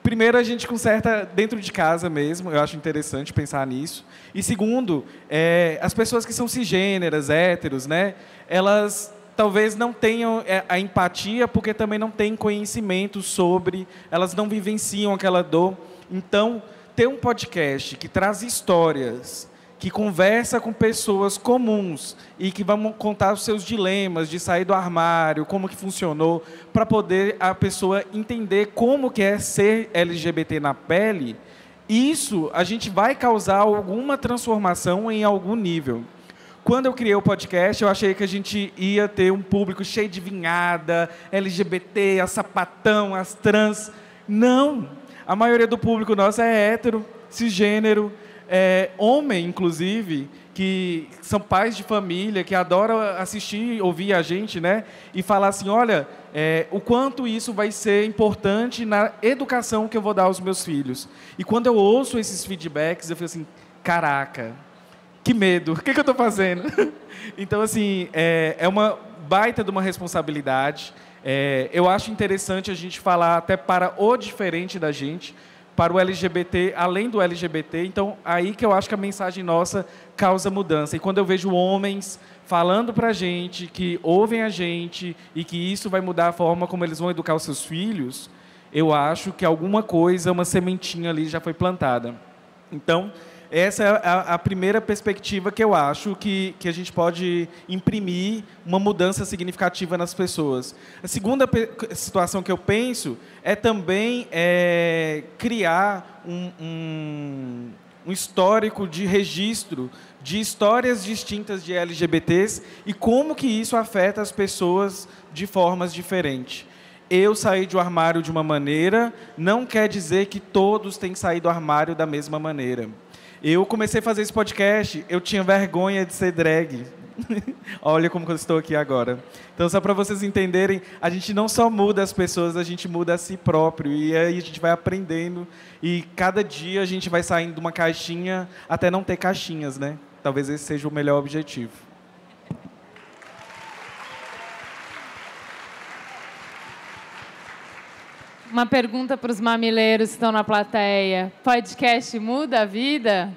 primeiro 0.04 0.38
a 0.38 0.44
gente 0.44 0.68
conserta 0.68 1.28
dentro 1.36 1.60
de 1.60 1.72
casa 1.72 2.10
mesmo, 2.10 2.52
eu 2.52 2.62
acho 2.62 2.78
interessante 2.78 3.34
pensar 3.34 3.66
nisso. 3.66 4.06
E 4.34 4.44
segundo, 4.44 5.04
é, 5.30 5.80
as 5.82 5.94
pessoas 5.94 6.26
que 6.26 6.34
são 6.34 6.48
cisgêneras, 6.48 7.30
héteros, 7.30 7.88
né, 7.88 8.16
elas 8.48 9.14
talvez 9.36 9.76
não 9.76 9.92
tenham 9.92 10.44
é, 10.48 10.64
a 10.70 10.80
empatia 10.80 11.48
porque 11.48 11.74
também 11.74 12.00
não 12.00 12.10
têm 12.10 12.36
conhecimento 12.36 13.22
sobre, 13.22 13.88
elas 14.10 14.34
não 14.34 14.48
vivenciam 14.48 15.14
aquela 15.14 15.42
dor. 15.42 15.76
Então, 16.10 16.62
ter 16.96 17.08
um 17.08 17.18
podcast 17.18 17.98
que 17.98 18.08
traz 18.08 18.42
histórias 18.42 19.50
que 19.78 19.90
conversa 19.90 20.60
com 20.60 20.72
pessoas 20.72 21.38
comuns 21.38 22.16
e 22.40 22.52
que 22.52 22.64
vão 22.64 22.92
contar 22.94 23.34
os 23.34 23.44
seus 23.44 23.64
dilemas 23.64 24.30
de 24.30 24.40
sair 24.40 24.64
do 24.64 24.74
armário, 24.74 25.46
como 25.46 25.68
que 25.68 25.76
funcionou, 25.76 26.44
para 26.72 26.86
poder 26.86 27.36
a 27.40 27.54
pessoa 27.54 28.04
entender 28.14 28.68
como 28.68 29.12
que 29.12 29.22
é 29.22 29.38
ser 29.38 29.90
LGBT 29.94 30.60
na 30.60 30.74
pele, 30.74 31.36
isso 31.88 32.50
a 32.54 32.64
gente 32.64 32.90
vai 32.90 33.14
causar 33.14 33.58
alguma 33.58 34.18
transformação 34.18 35.12
em 35.12 35.24
algum 35.24 35.56
nível. 35.56 36.04
Quando 36.64 36.88
eu 36.88 36.94
criei 36.94 37.14
o 37.14 37.22
podcast, 37.22 37.84
eu 37.84 37.90
achei 37.90 38.16
que 38.16 38.24
a 38.24 38.28
gente 38.28 38.74
ia 38.76 39.08
ter 39.08 39.32
um 39.32 39.42
público 39.42 39.84
cheio 39.84 40.10
de 40.10 40.20
vinhada, 40.20 41.08
LGBT, 41.32 42.22
a 42.22 42.28
sapatão, 42.28 43.14
as 43.14 43.36
trans. 43.36 43.92
Não! 44.28 44.90
A 45.28 45.36
maioria 45.36 45.68
do 45.68 45.78
público 45.78 46.16
nosso 46.16 46.42
é 46.42 46.72
hétero, 46.72 47.06
cisgênero, 47.30 48.12
é, 48.50 48.92
homem, 48.98 49.46
inclusive, 49.46 50.30
que 50.54 51.08
são 51.22 51.40
pais 51.40 51.76
de 51.76 51.84
família, 51.84 52.44
que 52.44 52.56
adoram 52.56 53.00
assistir, 53.00 53.82
ouvir 53.82 54.14
a 54.14 54.22
gente, 54.22 54.62
né? 54.62 54.86
E 55.14 55.22
falar 55.22 55.50
assim, 55.50 55.68
olha, 55.68 56.08
é, 56.34 56.68
o 56.72 56.80
quanto 56.80 57.28
isso 57.28 57.54
vai 57.54 57.72
ser 57.72 58.06
importante 58.06 58.86
na 58.86 59.12
educação 59.22 59.88
que 59.88 59.98
eu 59.98 60.02
vou 60.02 60.14
dar 60.14 60.24
aos 60.24 60.40
meus 60.40 60.64
filhos. 60.64 61.10
E 61.38 61.44
quando 61.44 61.68
eu 61.68 61.76
ouço 61.76 62.18
esses 62.18 62.46
feedbacks, 62.46 63.10
eu 63.10 63.16
fico 63.16 63.26
assim, 63.26 63.46
caraca, 63.84 64.54
que 65.24 65.34
medo, 65.34 65.74
o 65.74 65.76
que, 65.76 65.92
que 65.92 66.00
eu 66.00 66.02
estou 66.02 66.16
fazendo? 66.16 66.64
então, 67.38 67.62
assim, 67.62 68.08
é, 68.14 68.56
é 68.60 68.68
uma 68.68 68.98
baita 69.28 69.64
de 69.64 69.70
uma 69.72 69.82
responsabilidade. 69.82 70.94
É, 71.24 71.70
eu 71.74 71.90
acho 71.90 72.12
interessante 72.12 72.70
a 72.70 72.76
gente 72.76 73.00
falar 73.00 73.38
até 73.38 73.58
para 73.58 73.96
o 73.98 74.16
diferente 74.16 74.78
da 74.78 74.92
gente, 74.92 75.36
para 75.76 75.94
o 75.94 76.00
LGBT, 76.00 76.74
além 76.76 77.10
do 77.10 77.22
LGBT. 77.22 77.86
Então, 77.86 78.18
aí 78.24 78.56
que 78.56 78.66
eu 78.66 78.72
acho 78.72 78.88
que 78.88 78.96
a 78.96 78.98
mensagem 78.98 79.44
nossa 79.44 79.86
causa 80.16 80.50
mudança. 80.50 80.96
E 80.96 81.00
quando 81.00 81.18
eu 81.18 81.26
vejo 81.26 81.52
homens 81.52 82.20
falando 82.46 82.94
para 82.94 83.10
a 83.10 83.14
gente 83.14 83.68
que 83.68 84.00
ouvem 84.02 84.42
a 84.42 84.50
gente 84.50 85.16
e 85.36 85.44
que 85.44 85.58
isso 85.58 85.90
vai 85.90 86.00
mudar 86.00 86.30
a 86.30 86.32
forma 86.32 86.68
como 86.68 86.86
eles 86.86 87.00
vão 87.00 87.12
educar 87.12 87.36
os 87.36 87.44
seus 87.44 87.64
filhos, 87.64 88.30
eu 88.72 88.94
acho 88.94 89.32
que 89.34 89.46
alguma 89.46 89.84
coisa, 89.84 90.32
uma 90.32 90.46
sementinha 90.46 91.10
ali 91.10 91.28
já 91.28 91.40
foi 91.40 91.54
plantada. 91.54 92.16
Então, 92.72 93.12
essa 93.52 93.84
é 93.84 93.88
a, 93.88 94.20
a, 94.34 94.40
primeira 94.40 94.82
perspectiva 94.82 95.52
que 95.52 95.64
eu 95.64 95.74
acho 95.74 96.16
que, 96.16 96.56
que 96.60 96.68
a 96.68 96.72
gente 96.72 96.92
pode 96.92 97.48
imprimir 97.70 98.44
uma 98.66 98.80
mudança 98.80 99.26
significativa 99.26 99.98
nas 99.98 100.14
pessoas. 100.14 100.76
A 101.04 101.08
segunda 101.08 101.48
situação 101.94 102.42
que 102.42 102.52
eu 102.52 102.58
penso 102.58 103.18
é 103.44 103.56
também 103.56 104.28
é, 104.32 105.24
criar 105.38 106.24
um, 106.28 106.52
um, 106.60 107.70
um 108.08 108.12
histórico 108.12 108.88
de 108.88 109.06
registro 109.06 109.90
de 110.22 110.40
histórias 110.40 111.04
distintas 111.04 111.64
de 111.64 111.74
LGBTs 111.74 112.64
e 112.86 112.94
como 112.94 113.36
que 113.36 113.46
isso 113.46 113.78
afeta 113.78 114.22
as 114.22 114.32
pessoas 114.32 115.08
de 115.32 115.46
formas 115.46 115.94
diferentes. 115.94 116.66
Eu 117.08 117.36
saí 117.36 117.68
do 117.68 117.80
armário 117.80 118.24
de 118.24 118.32
uma 118.32 118.42
maneira, 118.42 119.14
não 119.38 119.68
quer 119.68 119.88
dizer 119.88 120.26
que 120.26 120.40
todos 120.40 120.98
têm 120.98 121.14
sair 121.14 121.40
do 121.40 121.48
armário 121.48 121.94
da 121.94 122.08
mesma 122.08 122.40
maneira. 122.40 122.90
Eu 123.48 123.64
comecei 123.64 124.00
a 124.00 124.02
fazer 124.02 124.24
esse 124.24 124.34
podcast, 124.34 125.06
eu 125.08 125.22
tinha 125.22 125.44
vergonha 125.44 126.04
de 126.04 126.12
ser 126.16 126.32
drag. 126.32 126.84
Olha 127.80 128.10
como 128.10 128.28
eu 128.28 128.36
estou 128.36 128.58
aqui 128.58 128.76
agora. 128.76 129.20
Então, 129.54 129.70
só 129.70 129.80
para 129.80 129.94
vocês 129.94 130.24
entenderem, 130.24 130.82
a 131.00 131.12
gente 131.12 131.32
não 131.32 131.48
só 131.48 131.70
muda 131.70 132.02
as 132.02 132.12
pessoas, 132.12 132.58
a 132.58 132.64
gente 132.64 132.88
muda 132.88 133.14
a 133.14 133.20
si 133.20 133.38
próprio. 133.38 133.92
E 133.92 134.18
aí 134.18 134.36
a 134.36 134.42
gente 134.42 134.60
vai 134.60 134.72
aprendendo. 134.72 135.48
E 135.80 136.04
cada 136.16 136.44
dia 136.44 136.82
a 136.82 136.86
gente 136.86 137.08
vai 137.08 137.22
saindo 137.22 137.54
de 137.54 137.60
uma 137.60 137.72
caixinha 137.72 138.50
até 138.68 138.90
não 138.90 139.04
ter 139.04 139.16
caixinhas, 139.16 139.78
né? 139.78 139.96
Talvez 140.24 140.50
esse 140.50 140.64
seja 140.64 140.88
o 140.88 140.92
melhor 140.92 141.20
objetivo. 141.20 141.85
Uma 148.56 148.66
pergunta 148.66 149.18
para 149.18 149.34
os 149.34 149.42
mamileiros 149.42 150.12
que 150.12 150.16
estão 150.16 150.32
na 150.32 150.42
plateia: 150.42 151.30
podcast 151.44 152.18
muda 152.18 152.62
a 152.62 152.66
vida? 152.66 153.30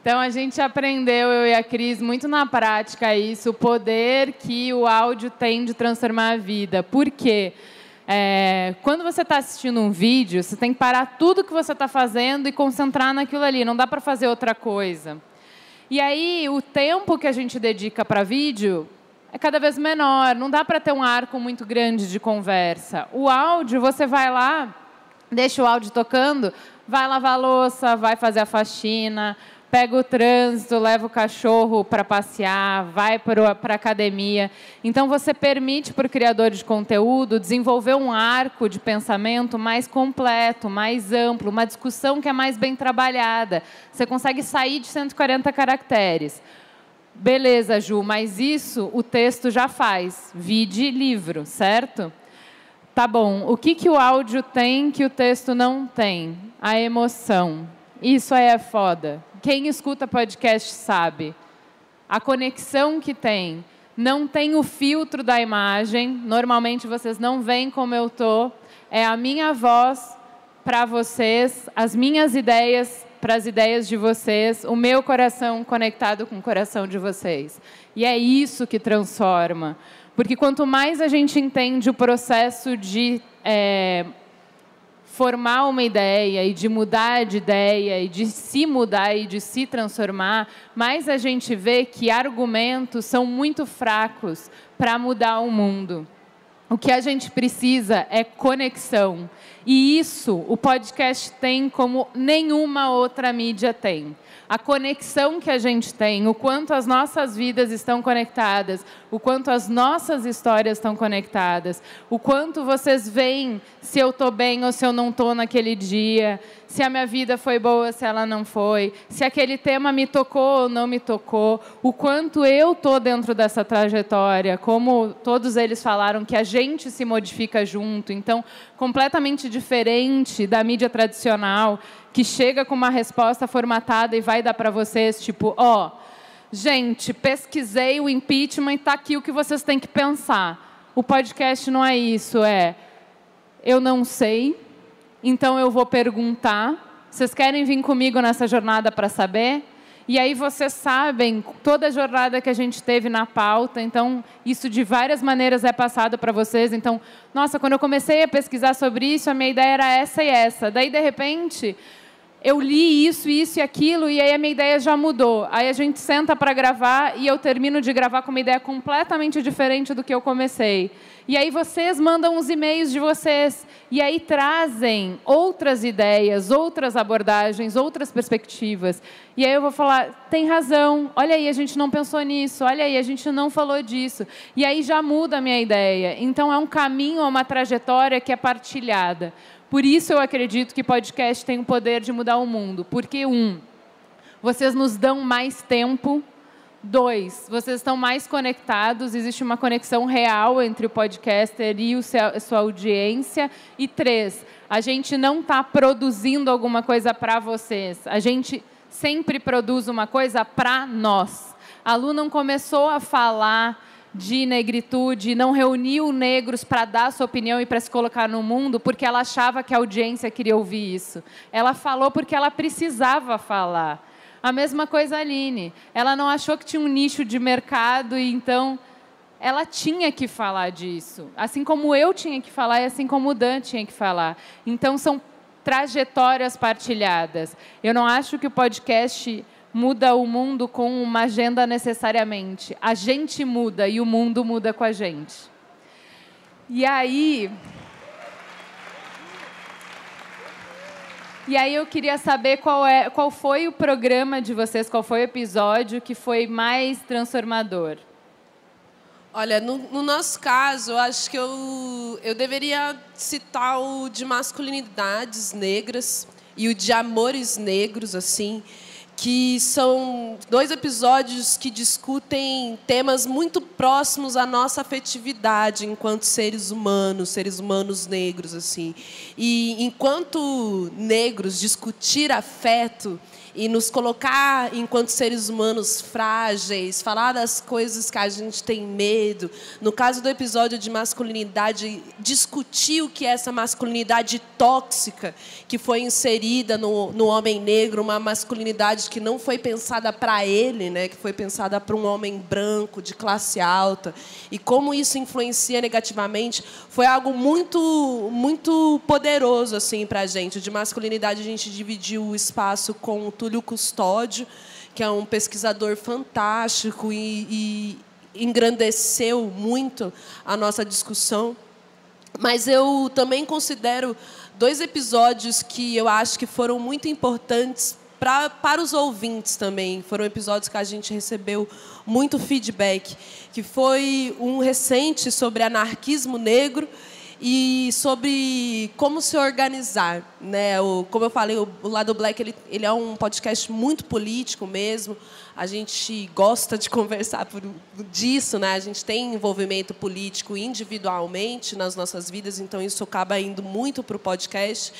Então 0.00 0.20
a 0.20 0.28
gente 0.28 0.60
aprendeu, 0.60 1.30
eu 1.30 1.48
e 1.48 1.52
a 1.52 1.64
Cris, 1.64 2.00
muito 2.00 2.28
na 2.28 2.46
prática 2.46 3.12
isso, 3.16 3.50
o 3.50 3.54
poder 3.54 4.34
que 4.34 4.72
o 4.72 4.86
áudio 4.86 5.30
tem 5.30 5.64
de 5.64 5.74
transformar 5.74 6.34
a 6.34 6.36
vida. 6.36 6.80
Por 6.80 7.10
quê? 7.10 7.54
É, 8.06 8.76
quando 8.84 9.02
você 9.02 9.22
está 9.22 9.38
assistindo 9.38 9.80
um 9.80 9.90
vídeo, 9.90 10.40
você 10.40 10.54
tem 10.54 10.72
que 10.72 10.78
parar 10.78 11.16
tudo 11.18 11.42
que 11.42 11.52
você 11.52 11.72
está 11.72 11.88
fazendo 11.88 12.46
e 12.48 12.52
concentrar 12.52 13.12
naquilo 13.12 13.42
ali. 13.42 13.64
Não 13.64 13.74
dá 13.74 13.84
para 13.84 14.00
fazer 14.00 14.28
outra 14.28 14.54
coisa. 14.54 15.20
E 15.90 16.00
aí, 16.00 16.48
o 16.48 16.62
tempo 16.62 17.18
que 17.18 17.26
a 17.26 17.32
gente 17.32 17.58
dedica 17.58 18.04
para 18.04 18.22
vídeo 18.22 18.88
é 19.32 19.38
cada 19.38 19.58
vez 19.60 19.78
menor. 19.78 20.34
Não 20.34 20.50
dá 20.50 20.64
para 20.64 20.80
ter 20.80 20.92
um 20.92 21.02
arco 21.02 21.38
muito 21.38 21.64
grande 21.64 22.10
de 22.10 22.18
conversa. 22.18 23.08
O 23.12 23.28
áudio, 23.28 23.80
você 23.80 24.06
vai 24.06 24.30
lá, 24.30 24.74
deixa 25.30 25.62
o 25.62 25.66
áudio 25.66 25.90
tocando, 25.90 26.52
vai 26.86 27.06
lavar 27.06 27.34
a 27.34 27.36
louça, 27.36 27.96
vai 27.96 28.16
fazer 28.16 28.40
a 28.40 28.46
faxina, 28.46 29.36
pega 29.70 29.96
o 29.96 30.02
trânsito, 30.02 30.76
leva 30.80 31.06
o 31.06 31.10
cachorro 31.10 31.84
para 31.84 32.02
passear, 32.02 32.86
vai 32.86 33.20
para 33.20 33.50
a 33.50 33.74
academia. 33.74 34.50
Então, 34.82 35.08
você 35.08 35.32
permite 35.32 35.92
para 35.92 36.08
o 36.08 36.10
criador 36.10 36.50
de 36.50 36.64
conteúdo 36.64 37.38
desenvolver 37.38 37.94
um 37.94 38.10
arco 38.12 38.68
de 38.68 38.80
pensamento 38.80 39.56
mais 39.56 39.86
completo, 39.86 40.68
mais 40.68 41.12
amplo, 41.12 41.50
uma 41.50 41.64
discussão 41.64 42.20
que 42.20 42.28
é 42.28 42.32
mais 42.32 42.58
bem 42.58 42.74
trabalhada. 42.74 43.62
Você 43.92 44.04
consegue 44.04 44.42
sair 44.42 44.80
de 44.80 44.88
140 44.88 45.52
caracteres. 45.52 46.42
Beleza, 47.14 47.80
Ju, 47.80 48.02
mas 48.02 48.38
isso 48.38 48.90
o 48.92 49.02
texto 49.02 49.50
já 49.50 49.68
faz. 49.68 50.30
Vide 50.34 50.90
livro, 50.90 51.44
certo? 51.44 52.12
Tá 52.94 53.06
bom. 53.06 53.46
O 53.46 53.56
que, 53.56 53.74
que 53.74 53.88
o 53.88 53.96
áudio 53.96 54.42
tem 54.42 54.90
que 54.90 55.04
o 55.04 55.10
texto 55.10 55.54
não 55.54 55.86
tem? 55.86 56.36
A 56.60 56.78
emoção. 56.78 57.68
Isso 58.02 58.34
aí 58.34 58.46
é 58.46 58.58
foda. 58.58 59.22
Quem 59.42 59.68
escuta 59.68 60.06
podcast 60.06 60.72
sabe. 60.72 61.34
A 62.08 62.20
conexão 62.20 63.00
que 63.00 63.14
tem. 63.14 63.64
Não 63.96 64.26
tem 64.26 64.54
o 64.54 64.62
filtro 64.62 65.22
da 65.22 65.40
imagem. 65.40 66.08
Normalmente 66.08 66.86
vocês 66.86 67.18
não 67.18 67.42
veem 67.42 67.70
como 67.70 67.94
eu 67.94 68.08
tô. 68.08 68.50
É 68.90 69.04
a 69.04 69.16
minha 69.16 69.52
voz 69.52 70.16
para 70.64 70.84
vocês, 70.84 71.68
as 71.74 71.96
minhas 71.96 72.34
ideias 72.34 73.06
para 73.20 73.34
as 73.34 73.46
ideias 73.46 73.86
de 73.86 73.96
vocês, 73.96 74.64
o 74.64 74.74
meu 74.74 75.02
coração 75.02 75.62
conectado 75.62 76.26
com 76.26 76.38
o 76.38 76.42
coração 76.42 76.86
de 76.86 76.98
vocês. 76.98 77.60
E 77.94 78.04
é 78.04 78.16
isso 78.16 78.66
que 78.66 78.78
transforma. 78.78 79.76
Porque 80.16 80.36
quanto 80.36 80.66
mais 80.66 81.00
a 81.00 81.08
gente 81.08 81.38
entende 81.38 81.90
o 81.90 81.94
processo 81.94 82.76
de 82.76 83.20
é, 83.44 84.06
formar 85.04 85.66
uma 85.66 85.82
ideia 85.82 86.44
e 86.44 86.54
de 86.54 86.68
mudar 86.68 87.24
de 87.24 87.36
ideia 87.36 88.02
e 88.02 88.08
de 88.08 88.26
se 88.26 88.64
mudar 88.64 89.14
e 89.14 89.26
de 89.26 89.40
se 89.40 89.66
transformar, 89.66 90.48
mais 90.74 91.08
a 91.08 91.16
gente 91.16 91.54
vê 91.54 91.84
que 91.84 92.10
argumentos 92.10 93.04
são 93.04 93.26
muito 93.26 93.66
fracos 93.66 94.50
para 94.78 94.98
mudar 94.98 95.40
o 95.40 95.50
mundo. 95.50 96.06
O 96.70 96.78
que 96.78 96.92
a 96.92 97.00
gente 97.00 97.30
precisa 97.30 98.06
é 98.10 98.22
conexão. 98.22 99.28
E 99.66 99.98
isso 99.98 100.44
o 100.48 100.56
podcast 100.56 101.32
tem 101.32 101.68
como 101.68 102.08
nenhuma 102.14 102.90
outra 102.90 103.32
mídia 103.32 103.74
tem. 103.74 104.16
A 104.48 104.58
conexão 104.58 105.38
que 105.40 105.50
a 105.50 105.58
gente 105.58 105.94
tem, 105.94 106.26
o 106.26 106.34
quanto 106.34 106.74
as 106.74 106.86
nossas 106.86 107.36
vidas 107.36 107.70
estão 107.70 108.02
conectadas, 108.02 108.84
o 109.10 109.20
quanto 109.20 109.50
as 109.50 109.68
nossas 109.68 110.24
histórias 110.24 110.78
estão 110.78 110.96
conectadas, 110.96 111.80
o 112.08 112.18
quanto 112.18 112.64
vocês 112.64 113.08
veem 113.08 113.60
se 113.80 114.00
eu 114.00 114.10
estou 114.10 114.30
bem 114.30 114.64
ou 114.64 114.72
se 114.72 114.84
eu 114.84 114.92
não 114.92 115.10
estou 115.10 115.34
naquele 115.34 115.76
dia, 115.76 116.40
se 116.70 116.84
a 116.84 116.88
minha 116.88 117.04
vida 117.04 117.36
foi 117.36 117.58
boa, 117.58 117.90
se 117.90 118.04
ela 118.04 118.24
não 118.24 118.44
foi, 118.44 118.92
se 119.08 119.24
aquele 119.24 119.58
tema 119.58 119.90
me 119.90 120.06
tocou 120.06 120.62
ou 120.62 120.68
não 120.68 120.86
me 120.86 121.00
tocou, 121.00 121.60
o 121.82 121.92
quanto 121.92 122.44
eu 122.44 122.70
estou 122.70 123.00
dentro 123.00 123.34
dessa 123.34 123.64
trajetória, 123.64 124.56
como 124.56 125.12
todos 125.24 125.56
eles 125.56 125.82
falaram 125.82 126.24
que 126.24 126.36
a 126.36 126.44
gente 126.44 126.88
se 126.88 127.04
modifica 127.04 127.66
junto, 127.66 128.12
então 128.12 128.44
completamente 128.76 129.48
diferente 129.48 130.46
da 130.46 130.62
mídia 130.62 130.88
tradicional 130.88 131.80
que 132.12 132.22
chega 132.22 132.64
com 132.64 132.76
uma 132.76 132.88
resposta 132.88 133.48
formatada 133.48 134.16
e 134.16 134.20
vai 134.20 134.40
dar 134.40 134.54
para 134.54 134.70
vocês, 134.70 135.20
tipo, 135.20 135.52
ó, 135.56 135.88
oh, 135.88 135.98
gente, 136.52 137.12
pesquisei 137.12 138.00
o 138.00 138.08
impeachment 138.08 138.74
e 138.74 138.76
está 138.76 138.92
aqui 138.92 139.16
o 139.16 139.22
que 139.22 139.32
vocês 139.32 139.64
têm 139.64 139.80
que 139.80 139.88
pensar. 139.88 140.86
O 140.94 141.02
podcast 141.02 141.68
não 141.68 141.84
é 141.84 141.96
isso, 141.98 142.44
é 142.44 142.76
eu 143.60 143.80
não 143.80 144.04
sei, 144.04 144.56
então 145.22 145.58
eu 145.58 145.70
vou 145.70 145.84
perguntar. 145.84 147.08
Vocês 147.10 147.34
querem 147.34 147.64
vir 147.64 147.82
comigo 147.82 148.20
nessa 148.20 148.46
jornada 148.46 148.90
para 148.92 149.08
saber? 149.08 149.64
E 150.08 150.18
aí 150.18 150.34
vocês 150.34 150.72
sabem 150.72 151.44
toda 151.62 151.86
a 151.86 151.90
jornada 151.90 152.40
que 152.40 152.50
a 152.50 152.52
gente 152.52 152.82
teve 152.82 153.08
na 153.08 153.26
pauta, 153.26 153.80
então 153.80 154.24
isso 154.44 154.68
de 154.68 154.82
várias 154.82 155.22
maneiras 155.22 155.62
é 155.62 155.72
passado 155.72 156.18
para 156.18 156.32
vocês. 156.32 156.72
Então, 156.72 157.00
nossa, 157.32 157.60
quando 157.60 157.74
eu 157.74 157.78
comecei 157.78 158.22
a 158.22 158.26
pesquisar 158.26 158.74
sobre 158.74 159.06
isso, 159.06 159.30
a 159.30 159.34
minha 159.34 159.50
ideia 159.50 159.74
era 159.74 159.88
essa 159.88 160.22
e 160.24 160.28
essa. 160.28 160.68
Daí, 160.68 160.90
de 160.90 161.00
repente, 161.00 161.76
eu 162.42 162.60
li 162.60 163.06
isso, 163.06 163.28
isso 163.28 163.58
e 163.58 163.62
aquilo, 163.62 164.08
e 164.08 164.20
aí 164.20 164.32
a 164.32 164.38
minha 164.38 164.50
ideia 164.50 164.80
já 164.80 164.96
mudou. 164.96 165.46
Aí 165.50 165.68
a 165.68 165.72
gente 165.72 166.00
senta 166.00 166.34
para 166.34 166.52
gravar 166.54 167.16
e 167.16 167.26
eu 167.26 167.38
termino 167.38 167.80
de 167.80 167.92
gravar 167.92 168.22
com 168.22 168.30
uma 168.30 168.40
ideia 168.40 168.58
completamente 168.58 169.42
diferente 169.42 169.94
do 169.94 170.02
que 170.02 170.12
eu 170.12 170.20
comecei. 170.20 170.90
E 171.30 171.36
aí 171.36 171.48
vocês 171.48 172.00
mandam 172.00 172.36
os 172.36 172.50
e-mails 172.50 172.90
de 172.90 172.98
vocês 172.98 173.64
e 173.88 174.02
aí 174.02 174.18
trazem 174.18 175.16
outras 175.24 175.84
ideias, 175.84 176.50
outras 176.50 176.96
abordagens, 176.96 177.76
outras 177.76 178.10
perspectivas. 178.10 179.00
E 179.36 179.46
aí 179.46 179.52
eu 179.52 179.60
vou 179.60 179.70
falar, 179.70 180.26
tem 180.28 180.48
razão, 180.48 181.08
olha 181.14 181.36
aí, 181.36 181.48
a 181.48 181.52
gente 181.52 181.78
não 181.78 181.88
pensou 181.88 182.20
nisso, 182.22 182.64
olha 182.64 182.82
aí, 182.82 182.98
a 182.98 183.02
gente 183.02 183.30
não 183.30 183.48
falou 183.48 183.80
disso. 183.80 184.26
E 184.56 184.64
aí 184.64 184.82
já 184.82 185.00
muda 185.00 185.38
a 185.38 185.40
minha 185.40 185.60
ideia. 185.60 186.16
Então 186.18 186.52
é 186.52 186.58
um 186.58 186.66
caminho, 186.66 187.20
é 187.20 187.28
uma 187.28 187.44
trajetória 187.44 188.20
que 188.20 188.32
é 188.32 188.36
partilhada. 188.36 189.32
Por 189.70 189.84
isso 189.84 190.12
eu 190.12 190.18
acredito 190.18 190.74
que 190.74 190.82
podcast 190.82 191.46
tem 191.46 191.60
o 191.60 191.64
poder 191.64 192.00
de 192.00 192.10
mudar 192.10 192.38
o 192.38 192.44
mundo. 192.44 192.84
Porque, 192.84 193.24
um, 193.24 193.60
vocês 194.42 194.74
nos 194.74 194.96
dão 194.96 195.20
mais 195.20 195.62
tempo. 195.62 196.24
Dois, 196.82 197.46
vocês 197.46 197.76
estão 197.76 197.94
mais 197.94 198.26
conectados, 198.26 199.14
existe 199.14 199.44
uma 199.44 199.58
conexão 199.58 200.06
real 200.06 200.62
entre 200.62 200.86
o 200.86 200.90
podcaster 200.90 201.78
e 201.78 201.94
o 201.94 202.02
seu, 202.02 202.28
a 202.28 202.40
sua 202.40 202.60
audiência. 202.60 203.50
E 203.78 203.86
três, 203.86 204.46
a 204.68 204.80
gente 204.80 205.18
não 205.18 205.40
está 205.40 205.62
produzindo 205.62 206.50
alguma 206.50 206.82
coisa 206.82 207.12
para 207.12 207.38
vocês, 207.38 208.00
a 208.06 208.18
gente 208.18 208.64
sempre 208.88 209.38
produz 209.38 209.88
uma 209.88 210.06
coisa 210.06 210.42
para 210.42 210.86
nós. 210.86 211.54
A 211.84 211.96
Lu 211.96 212.14
não 212.14 212.30
começou 212.30 212.88
a 212.88 212.98
falar 212.98 213.84
de 214.14 214.46
negritude, 214.46 215.34
não 215.34 215.52
reuniu 215.52 216.10
negros 216.12 216.64
para 216.64 216.86
dar 216.86 217.12
sua 217.12 217.26
opinião 217.26 217.60
e 217.60 217.66
para 217.66 217.78
se 217.78 217.90
colocar 217.90 218.26
no 218.26 218.42
mundo 218.42 218.80
porque 218.80 219.04
ela 219.04 219.20
achava 219.20 219.62
que 219.62 219.74
a 219.74 219.76
audiência 219.76 220.30
queria 220.30 220.56
ouvir 220.56 220.94
isso. 220.94 221.22
Ela 221.52 221.74
falou 221.74 222.10
porque 222.10 222.34
ela 222.34 222.50
precisava 222.50 223.36
falar. 223.36 224.09
A 224.42 224.52
mesma 224.52 224.86
coisa 224.86 225.16
a 225.16 225.20
Aline. 225.20 225.72
Ela 225.94 226.16
não 226.16 226.28
achou 226.28 226.56
que 226.56 226.64
tinha 226.64 226.80
um 226.80 226.88
nicho 226.88 227.24
de 227.24 227.38
mercado 227.38 228.18
e 228.18 228.32
então 228.32 228.78
ela 229.38 229.64
tinha 229.64 230.12
que 230.12 230.28
falar 230.28 230.70
disso. 230.70 231.30
Assim 231.36 231.64
como 231.64 231.94
eu 231.94 232.12
tinha 232.12 232.40
que 232.40 232.50
falar 232.50 232.80
e 232.80 232.84
assim 232.84 233.06
como 233.06 233.30
o 233.30 233.34
Dan 233.34 233.60
tinha 233.60 233.84
que 233.84 233.92
falar. 233.92 234.36
Então 234.66 234.98
são 234.98 235.20
trajetórias 235.64 236.56
partilhadas. 236.56 237.56
Eu 237.82 237.94
não 237.94 238.06
acho 238.06 238.38
que 238.38 238.46
o 238.46 238.50
podcast 238.50 239.44
muda 239.72 240.14
o 240.14 240.26
mundo 240.26 240.66
com 240.66 241.02
uma 241.02 241.22
agenda 241.22 241.66
necessariamente. 241.66 242.76
A 242.80 242.94
gente 242.94 243.44
muda 243.44 243.88
e 243.88 244.00
o 244.00 244.06
mundo 244.06 244.44
muda 244.44 244.72
com 244.72 244.84
a 244.84 244.92
gente. 244.92 245.34
E 246.68 246.84
aí. 246.84 247.50
E 251.50 251.56
aí 251.56 251.74
eu 251.74 251.84
queria 251.84 252.16
saber 252.16 252.58
qual, 252.58 252.86
é, 252.86 253.10
qual 253.10 253.28
foi 253.28 253.66
o 253.66 253.72
programa 253.72 254.40
de 254.40 254.54
vocês, 254.54 254.88
qual 254.88 255.02
foi 255.02 255.22
o 255.22 255.24
episódio 255.24 256.00
que 256.00 256.14
foi 256.14 256.46
mais 256.46 257.00
transformador. 257.00 257.96
Olha, 259.34 259.58
no, 259.58 259.76
no, 259.76 260.00
nosso 260.00 260.38
caso, 260.38 260.92
eu 260.92 260.98
acho 260.98 261.28
que 261.28 261.36
eu, 261.36 262.20
eu 262.22 262.36
deveria 262.36 262.96
citar 263.14 263.80
o 263.80 264.08
de 264.08 264.24
masculinidades 264.24 265.52
negras 265.52 266.24
e 266.56 266.68
o 266.68 266.74
de 266.74 266.92
amores 266.92 267.56
negros, 267.56 268.14
assim, 268.14 268.62
que 269.20 269.60
são 269.60 270.38
dois 270.48 270.70
episódios 270.70 271.58
que 271.58 271.70
discutem 271.70 272.78
temas 272.86 273.26
muito 273.26 273.60
próximos 273.60 274.34
à 274.34 274.46
nossa 274.46 274.80
afetividade 274.80 275.84
enquanto 275.84 276.22
seres 276.22 276.70
humanos, 276.70 277.28
seres 277.28 277.58
humanos 277.58 278.06
negros 278.06 278.54
assim. 278.54 278.94
E 279.36 279.84
enquanto 279.84 280.90
negros 280.96 281.60
discutir 281.60 282.32
afeto 282.32 283.20
e 283.60 283.68
nos 283.68 283.90
colocar 283.90 284.74
enquanto 284.74 285.10
seres 285.10 285.50
humanos 285.50 286.00
frágeis, 286.00 287.02
falar 287.02 287.34
das 287.34 287.60
coisas 287.60 288.10
que 288.10 288.16
a 288.16 288.26
gente 288.26 288.64
tem 288.64 288.80
medo. 288.86 289.50
No 289.82 289.92
caso 289.92 290.22
do 290.22 290.30
episódio 290.30 290.78
de 290.78 290.88
masculinidade, 290.88 292.02
discutir 292.18 293.02
o 293.02 293.10
que 293.10 293.26
é 293.26 293.32
essa 293.32 293.52
masculinidade 293.52 294.40
tóxica 294.56 295.34
que 295.68 295.76
foi 295.76 296.00
inserida 296.00 296.78
no, 296.78 297.12
no 297.12 297.26
homem 297.26 297.60
negro, 297.60 298.00
uma 298.00 298.18
masculinidade 298.18 299.10
que 299.10 299.20
não 299.20 299.38
foi 299.38 299.58
pensada 299.58 300.10
para 300.10 300.46
ele, 300.46 300.88
né, 300.88 301.08
que 301.08 301.16
foi 301.16 301.34
pensada 301.34 301.78
para 301.78 301.94
um 301.94 302.06
homem 302.06 302.38
branco 302.38 303.02
de 303.02 303.12
classe 303.12 303.60
alta, 303.60 304.14
e 304.50 304.58
como 304.58 304.94
isso 304.94 305.18
influencia 305.18 305.82
negativamente, 305.82 306.64
foi 306.88 307.04
algo 307.04 307.34
muito 307.34 308.30
muito 308.32 308.98
poderoso 309.06 309.76
assim 309.76 310.06
para 310.06 310.20
a 310.20 310.26
gente. 310.26 310.62
De 310.62 310.70
masculinidade 310.70 311.42
a 311.42 311.44
gente 311.44 311.70
dividiu 311.70 312.24
o 312.24 312.34
espaço 312.34 312.94
com 312.94 313.28
o 313.28 313.30
Túlio 313.50 313.60
Custódio, 313.60 314.46
que 314.94 315.02
é 315.02 315.10
um 315.10 315.24
pesquisador 315.24 315.96
fantástico 315.96 317.12
e, 317.12 317.98
e 318.34 318.42
engrandeceu 318.44 319.46
muito 319.46 320.12
a 320.46 320.56
nossa 320.56 320.84
discussão. 320.84 321.56
Mas 322.38 322.68
eu 322.68 323.10
também 323.12 323.44
considero 323.44 324.16
dois 324.56 324.80
episódios 324.80 325.64
que 325.64 325.96
eu 325.96 326.06
acho 326.06 326.38
que 326.38 326.46
foram 326.46 326.78
muito 326.78 327.08
importantes 327.08 327.98
pra, 328.20 328.48
para 328.48 328.80
os 328.80 328.92
ouvintes 328.92 329.56
também. 329.56 330.00
Foram 330.00 330.24
episódios 330.24 330.68
que 330.68 330.76
a 330.76 330.84
gente 330.84 331.12
recebeu 331.12 331.68
muito 332.06 332.38
feedback, 332.38 333.16
que 333.52 333.64
foi 333.64 334.36
um 334.38 334.58
recente 334.58 335.32
sobre 335.32 335.64
anarquismo 335.64 336.38
negro 336.38 336.88
e 337.40 337.90
sobre 337.92 338.90
como 338.98 339.22
se 339.22 339.34
organizar, 339.36 340.22
né? 340.38 340.78
O, 340.80 341.06
como 341.10 341.24
eu 341.24 341.30
falei, 341.30 341.56
o, 341.56 341.66
o 341.82 341.88
lado 341.88 342.12
Black 342.12 342.42
ele, 342.42 342.54
ele 342.68 342.84
é 342.84 342.92
um 342.92 343.16
podcast 343.16 343.72
muito 343.72 344.04
político 344.04 344.66
mesmo. 344.66 345.16
A 345.56 345.66
gente 345.66 346.30
gosta 346.34 346.76
de 346.76 346.88
conversar 346.90 347.46
por 347.46 347.62
disso, 348.10 348.58
né? 348.58 348.74
A 348.74 348.78
gente 348.78 349.02
tem 349.02 349.34
envolvimento 349.34 349.94
político 349.94 350.54
individualmente 350.54 351.76
nas 351.76 351.96
nossas 351.96 352.30
vidas, 352.30 352.60
então 352.60 352.82
isso 352.82 353.02
acaba 353.02 353.40
indo 353.40 353.62
muito 353.62 354.02
para 354.02 354.16
o 354.16 354.20
podcast. 354.20 354.92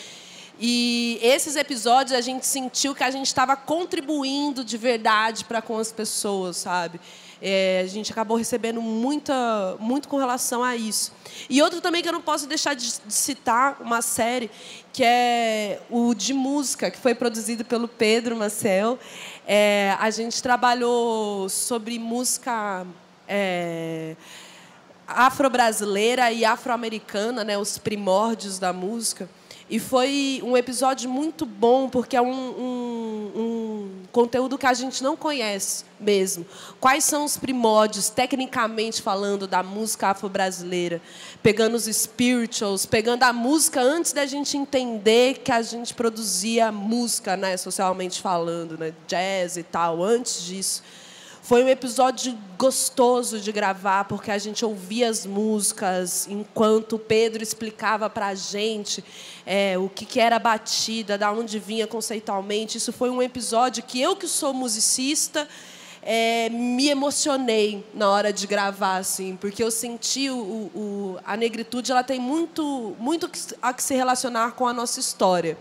E 0.59 1.19
esses 1.23 1.57
episódios 1.57 2.17
a 2.17 2.21
gente 2.23 2.47
sentiu 2.47 2.95
que 2.95 3.03
a 3.03 3.11
gente 3.11 3.27
estava 3.27 3.55
contribuindo 3.57 4.65
de 4.65 4.77
verdade 4.79 5.45
para 5.45 5.61
com 5.61 5.79
as 5.79 5.93
pessoas, 5.93 6.59
sabe? 6.59 7.01
É, 7.43 7.81
a 7.83 7.87
gente 7.87 8.13
acabou 8.13 8.37
recebendo 8.37 8.83
muita, 8.83 9.77
muito 9.79 10.09
com 10.09 10.19
relação 10.19 10.63
a 10.63 10.77
isso. 10.77 11.13
E 11.49 11.63
outro 11.63 11.81
também 11.81 12.03
que 12.03 12.09
eu 12.09 12.13
não 12.13 12.21
posso 12.21 12.47
deixar 12.47 12.75
de, 12.75 12.93
citar, 13.09 13.79
uma 13.81 14.03
série, 14.03 14.51
que 14.93 15.03
é 15.03 15.81
o 15.89 16.15
de 16.15 16.35
música, 16.35 16.91
que 16.91 16.99
foi 16.99 17.15
produzido 17.15 17.65
pelo 17.65 17.89
Pedro 17.89 18.37
Marcel. 18.37 18.99
É, 19.47 19.97
a 19.99 20.11
gente 20.11 20.43
trabalhou 20.43 21.49
sobre 21.49 21.99
música 21.99 22.87
é, 23.27 24.17
afro-brasileira 25.07 26.31
e 26.31 26.45
afro-americana, 26.45 27.43
né, 27.43 27.57
os 27.57 27.79
primórdios 27.79 28.59
da 28.59 28.73
música. 28.73 29.29
E 29.71 29.79
foi 29.79 30.43
um 30.43 30.57
episódio 30.57 31.09
muito 31.09 31.47
bom, 31.47 31.89
porque 31.89 32.17
é 32.17 32.21
um, 32.21 32.29
um, 32.29 33.31
um, 33.37 33.91
conteúdo 34.11 34.59
que 34.59 34.67
a 34.67 34.75
gente 34.75 35.01
não 35.01 35.17
conhece 35.17 35.85
mesmo. 36.01 36.45
Quais 36.81 37.05
são 37.05 37.25
os 37.25 37.37
primórdios, 37.37 38.11
tecnicamente 38.11 39.01
falando, 39.01 39.47
da 39.47 39.63
música 39.63 40.09
afro-brasileira? 40.09 41.01
Pegando 41.41 41.77
os 41.77 41.85
spirituals, 41.85 42.85
pegando 42.85 43.23
a 43.23 43.33
música 43.33 43.81
antes 43.81 44.13
da 44.13 44.27
gente 44.27 44.57
entender 44.57 45.39
que 45.39 45.53
a 45.53 45.63
gente 45.63 45.95
produzia 45.95 46.73
música, 46.73 47.37
né, 47.37 47.57
socialmente 47.57 48.21
falando, 48.21 48.77
né, 48.77 48.93
jazz 49.07 49.57
e 49.57 49.63
tal, 49.63 50.03
antes 50.03 50.43
disso. 50.43 50.83
Foi 51.51 51.65
um 51.65 51.69
episódio 51.69 52.39
gostoso 52.57 53.41
de 53.41 53.51
gravar, 53.51 54.05
porque 54.05 54.31
a 54.31 54.39
gente 54.39 54.65
ouvia 54.65 55.11
as 55.11 55.27
músicas 55.27 56.29
enquanto 56.29 56.93
o 56.93 56.99
Pedro 57.01 57.43
explicava 57.43 58.09
para 58.09 58.29
a 58.29 58.37
gente 58.37 59.05
é, 59.45 59.77
o 59.77 59.89
que, 59.89 60.07
que 60.07 60.21
era 60.21 60.39
batida, 60.39 61.19
da 61.19 61.33
onde 61.33 61.59
vinha 61.59 61.89
conceitualmente. 61.89 62.79
Isso 62.79 62.93
foi 62.93 63.11
um 63.11 63.21
episódio 63.21 63.83
que 63.83 64.01
eu, 64.01 64.15
que 64.15 64.29
sou 64.29 64.55
musicista, 64.55 65.49
é, 66.03 66.49
me 66.51 66.89
emocionei 66.89 67.85
na 67.93 68.09
hora 68.09 68.33
de 68.33 68.47
gravar, 68.47 68.99
assim, 68.99 69.35
porque 69.35 69.61
eu 69.61 69.73
senti 69.73 70.31
o, 70.31 70.37
o, 70.37 71.19
a 71.25 71.37
negritude 71.37 71.91
ela 71.91 72.05
tem 72.05 72.21
muito, 72.21 72.95
muito 72.97 73.29
a 73.61 73.75
que 73.75 73.83
se 73.83 73.97
relacionar 73.97 74.53
com 74.53 74.69
a 74.69 74.73
nossa 74.73 75.01
história 75.01 75.59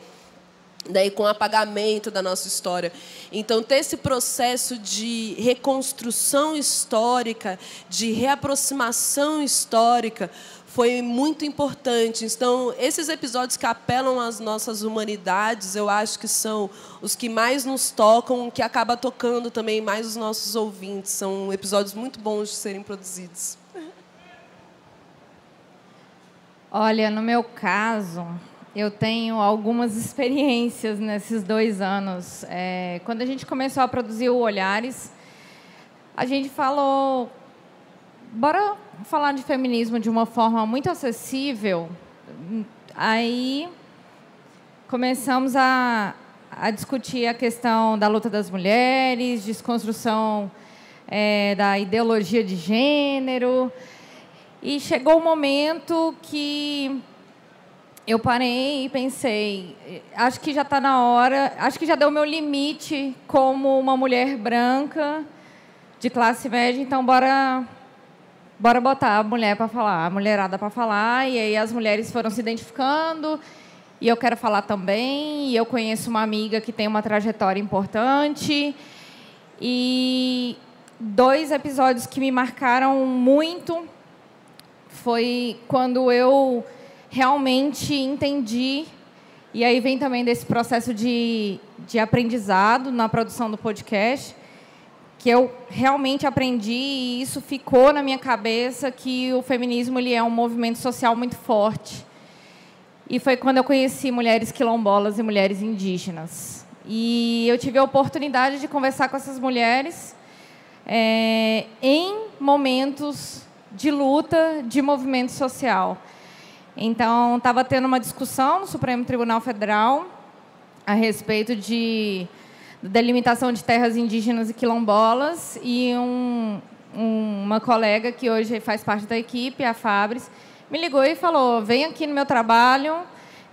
daí 0.87 1.11
com 1.11 1.23
o 1.23 1.27
apagamento 1.27 2.09
da 2.09 2.21
nossa 2.21 2.47
história. 2.47 2.91
Então, 3.31 3.61
ter 3.61 3.75
esse 3.75 3.97
processo 3.97 4.77
de 4.77 5.35
reconstrução 5.37 6.55
histórica, 6.55 7.59
de 7.89 8.11
reaproximação 8.11 9.41
histórica, 9.41 10.29
foi 10.65 11.01
muito 11.01 11.43
importante. 11.43 12.23
Então, 12.25 12.73
esses 12.77 13.09
episódios 13.09 13.57
que 13.57 13.65
apelam 13.65 14.19
às 14.19 14.39
nossas 14.39 14.83
humanidades, 14.83 15.75
eu 15.75 15.89
acho 15.89 16.19
que 16.19 16.27
são 16.27 16.69
os 17.01 17.15
que 17.15 17.27
mais 17.27 17.65
nos 17.65 17.91
tocam, 17.91 18.51
que 18.51 18.61
acaba 18.61 18.95
tocando 18.95 19.49
também 19.49 19.81
mais 19.81 20.05
os 20.05 20.15
nossos 20.15 20.55
ouvintes. 20.55 21.11
São 21.11 21.51
episódios 21.51 21.93
muito 21.93 22.19
bons 22.19 22.49
de 22.49 22.55
serem 22.55 22.83
produzidos. 22.83 23.57
Olha, 26.71 27.09
no 27.09 27.23
meu 27.23 27.43
caso, 27.43 28.23
eu 28.75 28.91
tenho 28.91 29.35
algumas 29.35 29.95
experiências 29.97 30.99
nesses 30.99 31.43
dois 31.43 31.81
anos. 31.81 32.45
É, 32.47 33.01
quando 33.05 33.21
a 33.21 33.25
gente 33.25 33.45
começou 33.45 33.83
a 33.83 33.87
produzir 33.87 34.29
o 34.29 34.37
Olhares, 34.37 35.11
a 36.15 36.25
gente 36.25 36.49
falou, 36.49 37.31
bora 38.31 38.75
falar 39.05 39.31
de 39.31 39.43
feminismo 39.43 39.99
de 39.99 40.09
uma 40.09 40.25
forma 40.25 40.65
muito 40.65 40.89
acessível. 40.89 41.89
Aí 42.95 43.69
começamos 44.87 45.55
a, 45.55 46.13
a 46.51 46.71
discutir 46.71 47.25
a 47.27 47.33
questão 47.33 47.97
da 47.97 48.07
luta 48.07 48.29
das 48.29 48.49
mulheres, 48.49 49.45
desconstrução 49.45 50.51
é, 51.07 51.55
da 51.55 51.79
ideologia 51.79 52.43
de 52.43 52.55
gênero. 52.55 53.71
E 54.61 54.79
chegou 54.79 55.15
o 55.15 55.17
um 55.19 55.23
momento 55.23 56.13
que 56.21 57.01
eu 58.09 58.17
parei 58.17 58.85
e 58.85 58.89
pensei, 58.89 59.75
acho 60.15 60.39
que 60.39 60.51
já 60.51 60.63
está 60.63 60.81
na 60.81 61.03
hora, 61.03 61.53
acho 61.59 61.77
que 61.77 61.85
já 61.85 61.93
deu 61.93 62.07
o 62.07 62.11
meu 62.11 62.25
limite 62.25 63.15
como 63.27 63.79
uma 63.79 63.95
mulher 63.95 64.35
branca 64.35 65.23
de 65.99 66.09
classe 66.09 66.49
média, 66.49 66.81
então 66.81 67.05
bora 67.05 67.63
bora 68.57 68.81
botar 68.81 69.19
a 69.19 69.23
mulher 69.23 69.55
para 69.55 69.67
falar, 69.67 70.07
a 70.07 70.09
mulherada 70.09 70.57
para 70.57 70.71
falar, 70.71 71.29
e 71.29 71.37
aí 71.37 71.55
as 71.55 71.71
mulheres 71.71 72.11
foram 72.11 72.31
se 72.31 72.41
identificando, 72.41 73.39
e 74.01 74.07
eu 74.07 74.17
quero 74.17 74.35
falar 74.35 74.63
também, 74.63 75.49
e 75.49 75.55
eu 75.55 75.63
conheço 75.63 76.09
uma 76.09 76.23
amiga 76.23 76.59
que 76.59 76.73
tem 76.73 76.87
uma 76.87 77.03
trajetória 77.03 77.61
importante, 77.61 78.75
e 79.61 80.57
dois 80.99 81.51
episódios 81.51 82.07
que 82.07 82.19
me 82.19 82.31
marcaram 82.31 83.05
muito 83.05 83.87
foi 84.87 85.59
quando 85.67 86.11
eu 86.11 86.65
realmente 87.09 87.93
entendi. 87.93 88.85
E 89.53 89.63
aí 89.63 89.79
vem 89.79 89.97
também 89.97 90.23
desse 90.23 90.45
processo 90.45 90.93
de, 90.93 91.59
de 91.87 91.97
aprendizado 91.97 92.91
na 92.91 93.09
produção 93.09 93.49
do 93.49 93.57
podcast, 93.57 94.35
que 95.17 95.29
eu 95.29 95.51
realmente 95.69 96.27
aprendi 96.27 96.71
e 96.71 97.21
isso 97.21 97.41
ficou 97.41 97.91
na 97.91 98.03
minha 98.03 98.19
cabeça 98.19 98.91
que 98.91 99.33
o 99.33 99.41
feminismo 99.41 99.97
ele 99.99 100.13
é 100.13 100.21
um 100.21 100.29
movimento 100.29 100.77
social 100.77 101.15
muito 101.15 101.35
forte. 101.35 102.05
E 103.09 103.19
foi 103.19 103.35
quando 103.35 103.57
eu 103.57 103.63
conheci 103.63 104.11
mulheres 104.11 104.51
quilombolas 104.51 105.17
e 105.17 105.23
mulheres 105.23 105.63
indígenas. 105.63 106.63
E 106.85 107.47
eu 107.49 107.57
tive 107.57 107.79
a 107.79 107.83
oportunidade 107.83 108.59
de 108.59 108.67
conversar 108.67 109.09
com 109.09 109.17
essas 109.17 109.39
mulheres 109.39 110.15
é, 110.85 111.65
em 111.81 112.27
momentos 112.39 113.43
de 113.71 113.89
luta 113.89 114.63
de 114.65 114.81
movimento 114.81 115.31
social. 115.31 115.97
Então, 116.81 117.35
estava 117.35 117.65
tendo 117.65 117.83
uma 117.83 117.99
discussão 117.99 118.61
no 118.61 118.65
Supremo 118.65 119.03
Tribunal 119.03 119.41
Federal 119.41 120.05
a 120.87 120.93
respeito 120.93 121.53
de 121.53 122.25
delimitação 122.81 123.51
de 123.51 123.61
terras 123.61 123.97
indígenas 123.97 124.49
e 124.49 124.53
quilombolas 124.53 125.59
e 125.61 125.91
um, 125.95 126.61
um, 126.95 127.43
uma 127.43 127.59
colega 127.59 128.13
que 128.13 128.29
hoje 128.29 128.61
faz 128.61 128.81
parte 128.81 129.05
da 129.05 129.17
equipe, 129.17 129.61
a 129.61 129.73
Fabris, 129.73 130.31
me 130.71 130.79
ligou 130.79 131.03
e 131.03 131.17
falou: 131.17 131.61
"Vem 131.61 131.83
aqui 131.83 132.07
no 132.07 132.13
meu 132.13 132.25
trabalho, 132.25 133.01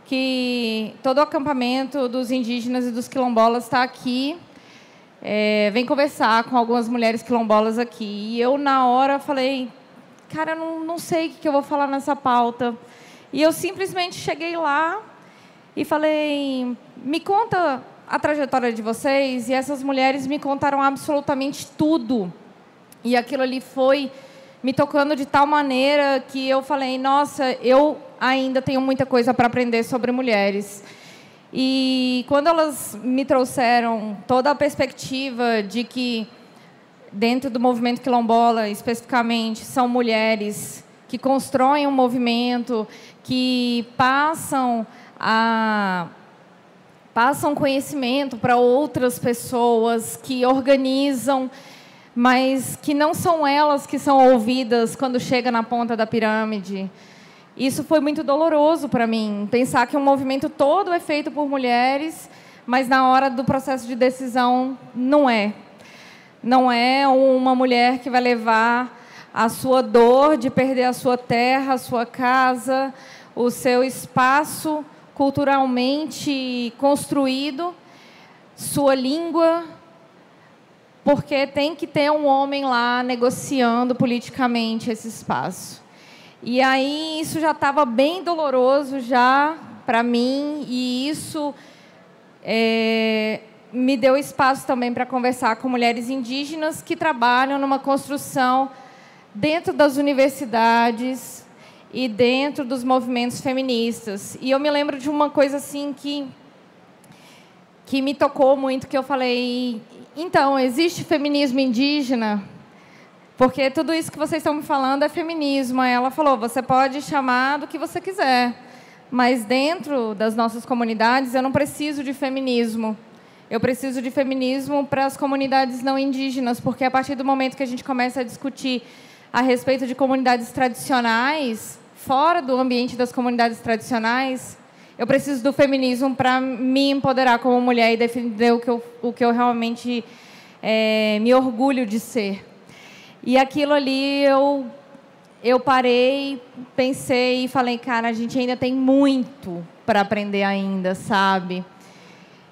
que 0.04 0.94
todo 1.02 1.18
o 1.18 1.22
acampamento 1.22 2.08
dos 2.08 2.30
indígenas 2.30 2.86
e 2.86 2.92
dos 2.92 3.08
quilombolas 3.08 3.64
está 3.64 3.82
aqui. 3.82 4.38
É, 5.20 5.68
vem 5.72 5.84
conversar 5.84 6.44
com 6.44 6.56
algumas 6.56 6.88
mulheres 6.88 7.24
quilombolas 7.24 7.76
aqui." 7.76 8.04
E 8.04 8.40
eu 8.40 8.56
na 8.56 8.86
hora 8.86 9.18
falei: 9.18 9.68
"Cara, 10.32 10.54
não, 10.54 10.84
não 10.84 10.96
sei 10.96 11.26
o 11.26 11.30
que 11.30 11.48
eu 11.48 11.50
vou 11.50 11.62
falar 11.62 11.88
nessa 11.88 12.14
pauta." 12.14 12.72
E 13.32 13.42
eu 13.42 13.52
simplesmente 13.52 14.16
cheguei 14.16 14.56
lá 14.56 15.00
e 15.76 15.84
falei: 15.84 16.76
me 16.96 17.20
conta 17.20 17.82
a 18.08 18.18
trajetória 18.18 18.72
de 18.72 18.82
vocês. 18.82 19.48
E 19.48 19.54
essas 19.54 19.82
mulheres 19.82 20.26
me 20.26 20.38
contaram 20.38 20.80
absolutamente 20.80 21.66
tudo. 21.78 22.32
E 23.04 23.16
aquilo 23.16 23.42
ali 23.42 23.60
foi 23.60 24.10
me 24.62 24.72
tocando 24.72 25.14
de 25.14 25.26
tal 25.26 25.46
maneira 25.46 26.20
que 26.20 26.48
eu 26.48 26.62
falei: 26.62 26.98
nossa, 26.98 27.52
eu 27.62 27.98
ainda 28.20 28.62
tenho 28.62 28.80
muita 28.80 29.04
coisa 29.04 29.34
para 29.34 29.46
aprender 29.46 29.82
sobre 29.82 30.10
mulheres. 30.12 30.82
E 31.52 32.24
quando 32.28 32.48
elas 32.48 32.98
me 33.02 33.24
trouxeram 33.24 34.16
toda 34.26 34.50
a 34.50 34.54
perspectiva 34.54 35.62
de 35.62 35.84
que, 35.84 36.26
dentro 37.12 37.48
do 37.48 37.60
movimento 37.60 38.00
quilombola, 38.00 38.68
especificamente, 38.68 39.60
são 39.60 39.88
mulheres 39.88 40.84
que 41.08 41.16
constroem 41.16 41.86
um 41.86 41.92
movimento, 41.92 42.86
que 43.26 43.84
passam 43.96 44.86
a 45.18 46.06
passam 47.12 47.54
conhecimento 47.54 48.36
para 48.36 48.56
outras 48.56 49.18
pessoas, 49.18 50.20
que 50.22 50.44
organizam, 50.44 51.50
mas 52.14 52.78
que 52.80 52.92
não 52.92 53.14
são 53.14 53.46
elas 53.46 53.86
que 53.86 53.98
são 53.98 54.32
ouvidas 54.32 54.94
quando 54.94 55.18
chega 55.18 55.50
na 55.50 55.62
ponta 55.62 55.96
da 55.96 56.06
pirâmide. 56.06 56.90
Isso 57.56 57.82
foi 57.82 58.00
muito 58.00 58.22
doloroso 58.22 58.86
para 58.86 59.06
mim, 59.06 59.48
pensar 59.50 59.86
que 59.86 59.96
um 59.96 60.04
movimento 60.04 60.50
todo 60.50 60.92
é 60.92 61.00
feito 61.00 61.30
por 61.30 61.48
mulheres, 61.48 62.28
mas 62.66 62.86
na 62.86 63.08
hora 63.08 63.30
do 63.30 63.44
processo 63.44 63.86
de 63.86 63.96
decisão 63.96 64.78
não 64.94 65.28
é. 65.28 65.54
Não 66.42 66.70
é 66.70 67.08
uma 67.08 67.54
mulher 67.54 67.98
que 67.98 68.10
vai 68.10 68.20
levar 68.20 68.94
a 69.32 69.48
sua 69.48 69.82
dor 69.82 70.36
de 70.36 70.48
perder 70.48 70.84
a 70.84 70.92
sua 70.92 71.18
terra, 71.18 71.74
a 71.74 71.78
sua 71.78 72.06
casa, 72.06 72.94
o 73.36 73.50
seu 73.50 73.84
espaço 73.84 74.82
culturalmente 75.14 76.72
construído, 76.78 77.74
sua 78.56 78.94
língua, 78.94 79.64
porque 81.04 81.46
tem 81.46 81.74
que 81.74 81.86
ter 81.86 82.10
um 82.10 82.26
homem 82.26 82.64
lá 82.64 83.02
negociando 83.02 83.94
politicamente 83.94 84.90
esse 84.90 85.06
espaço. 85.06 85.82
E 86.42 86.60
aí 86.62 87.20
isso 87.20 87.38
já 87.38 87.50
estava 87.50 87.84
bem 87.84 88.24
doloroso 88.24 89.00
já 89.00 89.56
para 89.84 90.02
mim 90.02 90.64
e 90.68 91.08
isso 91.08 91.54
é, 92.42 93.40
me 93.72 93.96
deu 93.96 94.16
espaço 94.16 94.66
também 94.66 94.92
para 94.92 95.04
conversar 95.06 95.56
com 95.56 95.68
mulheres 95.68 96.08
indígenas 96.08 96.82
que 96.82 96.96
trabalham 96.96 97.58
numa 97.58 97.78
construção 97.78 98.70
dentro 99.34 99.72
das 99.72 99.96
universidades 99.96 101.45
e 101.96 102.08
dentro 102.08 102.62
dos 102.62 102.84
movimentos 102.84 103.40
feministas. 103.40 104.36
E 104.42 104.50
eu 104.50 104.60
me 104.60 104.70
lembro 104.70 104.98
de 104.98 105.08
uma 105.08 105.30
coisa 105.30 105.56
assim 105.56 105.94
que 105.96 106.28
que 107.86 108.02
me 108.02 108.12
tocou 108.14 108.54
muito, 108.54 108.86
que 108.86 108.98
eu 108.98 109.02
falei, 109.02 109.80
então, 110.14 110.58
existe 110.58 111.04
feminismo 111.04 111.58
indígena? 111.58 112.42
Porque 113.38 113.70
tudo 113.70 113.94
isso 113.94 114.12
que 114.12 114.18
vocês 114.18 114.40
estão 114.40 114.54
me 114.54 114.62
falando 114.62 115.04
é 115.04 115.08
feminismo. 115.08 115.80
Ela 115.80 116.10
falou, 116.10 116.36
você 116.36 116.60
pode 116.60 117.00
chamar 117.00 117.60
do 117.60 117.66
que 117.66 117.78
você 117.78 117.98
quiser, 117.98 118.54
mas 119.10 119.44
dentro 119.44 120.14
das 120.16 120.34
nossas 120.34 120.66
comunidades 120.66 121.34
eu 121.34 121.40
não 121.40 121.52
preciso 121.52 122.04
de 122.04 122.12
feminismo. 122.12 122.94
Eu 123.48 123.60
preciso 123.60 124.02
de 124.02 124.10
feminismo 124.10 124.84
para 124.84 125.06
as 125.06 125.16
comunidades 125.16 125.80
não 125.80 125.98
indígenas, 125.98 126.60
porque 126.60 126.84
a 126.84 126.90
partir 126.90 127.14
do 127.14 127.24
momento 127.24 127.56
que 127.56 127.62
a 127.62 127.66
gente 127.66 127.84
começa 127.84 128.20
a 128.20 128.24
discutir 128.24 128.82
a 129.32 129.40
respeito 129.40 129.86
de 129.86 129.94
comunidades 129.94 130.50
tradicionais, 130.50 131.78
fora 132.06 132.40
do 132.40 132.56
ambiente 132.56 132.94
das 132.94 133.10
comunidades 133.10 133.58
tradicionais, 133.58 134.56
eu 134.96 135.08
preciso 135.08 135.42
do 135.42 135.52
feminismo 135.52 136.14
para 136.14 136.40
me 136.40 136.90
empoderar 136.90 137.40
como 137.40 137.60
mulher 137.60 137.92
e 137.92 137.96
defender 137.96 138.52
o 138.52 138.60
que 138.60 138.70
eu, 138.70 138.80
o 139.02 139.12
que 139.12 139.24
eu 139.24 139.32
realmente 139.32 140.04
é, 140.62 141.18
me 141.20 141.34
orgulho 141.34 141.84
de 141.84 141.98
ser. 141.98 142.46
E 143.24 143.36
aquilo 143.36 143.72
ali 143.72 144.22
eu 144.22 144.66
eu 145.42 145.58
parei, 145.58 146.40
pensei 146.74 147.44
e 147.44 147.48
falei, 147.48 147.76
cara, 147.76 148.08
a 148.08 148.12
gente 148.12 148.38
ainda 148.38 148.56
tem 148.56 148.72
muito 148.72 149.66
para 149.84 150.00
aprender 150.00 150.44
ainda, 150.44 150.94
sabe? 150.94 151.64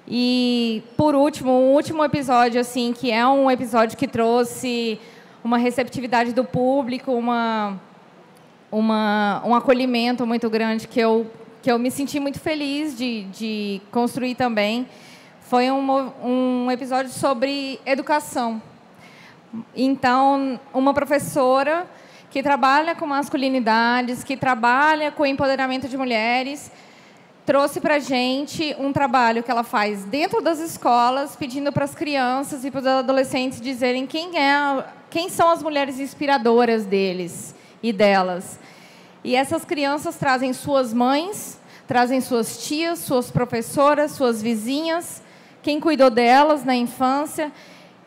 E 0.05 0.83
por 0.97 1.15
último, 1.15 1.51
um 1.51 1.73
último 1.73 2.03
episódio 2.03 2.59
assim, 2.59 2.91
que 2.91 3.09
é 3.09 3.25
um 3.25 3.49
episódio 3.49 3.97
que 3.97 4.07
trouxe 4.07 4.99
uma 5.43 5.57
receptividade 5.57 6.33
do 6.33 6.43
público, 6.43 7.13
uma, 7.13 7.79
uma, 8.71 9.41
um 9.45 9.55
acolhimento 9.55 10.25
muito 10.25 10.49
grande 10.49 10.87
que 10.87 10.99
eu, 10.99 11.29
que 11.61 11.71
eu 11.71 11.79
me 11.79 11.89
senti 11.89 12.19
muito 12.19 12.39
feliz 12.39 12.97
de, 12.97 13.23
de 13.25 13.81
construir 13.91 14.35
também. 14.35 14.87
Foi 15.41 15.69
um, 15.71 16.11
um 16.23 16.71
episódio 16.71 17.11
sobre 17.11 17.79
educação. 17.85 18.61
Então, 19.75 20.59
uma 20.73 20.93
professora 20.93 21.87
que 22.29 22.43
trabalha 22.43 22.95
com 22.95 23.05
masculinidades, 23.05 24.23
que 24.23 24.35
trabalha 24.35 25.11
com 25.11 25.25
empoderamento 25.25 25.87
de 25.87 25.95
mulheres, 25.95 26.69
trouxe 27.45 27.79
para 27.79 27.95
a 27.95 27.99
gente 27.99 28.75
um 28.77 28.91
trabalho 28.91 29.41
que 29.43 29.49
ela 29.49 29.63
faz 29.63 30.03
dentro 30.03 30.41
das 30.41 30.59
escolas, 30.59 31.35
pedindo 31.35 31.71
para 31.71 31.85
as 31.85 31.95
crianças 31.95 32.65
e 32.65 32.71
para 32.71 32.81
os 32.81 32.87
adolescentes 32.87 33.61
dizerem 33.61 34.05
quem, 34.05 34.37
é, 34.37 34.83
quem 35.09 35.29
são 35.29 35.49
as 35.49 35.63
mulheres 35.63 35.99
inspiradoras 35.99 36.85
deles 36.85 37.54
e 37.89 37.93
delas. 37.93 38.59
E 39.23 39.35
essas 39.35 39.63
crianças 39.63 40.15
trazem 40.15 40.53
suas 40.53 40.91
mães, 40.91 41.59
trazem 41.87 42.19
suas 42.19 42.67
tias, 42.67 42.99
suas 42.99 43.29
professoras, 43.29 44.11
suas 44.11 44.41
vizinhas, 44.41 45.21
quem 45.61 45.79
cuidou 45.79 46.09
delas 46.09 46.65
na 46.65 46.75
infância. 46.75 47.51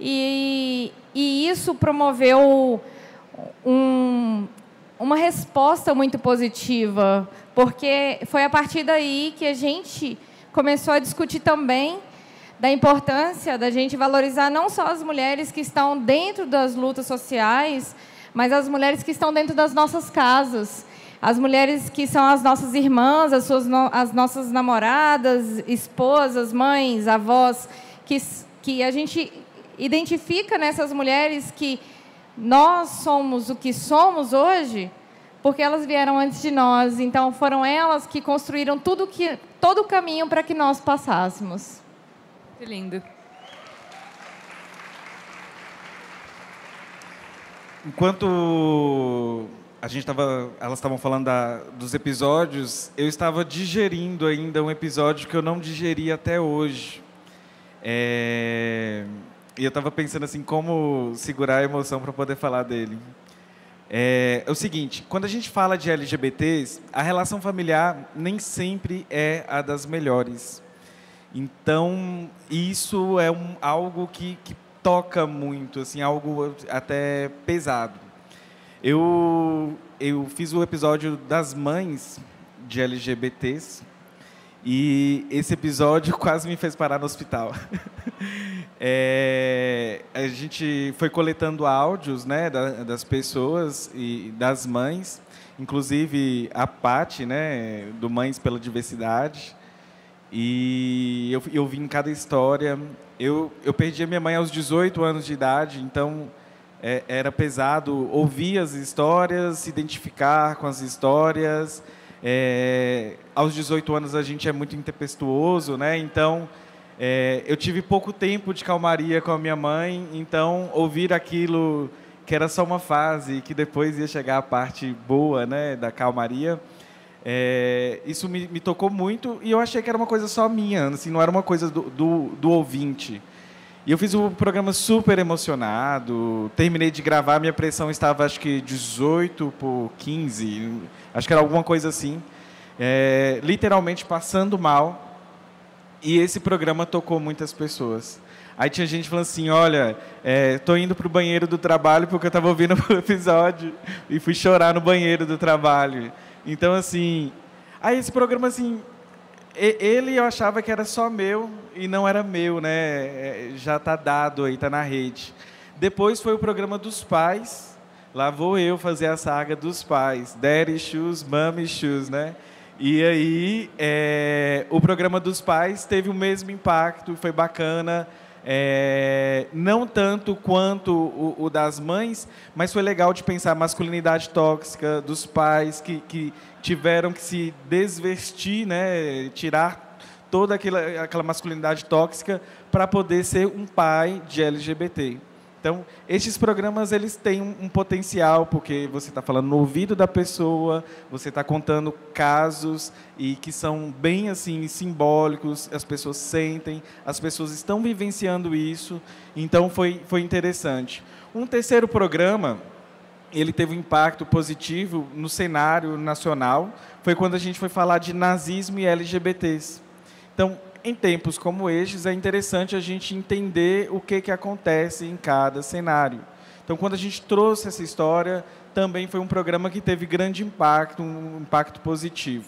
E, 0.01 0.93
e 1.15 1.49
isso 1.49 1.77
promoveu 1.77 2.81
um, 3.65 4.49
uma 4.99 5.17
resposta 5.17 5.95
muito 5.95 6.19
positiva 6.19 7.29
porque 7.55 8.21
foi 8.27 8.45
a 8.45 8.51
partir 8.51 8.83
daí 8.83 9.35
que 9.37 9.47
a 9.47 9.55
gente 9.55 10.19
começou 10.53 10.95
a 10.95 10.99
discutir 10.99 11.41
também 11.41 11.99
da 12.59 12.71
importância 12.71 13.57
da 13.57 13.71
gente 13.71 13.97
valorizar 13.97 14.51
não 14.51 14.69
só 14.69 14.87
as 14.87 15.03
mulheres 15.03 15.53
que 15.53 15.61
estão 15.61 15.97
dentro 15.97 16.47
das 16.47 16.75
lutas 16.75 17.07
sociais, 17.07 17.95
mas 18.35 18.53
as 18.53 18.69
mulheres 18.69 19.03
que 19.03 19.11
estão 19.11 19.33
dentro 19.33 19.55
das 19.55 19.73
nossas 19.75 20.11
casas. 20.11 20.87
as 21.21 21.37
mulheres 21.37 21.91
que 21.91 22.07
são 22.07 22.25
as 22.25 22.43
nossas 22.45 22.75
irmãs, 22.75 23.33
as, 23.33 23.45
suas, 23.45 23.67
as 23.91 24.13
nossas 24.13 24.53
namoradas, 24.53 25.65
esposas, 25.67 26.53
mães, 26.53 27.09
avós, 27.09 27.69
que, 28.07 28.23
que 28.63 28.83
a 28.85 28.91
gente 28.93 29.33
identifica 29.77 30.57
nessas 30.57 30.93
mulheres 30.93 31.51
que 31.51 31.81
nós 32.37 32.89
somos 33.03 33.51
o 33.51 33.57
que 33.57 33.73
somos 33.73 34.33
hoje, 34.33 34.91
porque 35.43 35.61
elas 35.61 35.85
vieram 35.85 36.17
antes 36.17 36.41
de 36.41 36.51
nós. 36.51 37.01
Então 37.01 37.33
foram 37.33 37.65
elas 37.65 38.07
que 38.07 38.21
construíram 38.21 38.79
tudo 38.79 39.07
que, 39.07 39.39
todo 39.61 39.81
o 39.81 39.85
caminho 39.85 40.29
para 40.29 40.43
que 40.43 40.55
nós 40.55 40.81
passássemos. 40.81 41.81
Que 42.59 42.65
lindo. 42.65 43.03
Enquanto 47.87 49.47
a 49.81 49.87
gente 49.87 50.01
estava, 50.01 50.51
elas 50.61 50.79
estavam 50.79 50.99
falando 50.99 51.27
da, 51.27 51.59
dos 51.79 51.95
episódios, 51.95 52.91
eu 52.97 53.07
estava 53.07 53.45
digerindo 53.45 54.27
ainda 54.27 54.63
um 54.63 54.71
episódio 54.71 55.29
que 55.29 55.37
eu 55.37 55.43
não 55.43 55.59
digeri 55.59 56.11
até 56.11 56.41
hoje. 56.41 57.03
É, 57.83 59.05
e 59.57 59.65
eu 59.65 59.69
estava 59.69 59.91
pensando 59.91 60.25
assim 60.25 60.43
como 60.43 61.13
segurar 61.15 61.59
a 61.59 61.63
emoção 61.63 62.01
para 62.01 62.13
poder 62.13 62.37
falar 62.37 62.65
dele. 62.65 62.99
É, 63.89 64.43
é, 64.45 64.51
o 64.51 64.55
seguinte, 64.55 65.05
quando 65.09 65.25
a 65.25 65.29
gente 65.29 65.49
fala 65.49 65.79
de 65.79 65.91
LGBTs, 65.91 66.81
a 66.93 67.01
relação 67.01 67.41
familiar 67.41 68.11
nem 68.15 68.39
sempre 68.39 69.07
é 69.09 69.45
a 69.49 69.63
das 69.63 69.87
melhores. 69.87 70.63
Então, 71.35 72.29
isso 72.51 73.21
é 73.21 73.31
um, 73.31 73.57
algo 73.61 74.09
que, 74.09 74.37
que 74.43 74.57
toca 74.89 75.27
muito, 75.27 75.81
assim, 75.81 76.01
algo 76.01 76.57
até 76.71 77.31
pesado. 77.45 78.01
Eu, 78.83 79.77
eu 80.01 80.27
fiz 80.35 80.55
o 80.55 80.63
episódio 80.63 81.19
das 81.29 81.53
mães 81.53 82.19
de 82.67 82.81
LGBTs 82.81 83.83
e 84.65 85.27
esse 85.31 85.53
episódio 85.53 86.17
quase 86.17 86.49
me 86.49 86.57
fez 86.57 86.75
parar 86.75 86.99
no 86.99 87.05
hospital. 87.05 87.53
é, 88.81 90.01
a 90.15 90.27
gente 90.27 90.95
foi 90.97 91.11
coletando 91.11 91.67
áudios 91.67 92.25
né, 92.25 92.49
das 92.49 93.05
pessoas 93.05 93.91
e 93.95 94.33
das 94.39 94.65
mães, 94.67 95.21
inclusive 95.59 96.49
a 96.55 96.67
Pati, 96.67 97.27
né, 97.27 97.91
do 98.01 98.09
Mães 98.09 98.39
pela 98.39 98.59
Diversidade. 98.59 99.55
E 100.33 101.31
eu, 101.31 101.43
eu 101.53 101.67
vi 101.67 101.79
em 101.79 101.87
cada 101.87 102.11
história. 102.11 102.79
Eu, 103.19 103.51
eu 103.65 103.75
perdi 103.75 104.05
a 104.05 104.07
minha 104.07 104.21
mãe 104.21 104.37
aos 104.37 104.49
18 104.49 105.03
anos 105.03 105.27
de 105.27 105.33
idade, 105.33 105.81
então 105.81 106.31
é, 106.81 107.03
era 107.09 107.33
pesado 107.33 108.09
ouvir 108.13 108.59
as 108.59 108.75
histórias, 108.75 109.59
se 109.59 109.71
identificar 109.71 110.55
com 110.55 110.69
as 110.69 110.81
histórias. 110.81 111.83
É, 112.23 113.15
aos 113.35 113.53
18 113.55 113.93
anos 113.93 114.15
a 114.15 114.23
gente 114.23 114.49
é 114.49 114.53
muito 114.53 114.77
intempestuoso, 114.77 115.77
né? 115.77 115.99
Então 115.99 116.49
é, 116.97 117.43
eu 117.45 117.57
tive 117.57 117.83
pouco 117.83 118.13
tempo 118.13 118.55
de 118.55 118.63
calmaria 118.63 119.21
com 119.21 119.33
a 119.33 119.39
minha 119.39 119.57
mãe, 119.57 120.09
então 120.13 120.71
ouvir 120.73 121.13
aquilo 121.13 121.91
que 122.25 122.37
era 122.37 122.47
só 122.47 122.63
uma 122.63 122.79
fase, 122.79 123.41
que 123.41 123.53
depois 123.53 123.99
ia 123.99 124.07
chegar 124.07 124.39
a 124.39 124.43
parte 124.43 124.95
boa, 125.09 125.45
né, 125.45 125.75
da 125.75 125.91
calmaria. 125.91 126.61
É, 127.25 128.01
isso 128.07 128.29
me, 128.29 128.49
me, 128.49 128.61
tocou 128.61 128.89
muito 128.89 129.39
e 129.43 129.51
eu 129.51 129.61
achei 129.61 129.83
que 129.83 129.89
era 129.89 129.97
uma 129.97 130.07
coisa 130.07 130.29
só 130.29 130.49
minha, 130.49 130.89
assim, 130.89 131.11
não 131.11 131.21
era 131.21 131.31
uma 131.31 131.43
coisa 131.43 131.71
do, 131.71 131.83
do, 131.83 132.29
do 132.41 132.51
ouvinte. 132.51 133.21
E 133.87 133.91
eu 133.91 133.97
fiz 133.97 134.13
um 134.13 134.31
programa 134.31 134.73
super 134.73 135.19
emocionado. 135.19 136.51
Terminei 136.55 136.91
de 136.91 137.01
gravar, 137.01 137.41
minha 137.41 137.53
pressão 137.55 137.91
estava 137.91 138.25
acho 138.25 138.39
que 138.39 138.61
18 138.61 139.53
por 139.59 139.91
15, 139.97 140.81
acho 141.15 141.27
que 141.27 141.33
era 141.33 141.41
alguma 141.41 141.65
coisa 141.65 141.89
assim. 141.89 142.23
É, 142.79 143.41
literalmente 143.43 144.05
passando 144.05 144.59
mal. 144.59 145.17
E 146.03 146.19
esse 146.19 146.39
programa 146.39 146.85
tocou 146.87 147.19
muitas 147.19 147.53
pessoas. 147.53 148.21
Aí 148.59 148.69
tinha 148.69 148.87
gente 148.87 149.09
falando 149.09 149.23
assim, 149.23 149.51
olha, 149.51 149.97
estou 150.57 150.77
é, 150.77 150.81
indo 150.81 150.95
para 150.95 151.07
o 151.07 151.11
banheiro 151.11 151.47
do 151.47 151.57
trabalho 151.57 152.07
porque 152.09 152.27
eu 152.27 152.29
estava 152.29 152.49
ouvindo 152.49 152.75
o 152.75 152.93
episódio 152.99 153.73
e 154.11 154.21
fui 154.21 154.35
chorar 154.35 154.75
no 154.75 154.81
banheiro 154.81 155.25
do 155.25 155.39
trabalho. 155.39 156.13
Então, 156.51 156.73
assim, 156.73 157.31
aí 157.79 157.99
esse 157.99 158.11
programa, 158.11 158.49
assim, 158.49 158.81
ele 159.55 160.17
eu 160.17 160.25
achava 160.25 160.63
que 160.63 160.73
era 160.73 160.83
só 160.83 161.11
meu 161.11 161.51
e 161.75 161.87
não 161.87 162.09
era 162.09 162.23
meu, 162.23 162.59
né? 162.59 162.71
É, 162.71 163.53
já 163.55 163.77
está 163.77 163.95
dado 163.97 164.47
aí, 164.47 164.55
está 164.55 164.71
na 164.71 164.81
rede. 164.81 165.35
Depois 165.77 166.23
foi 166.23 166.33
o 166.33 166.39
programa 166.39 166.79
dos 166.79 167.05
pais. 167.05 167.77
Lá 168.15 168.31
vou 168.31 168.59
eu 168.59 168.79
fazer 168.79 169.09
a 169.09 169.17
saga 169.19 169.55
dos 169.55 169.83
pais. 169.83 170.35
Daddy 170.41 170.79
Shoes, 170.79 171.23
Mommy 171.23 171.67
Shoes, 171.67 172.09
né? 172.09 172.35
E 172.79 173.05
aí, 173.05 173.71
é, 173.77 174.65
o 174.71 174.81
programa 174.81 175.21
dos 175.21 175.43
pais 175.43 175.85
teve 175.85 176.09
o 176.09 176.15
mesmo 176.15 176.51
impacto, 176.51 177.15
foi 177.17 177.31
bacana. 177.31 178.09
É, 178.51 179.47
não 179.53 179.87
tanto 179.87 180.35
quanto 180.35 180.91
o, 180.91 181.37
o, 181.39 181.51
das 181.51 181.79
mães, 181.79 182.27
mas 182.57 182.73
foi 182.73 182.81
legal 182.81 183.13
de 183.13 183.23
pensar 183.23 183.53
a 183.53 183.55
masculinidade 183.55 184.31
tóxica 184.31 185.03
dos 185.03 185.27
pais 185.27 185.83
que, 185.83 186.01
que 186.09 186.33
tiveram 186.63 187.13
que 187.13 187.21
se 187.21 187.53
desvestir, 187.69 188.67
né, 188.67 189.29
tirar 189.35 189.99
toda 190.31 190.55
aquela, 190.55 191.03
aquela 191.03 191.23
masculinidade 191.23 191.85
tóxica 191.85 192.41
para 192.73 192.87
poder 192.87 193.23
ser 193.23 193.47
um 193.47 193.67
pai 193.67 194.23
de 194.27 194.43
LGBT. 194.43 195.19
Então, 195.69 195.85
estes 196.09 196.39
programas 196.39 196.93
eles 196.93 197.15
têm 197.15 197.43
um, 197.43 197.69
potencial, 197.69 198.47
porque 198.47 198.89
você 198.91 199.11
está 199.11 199.21
falando 199.21 199.49
no 199.49 199.59
ouvido 199.59 199.95
da 199.95 200.09
pessoa, 200.09 200.83
você 201.11 201.29
está 201.29 201.45
contando 201.45 201.93
casos 202.15 202.91
e 203.19 203.37
que 203.37 203.53
são 203.53 203.95
bem 204.01 204.31
assim 204.31 204.67
simbólicos, 204.67 205.69
as 205.71 205.85
pessoas 205.85 206.17
sentem, 206.17 206.83
as 207.05 207.21
pessoas 207.21 207.53
estão 207.53 207.83
vivenciando 207.83 208.57
isso, 208.57 208.99
então 209.37 209.69
foi, 209.69 210.01
foi 210.07 210.23
interessante. 210.23 211.05
Um 211.35 211.47
terceiro 211.47 211.87
programa, 211.87 212.57
ele 213.31 213.53
teve 213.53 213.77
um 213.77 213.81
impacto 213.81 214.25
positivo 214.25 215.07
no 215.15 215.29
cenário 215.29 215.99
nacional, 215.99 216.73
foi 217.03 217.15
quando 217.15 217.35
a 217.35 217.39
gente 217.39 217.59
foi 217.59 217.69
falar 217.69 217.99
de 217.99 218.15
nazismo 218.15 218.79
e 218.79 218.87
LGBTs. 218.87 219.83
Então, 220.33 220.59
em 220.85 220.95
tempos 220.95 221.39
como 221.39 221.69
estes, 221.69 222.07
é 222.07 222.13
interessante 222.13 222.77
a 222.77 222.81
gente 222.81 223.15
entender 223.15 223.89
o 223.91 224.01
que, 224.01 224.21
que 224.21 224.31
acontece 224.31 225.05
em 225.07 225.17
cada 225.17 225.63
cenário. 225.63 226.21
Então, 226.65 226.77
quando 226.77 226.95
a 226.95 226.99
gente 226.99 227.23
trouxe 227.23 227.69
essa 227.69 227.83
história, 227.83 228.45
também 228.75 229.07
foi 229.07 229.21
um 229.21 229.27
programa 229.27 229.71
que 229.71 229.81
teve 229.81 230.07
grande 230.07 230.45
impacto, 230.45 231.03
um 231.03 231.39
impacto 231.41 231.81
positivo. 231.81 232.45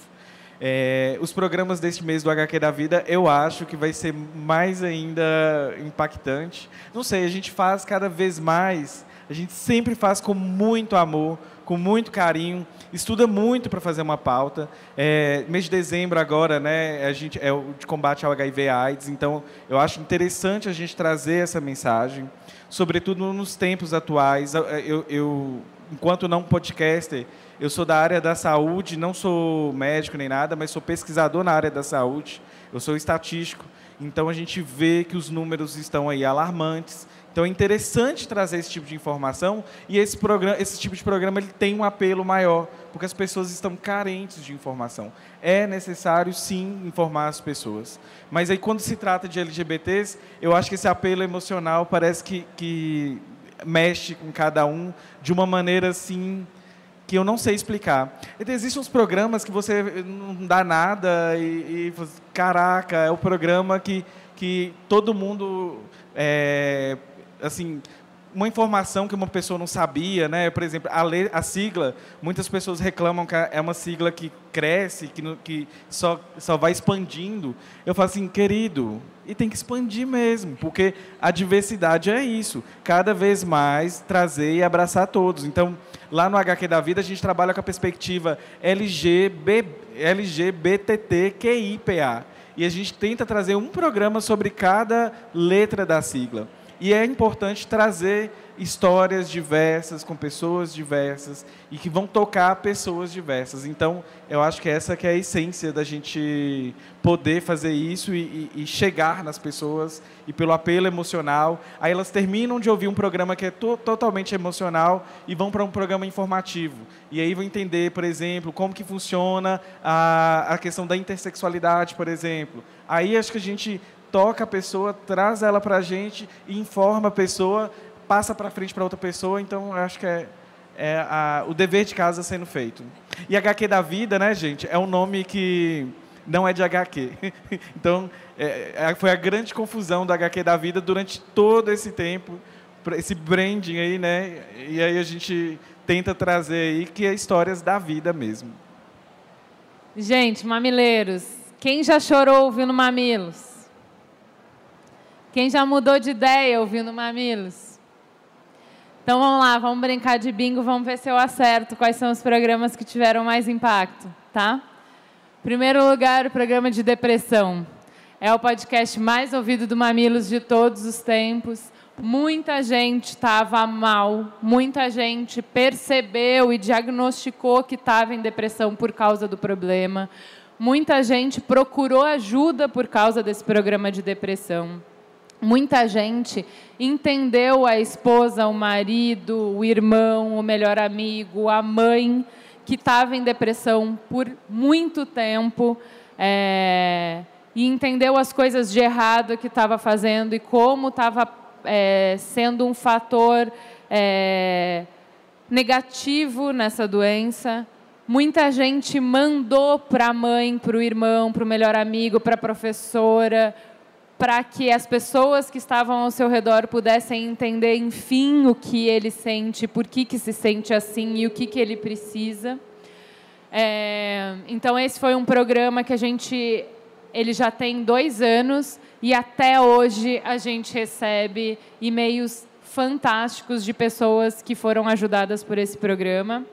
É, 0.60 1.16
os 1.22 1.32
programas 1.32 1.80
deste 1.80 2.04
mês 2.04 2.22
do 2.22 2.30
HQ 2.30 2.58
da 2.58 2.70
Vida, 2.70 3.02
eu 3.06 3.26
acho 3.26 3.64
que 3.64 3.76
vai 3.76 3.94
ser 3.94 4.12
mais 4.12 4.82
ainda 4.82 5.74
impactante. 5.78 6.68
Não 6.92 7.02
sei, 7.02 7.24
a 7.24 7.28
gente 7.28 7.50
faz 7.50 7.82
cada 7.82 8.10
vez 8.10 8.38
mais, 8.38 9.06
a 9.30 9.32
gente 9.32 9.52
sempre 9.52 9.94
faz 9.94 10.20
com 10.20 10.34
muito 10.34 10.96
amor, 10.96 11.38
com 11.70 11.76
muito 11.76 12.10
carinho, 12.10 12.66
estuda 12.92 13.28
muito 13.28 13.70
para 13.70 13.80
fazer 13.80 14.02
uma 14.02 14.18
pauta. 14.18 14.68
É, 14.96 15.44
mês 15.48 15.66
de 15.66 15.70
dezembro 15.70 16.18
agora, 16.18 16.58
né, 16.58 17.06
a 17.06 17.12
gente 17.12 17.38
é 17.40 17.52
o 17.52 17.72
de 17.78 17.86
combate 17.86 18.26
ao 18.26 18.32
HIV/AIDS, 18.32 19.08
então 19.08 19.40
eu 19.68 19.78
acho 19.78 20.00
interessante 20.00 20.68
a 20.68 20.72
gente 20.72 20.96
trazer 20.96 21.44
essa 21.44 21.60
mensagem, 21.60 22.28
sobretudo 22.68 23.32
nos 23.32 23.54
tempos 23.54 23.94
atuais. 23.94 24.52
Eu, 24.52 25.06
eu 25.08 25.62
enquanto 25.92 26.26
não 26.26 26.42
podcaster, 26.42 27.24
eu 27.60 27.70
sou 27.70 27.84
da 27.84 27.96
área 27.96 28.20
da 28.20 28.34
saúde, 28.34 28.96
não 28.96 29.14
sou 29.14 29.72
médico 29.72 30.18
nem 30.18 30.28
nada, 30.28 30.56
mas 30.56 30.72
sou 30.72 30.82
pesquisador 30.82 31.44
na 31.44 31.52
área 31.52 31.70
da 31.70 31.84
saúde. 31.84 32.42
Eu 32.72 32.80
sou 32.80 32.96
estatístico. 32.96 33.64
Então 34.00 34.28
a 34.28 34.32
gente 34.32 34.60
vê 34.60 35.04
que 35.04 35.16
os 35.16 35.30
números 35.30 35.76
estão 35.76 36.08
aí 36.08 36.24
alarmantes 36.24 37.06
então 37.32 37.44
é 37.44 37.48
interessante 37.48 38.26
trazer 38.26 38.58
esse 38.58 38.70
tipo 38.70 38.86
de 38.86 38.94
informação 38.94 39.62
e 39.88 39.98
esse, 39.98 40.16
programa, 40.16 40.56
esse 40.58 40.78
tipo 40.78 40.96
de 40.96 41.04
programa 41.04 41.38
ele 41.38 41.52
tem 41.58 41.74
um 41.74 41.84
apelo 41.84 42.24
maior, 42.24 42.66
porque 42.92 43.06
as 43.06 43.12
pessoas 43.12 43.50
estão 43.50 43.76
carentes 43.76 44.44
de 44.44 44.52
informação. 44.52 45.12
É 45.40 45.66
necessário, 45.66 46.32
sim, 46.34 46.82
informar 46.84 47.28
as 47.28 47.40
pessoas. 47.40 48.00
Mas 48.30 48.50
aí, 48.50 48.58
quando 48.58 48.80
se 48.80 48.96
trata 48.96 49.28
de 49.28 49.38
LGBTs, 49.38 50.18
eu 50.42 50.54
acho 50.56 50.68
que 50.68 50.74
esse 50.74 50.88
apelo 50.88 51.22
emocional 51.22 51.86
parece 51.86 52.24
que, 52.24 52.46
que 52.56 53.20
mexe 53.64 54.14
com 54.14 54.32
cada 54.32 54.66
um 54.66 54.92
de 55.22 55.32
uma 55.32 55.46
maneira 55.46 55.88
assim 55.88 56.46
que 57.06 57.18
eu 57.18 57.24
não 57.24 57.36
sei 57.36 57.56
explicar. 57.56 58.20
Existem 58.38 58.80
uns 58.80 58.88
programas 58.88 59.44
que 59.44 59.50
você 59.50 59.82
não 59.82 60.46
dá 60.46 60.62
nada 60.62 61.36
e, 61.36 61.92
e 61.92 61.94
caraca, 62.32 62.98
é 62.98 63.10
o 63.10 63.16
programa 63.16 63.80
que, 63.80 64.04
que 64.36 64.72
todo 64.88 65.12
mundo 65.12 65.80
é, 66.14 66.96
assim, 67.42 67.80
uma 68.34 68.48
informação 68.48 69.08
que 69.08 69.14
uma 69.14 69.26
pessoa 69.26 69.58
não 69.58 69.66
sabia, 69.66 70.28
né? 70.28 70.50
Por 70.50 70.62
exemplo, 70.62 70.88
a, 70.92 71.02
lei, 71.02 71.28
a 71.32 71.42
sigla, 71.42 71.96
muitas 72.22 72.48
pessoas 72.48 72.78
reclamam 72.80 73.26
que 73.26 73.34
é 73.34 73.60
uma 73.60 73.74
sigla 73.74 74.10
que 74.12 74.32
cresce, 74.52 75.08
que, 75.08 75.20
no, 75.20 75.36
que 75.36 75.66
só, 75.88 76.20
só 76.38 76.56
vai 76.56 76.70
expandindo. 76.72 77.54
Eu 77.84 77.94
falo 77.94 78.06
assim, 78.06 78.28
querido, 78.28 79.02
e 79.26 79.34
tem 79.34 79.48
que 79.48 79.56
expandir 79.56 80.06
mesmo, 80.06 80.56
porque 80.56 80.94
a 81.20 81.30
diversidade 81.30 82.10
é 82.10 82.22
isso, 82.22 82.62
cada 82.84 83.12
vez 83.12 83.44
mais 83.44 84.00
trazer 84.00 84.54
e 84.54 84.62
abraçar 84.62 85.06
todos. 85.08 85.44
Então, 85.44 85.76
lá 86.10 86.28
no 86.28 86.36
HQ 86.36 86.68
da 86.68 86.80
Vida, 86.80 87.00
a 87.00 87.04
gente 87.04 87.20
trabalha 87.20 87.52
com 87.54 87.60
a 87.60 87.64
perspectiva 87.64 88.38
LGBT, 88.62 89.68
LGBTQIPA. 89.96 91.20
E 92.56 92.64
a 92.64 92.68
gente 92.68 92.92
tenta 92.92 93.24
trazer 93.24 93.54
um 93.54 93.68
programa 93.68 94.20
sobre 94.20 94.50
cada 94.50 95.12
letra 95.32 95.86
da 95.86 96.02
sigla. 96.02 96.48
E 96.80 96.94
é 96.94 97.04
importante 97.04 97.66
trazer 97.66 98.30
histórias 98.60 99.30
diversas, 99.30 100.04
com 100.04 100.14
pessoas 100.14 100.72
diversas, 100.74 101.46
e 101.70 101.78
que 101.78 101.88
vão 101.88 102.06
tocar 102.06 102.56
pessoas 102.56 103.10
diversas. 103.10 103.64
Então, 103.64 104.04
eu 104.28 104.42
acho 104.42 104.60
que 104.60 104.68
essa 104.68 104.96
que 104.96 105.06
é 105.06 105.10
a 105.10 105.14
essência 105.14 105.72
da 105.72 105.82
gente 105.82 106.74
poder 107.02 107.40
fazer 107.40 107.72
isso 107.72 108.14
e, 108.14 108.50
e, 108.54 108.62
e 108.62 108.66
chegar 108.66 109.24
nas 109.24 109.38
pessoas, 109.38 110.02
e 110.26 110.32
pelo 110.32 110.52
apelo 110.52 110.86
emocional. 110.86 111.60
Aí 111.80 111.92
elas 111.92 112.10
terminam 112.10 112.60
de 112.60 112.68
ouvir 112.68 112.88
um 112.88 112.94
programa 112.94 113.34
que 113.34 113.46
é 113.46 113.50
to 113.50 113.78
totalmente 113.78 114.34
emocional 114.34 115.06
e 115.26 115.34
vão 115.34 115.50
para 115.50 115.64
um 115.64 115.70
programa 115.70 116.04
informativo. 116.04 116.76
E 117.10 117.20
aí 117.20 117.34
vão 117.34 117.44
entender, 117.44 117.92
por 117.92 118.04
exemplo, 118.04 118.52
como 118.52 118.74
que 118.74 118.84
funciona 118.84 119.60
a, 119.82 120.54
a 120.54 120.58
questão 120.58 120.86
da 120.86 120.96
intersexualidade, 120.96 121.94
por 121.94 122.08
exemplo. 122.08 122.62
Aí 122.86 123.16
acho 123.16 123.32
que 123.32 123.38
a 123.38 123.40
gente 123.40 123.80
toca 124.10 124.44
a 124.44 124.46
pessoa, 124.46 124.92
traz 124.92 125.42
ela 125.42 125.60
para 125.60 125.76
a 125.76 125.80
gente, 125.80 126.28
informa 126.48 127.08
a 127.08 127.10
pessoa, 127.10 127.70
passa 128.06 128.34
para 128.34 128.50
frente 128.50 128.74
para 128.74 128.82
outra 128.82 128.98
pessoa. 128.98 129.40
Então, 129.40 129.72
acho 129.72 129.98
que 129.98 130.06
é, 130.06 130.26
é 130.76 131.06
a, 131.08 131.44
o 131.48 131.54
dever 131.54 131.84
de 131.84 131.94
casa 131.94 132.22
sendo 132.22 132.46
feito. 132.46 132.82
E 133.28 133.36
HQ 133.36 133.68
da 133.68 133.80
vida, 133.80 134.18
né, 134.18 134.34
gente, 134.34 134.66
é 134.70 134.78
um 134.78 134.86
nome 134.86 135.24
que 135.24 135.86
não 136.26 136.46
é 136.46 136.52
de 136.52 136.62
HQ. 136.62 137.10
então, 137.76 138.10
é, 138.38 138.72
é, 138.74 138.94
foi 138.94 139.10
a 139.10 139.16
grande 139.16 139.54
confusão 139.54 140.06
da 140.06 140.14
HQ 140.14 140.42
da 140.42 140.56
vida 140.56 140.80
durante 140.80 141.20
todo 141.20 141.70
esse 141.70 141.92
tempo, 141.92 142.38
esse 142.92 143.14
branding 143.14 143.78
aí, 143.78 143.98
né? 143.98 144.42
E 144.68 144.82
aí 144.82 144.98
a 144.98 145.02
gente 145.02 145.58
tenta 145.86 146.14
trazer 146.14 146.76
aí 146.76 146.86
que 146.86 147.04
é 147.04 147.12
histórias 147.12 147.60
da 147.60 147.78
vida 147.78 148.12
mesmo. 148.12 148.52
Gente, 149.96 150.46
mamileiros, 150.46 151.26
quem 151.58 151.82
já 151.82 151.98
chorou 151.98 152.44
ouvindo 152.44 152.72
Mamilos? 152.72 153.49
Quem 155.32 155.48
já 155.48 155.64
mudou 155.64 156.00
de 156.00 156.10
ideia 156.10 156.58
ouvindo 156.60 156.92
Mamilos? 156.92 157.78
Então 159.04 159.20
vamos 159.20 159.38
lá, 159.44 159.58
vamos 159.58 159.80
brincar 159.80 160.18
de 160.18 160.32
bingo, 160.32 160.60
vamos 160.60 160.84
ver 160.84 160.98
se 160.98 161.08
eu 161.08 161.16
acerto 161.16 161.76
quais 161.76 161.94
são 161.94 162.10
os 162.10 162.20
programas 162.20 162.74
que 162.74 162.84
tiveram 162.84 163.22
mais 163.22 163.48
impacto, 163.48 164.12
tá? 164.32 164.60
Primeiro 165.40 165.88
lugar, 165.88 166.26
o 166.26 166.30
programa 166.30 166.68
de 166.68 166.82
depressão. 166.82 167.64
É 168.20 168.34
o 168.34 168.40
podcast 168.40 168.98
mais 168.98 169.32
ouvido 169.32 169.68
do 169.68 169.76
Mamilos 169.76 170.28
de 170.28 170.40
todos 170.40 170.84
os 170.84 170.98
tempos. 171.00 171.70
Muita 171.96 172.60
gente 172.60 173.10
estava 173.10 173.64
mal, 173.68 174.36
muita 174.42 174.90
gente 174.90 175.40
percebeu 175.40 176.52
e 176.52 176.58
diagnosticou 176.58 177.62
que 177.62 177.76
estava 177.76 178.16
em 178.16 178.20
depressão 178.20 178.74
por 178.74 178.92
causa 178.92 179.28
do 179.28 179.38
problema. 179.38 180.10
Muita 180.58 181.04
gente 181.04 181.40
procurou 181.40 182.02
ajuda 182.02 182.68
por 182.68 182.88
causa 182.88 183.22
desse 183.22 183.44
programa 183.44 183.92
de 183.92 184.02
depressão. 184.02 184.82
Muita 185.42 185.88
gente 185.88 186.44
entendeu 186.78 187.64
a 187.64 187.80
esposa, 187.80 188.46
o 188.46 188.52
marido, 188.52 189.56
o 189.56 189.64
irmão, 189.64 190.38
o 190.38 190.42
melhor 190.42 190.78
amigo, 190.78 191.48
a 191.48 191.62
mãe 191.62 192.24
que 192.66 192.74
estava 192.74 193.16
em 193.16 193.22
depressão 193.24 193.98
por 194.08 194.30
muito 194.48 195.06
tempo 195.06 195.78
é, 196.18 197.22
e 197.54 197.66
entendeu 197.66 198.18
as 198.18 198.32
coisas 198.32 198.70
de 198.70 198.80
errado 198.80 199.38
que 199.38 199.46
estava 199.46 199.78
fazendo 199.78 200.34
e 200.34 200.38
como 200.38 200.88
estava 200.88 201.26
é, 201.64 202.16
sendo 202.18 202.66
um 202.66 202.74
fator 202.74 203.50
é, 203.90 204.84
negativo 205.50 206.52
nessa 206.52 206.86
doença. 206.86 207.66
Muita 208.06 208.50
gente 208.50 208.98
mandou 209.00 209.78
para 209.78 210.08
a 210.08 210.12
mãe, 210.12 210.58
para 210.58 210.76
o 210.76 210.82
irmão, 210.82 211.32
para 211.32 211.44
o 211.44 211.46
melhor 211.46 211.74
amigo, 211.76 212.20
para 212.20 212.34
a 212.34 212.38
professora, 212.38 213.54
para 214.20 214.44
que 214.44 214.70
as 214.70 214.86
pessoas 214.86 215.50
que 215.50 215.56
estavam 215.56 216.00
ao 216.00 216.10
seu 216.10 216.28
redor 216.28 216.68
pudessem 216.68 217.24
entender, 217.24 217.76
enfim, 217.76 218.44
o 218.44 218.54
que 218.54 218.86
ele 218.86 219.10
sente, 219.10 219.66
por 219.66 219.86
que, 219.86 220.04
que 220.04 220.18
se 220.18 220.30
sente 220.30 220.74
assim 220.74 221.14
e 221.16 221.26
o 221.26 221.30
que, 221.30 221.46
que 221.46 221.58
ele 221.58 221.74
precisa. 221.74 222.60
É, 223.50 224.36
então, 224.46 224.78
esse 224.78 225.00
foi 225.00 225.14
um 225.14 225.24
programa 225.24 225.82
que 225.82 225.94
a 225.94 225.96
gente. 225.96 226.66
Ele 227.14 227.32
já 227.32 227.50
tem 227.50 227.82
dois 227.82 228.20
anos 228.20 228.78
e 229.00 229.14
até 229.14 229.58
hoje 229.58 230.20
a 230.22 230.36
gente 230.36 230.74
recebe 230.74 231.58
e-mails 231.80 232.46
fantásticos 232.62 233.64
de 233.64 233.72
pessoas 233.72 234.42
que 234.42 234.54
foram 234.54 234.86
ajudadas 234.86 235.42
por 235.42 235.56
esse 235.56 235.78
programa. 235.78 236.44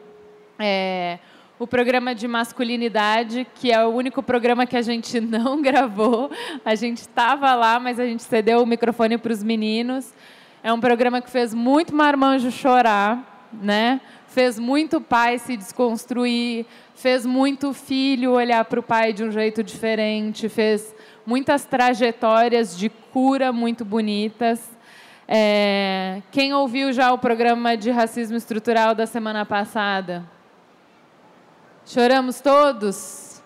É, 0.57 1.19
o 1.59 1.65
programa 1.65 2.13
de 2.13 2.27
masculinidade, 2.27 3.47
que 3.55 3.71
é 3.71 3.83
o 3.83 3.89
único 3.89 4.21
programa 4.21 4.65
que 4.67 4.77
a 4.77 4.81
gente 4.81 5.19
não 5.21 5.61
gravou. 5.61 6.29
A 6.63 6.75
gente 6.75 6.99
estava 6.99 7.53
lá, 7.55 7.79
mas 7.79 7.99
a 7.99 8.05
gente 8.05 8.23
cedeu 8.23 8.61
o 8.61 8.65
microfone 8.65 9.17
para 9.17 9.33
os 9.33 9.43
meninos. 9.43 10.13
É 10.63 10.71
um 10.71 10.79
programa 10.79 11.21
que 11.21 11.29
fez 11.29 11.53
muito 11.53 11.95
marmanjo 11.95 12.51
chorar, 12.51 13.49
né? 13.53 14.01
Fez 14.27 14.59
muito 14.59 15.01
pai 15.01 15.39
se 15.39 15.57
desconstruir, 15.57 16.65
fez 16.93 17.25
muito 17.25 17.73
filho 17.73 18.33
olhar 18.33 18.63
para 18.65 18.79
o 18.79 18.83
pai 18.83 19.13
de 19.13 19.23
um 19.23 19.31
jeito 19.31 19.63
diferente, 19.63 20.49
fez 20.49 20.93
muitas 21.25 21.65
trajetórias 21.65 22.77
de 22.77 22.89
cura 22.89 23.51
muito 23.51 23.83
bonitas. 23.83 24.69
É... 25.27 26.21
Quem 26.31 26.53
ouviu 26.53 26.93
já 26.93 27.11
o 27.11 27.17
programa 27.17 27.75
de 27.75 27.89
racismo 27.89 28.37
estrutural 28.37 28.93
da 28.93 29.05
semana 29.05 29.45
passada? 29.45 30.36
Choramos 31.89 32.41
todos? 32.41 33.41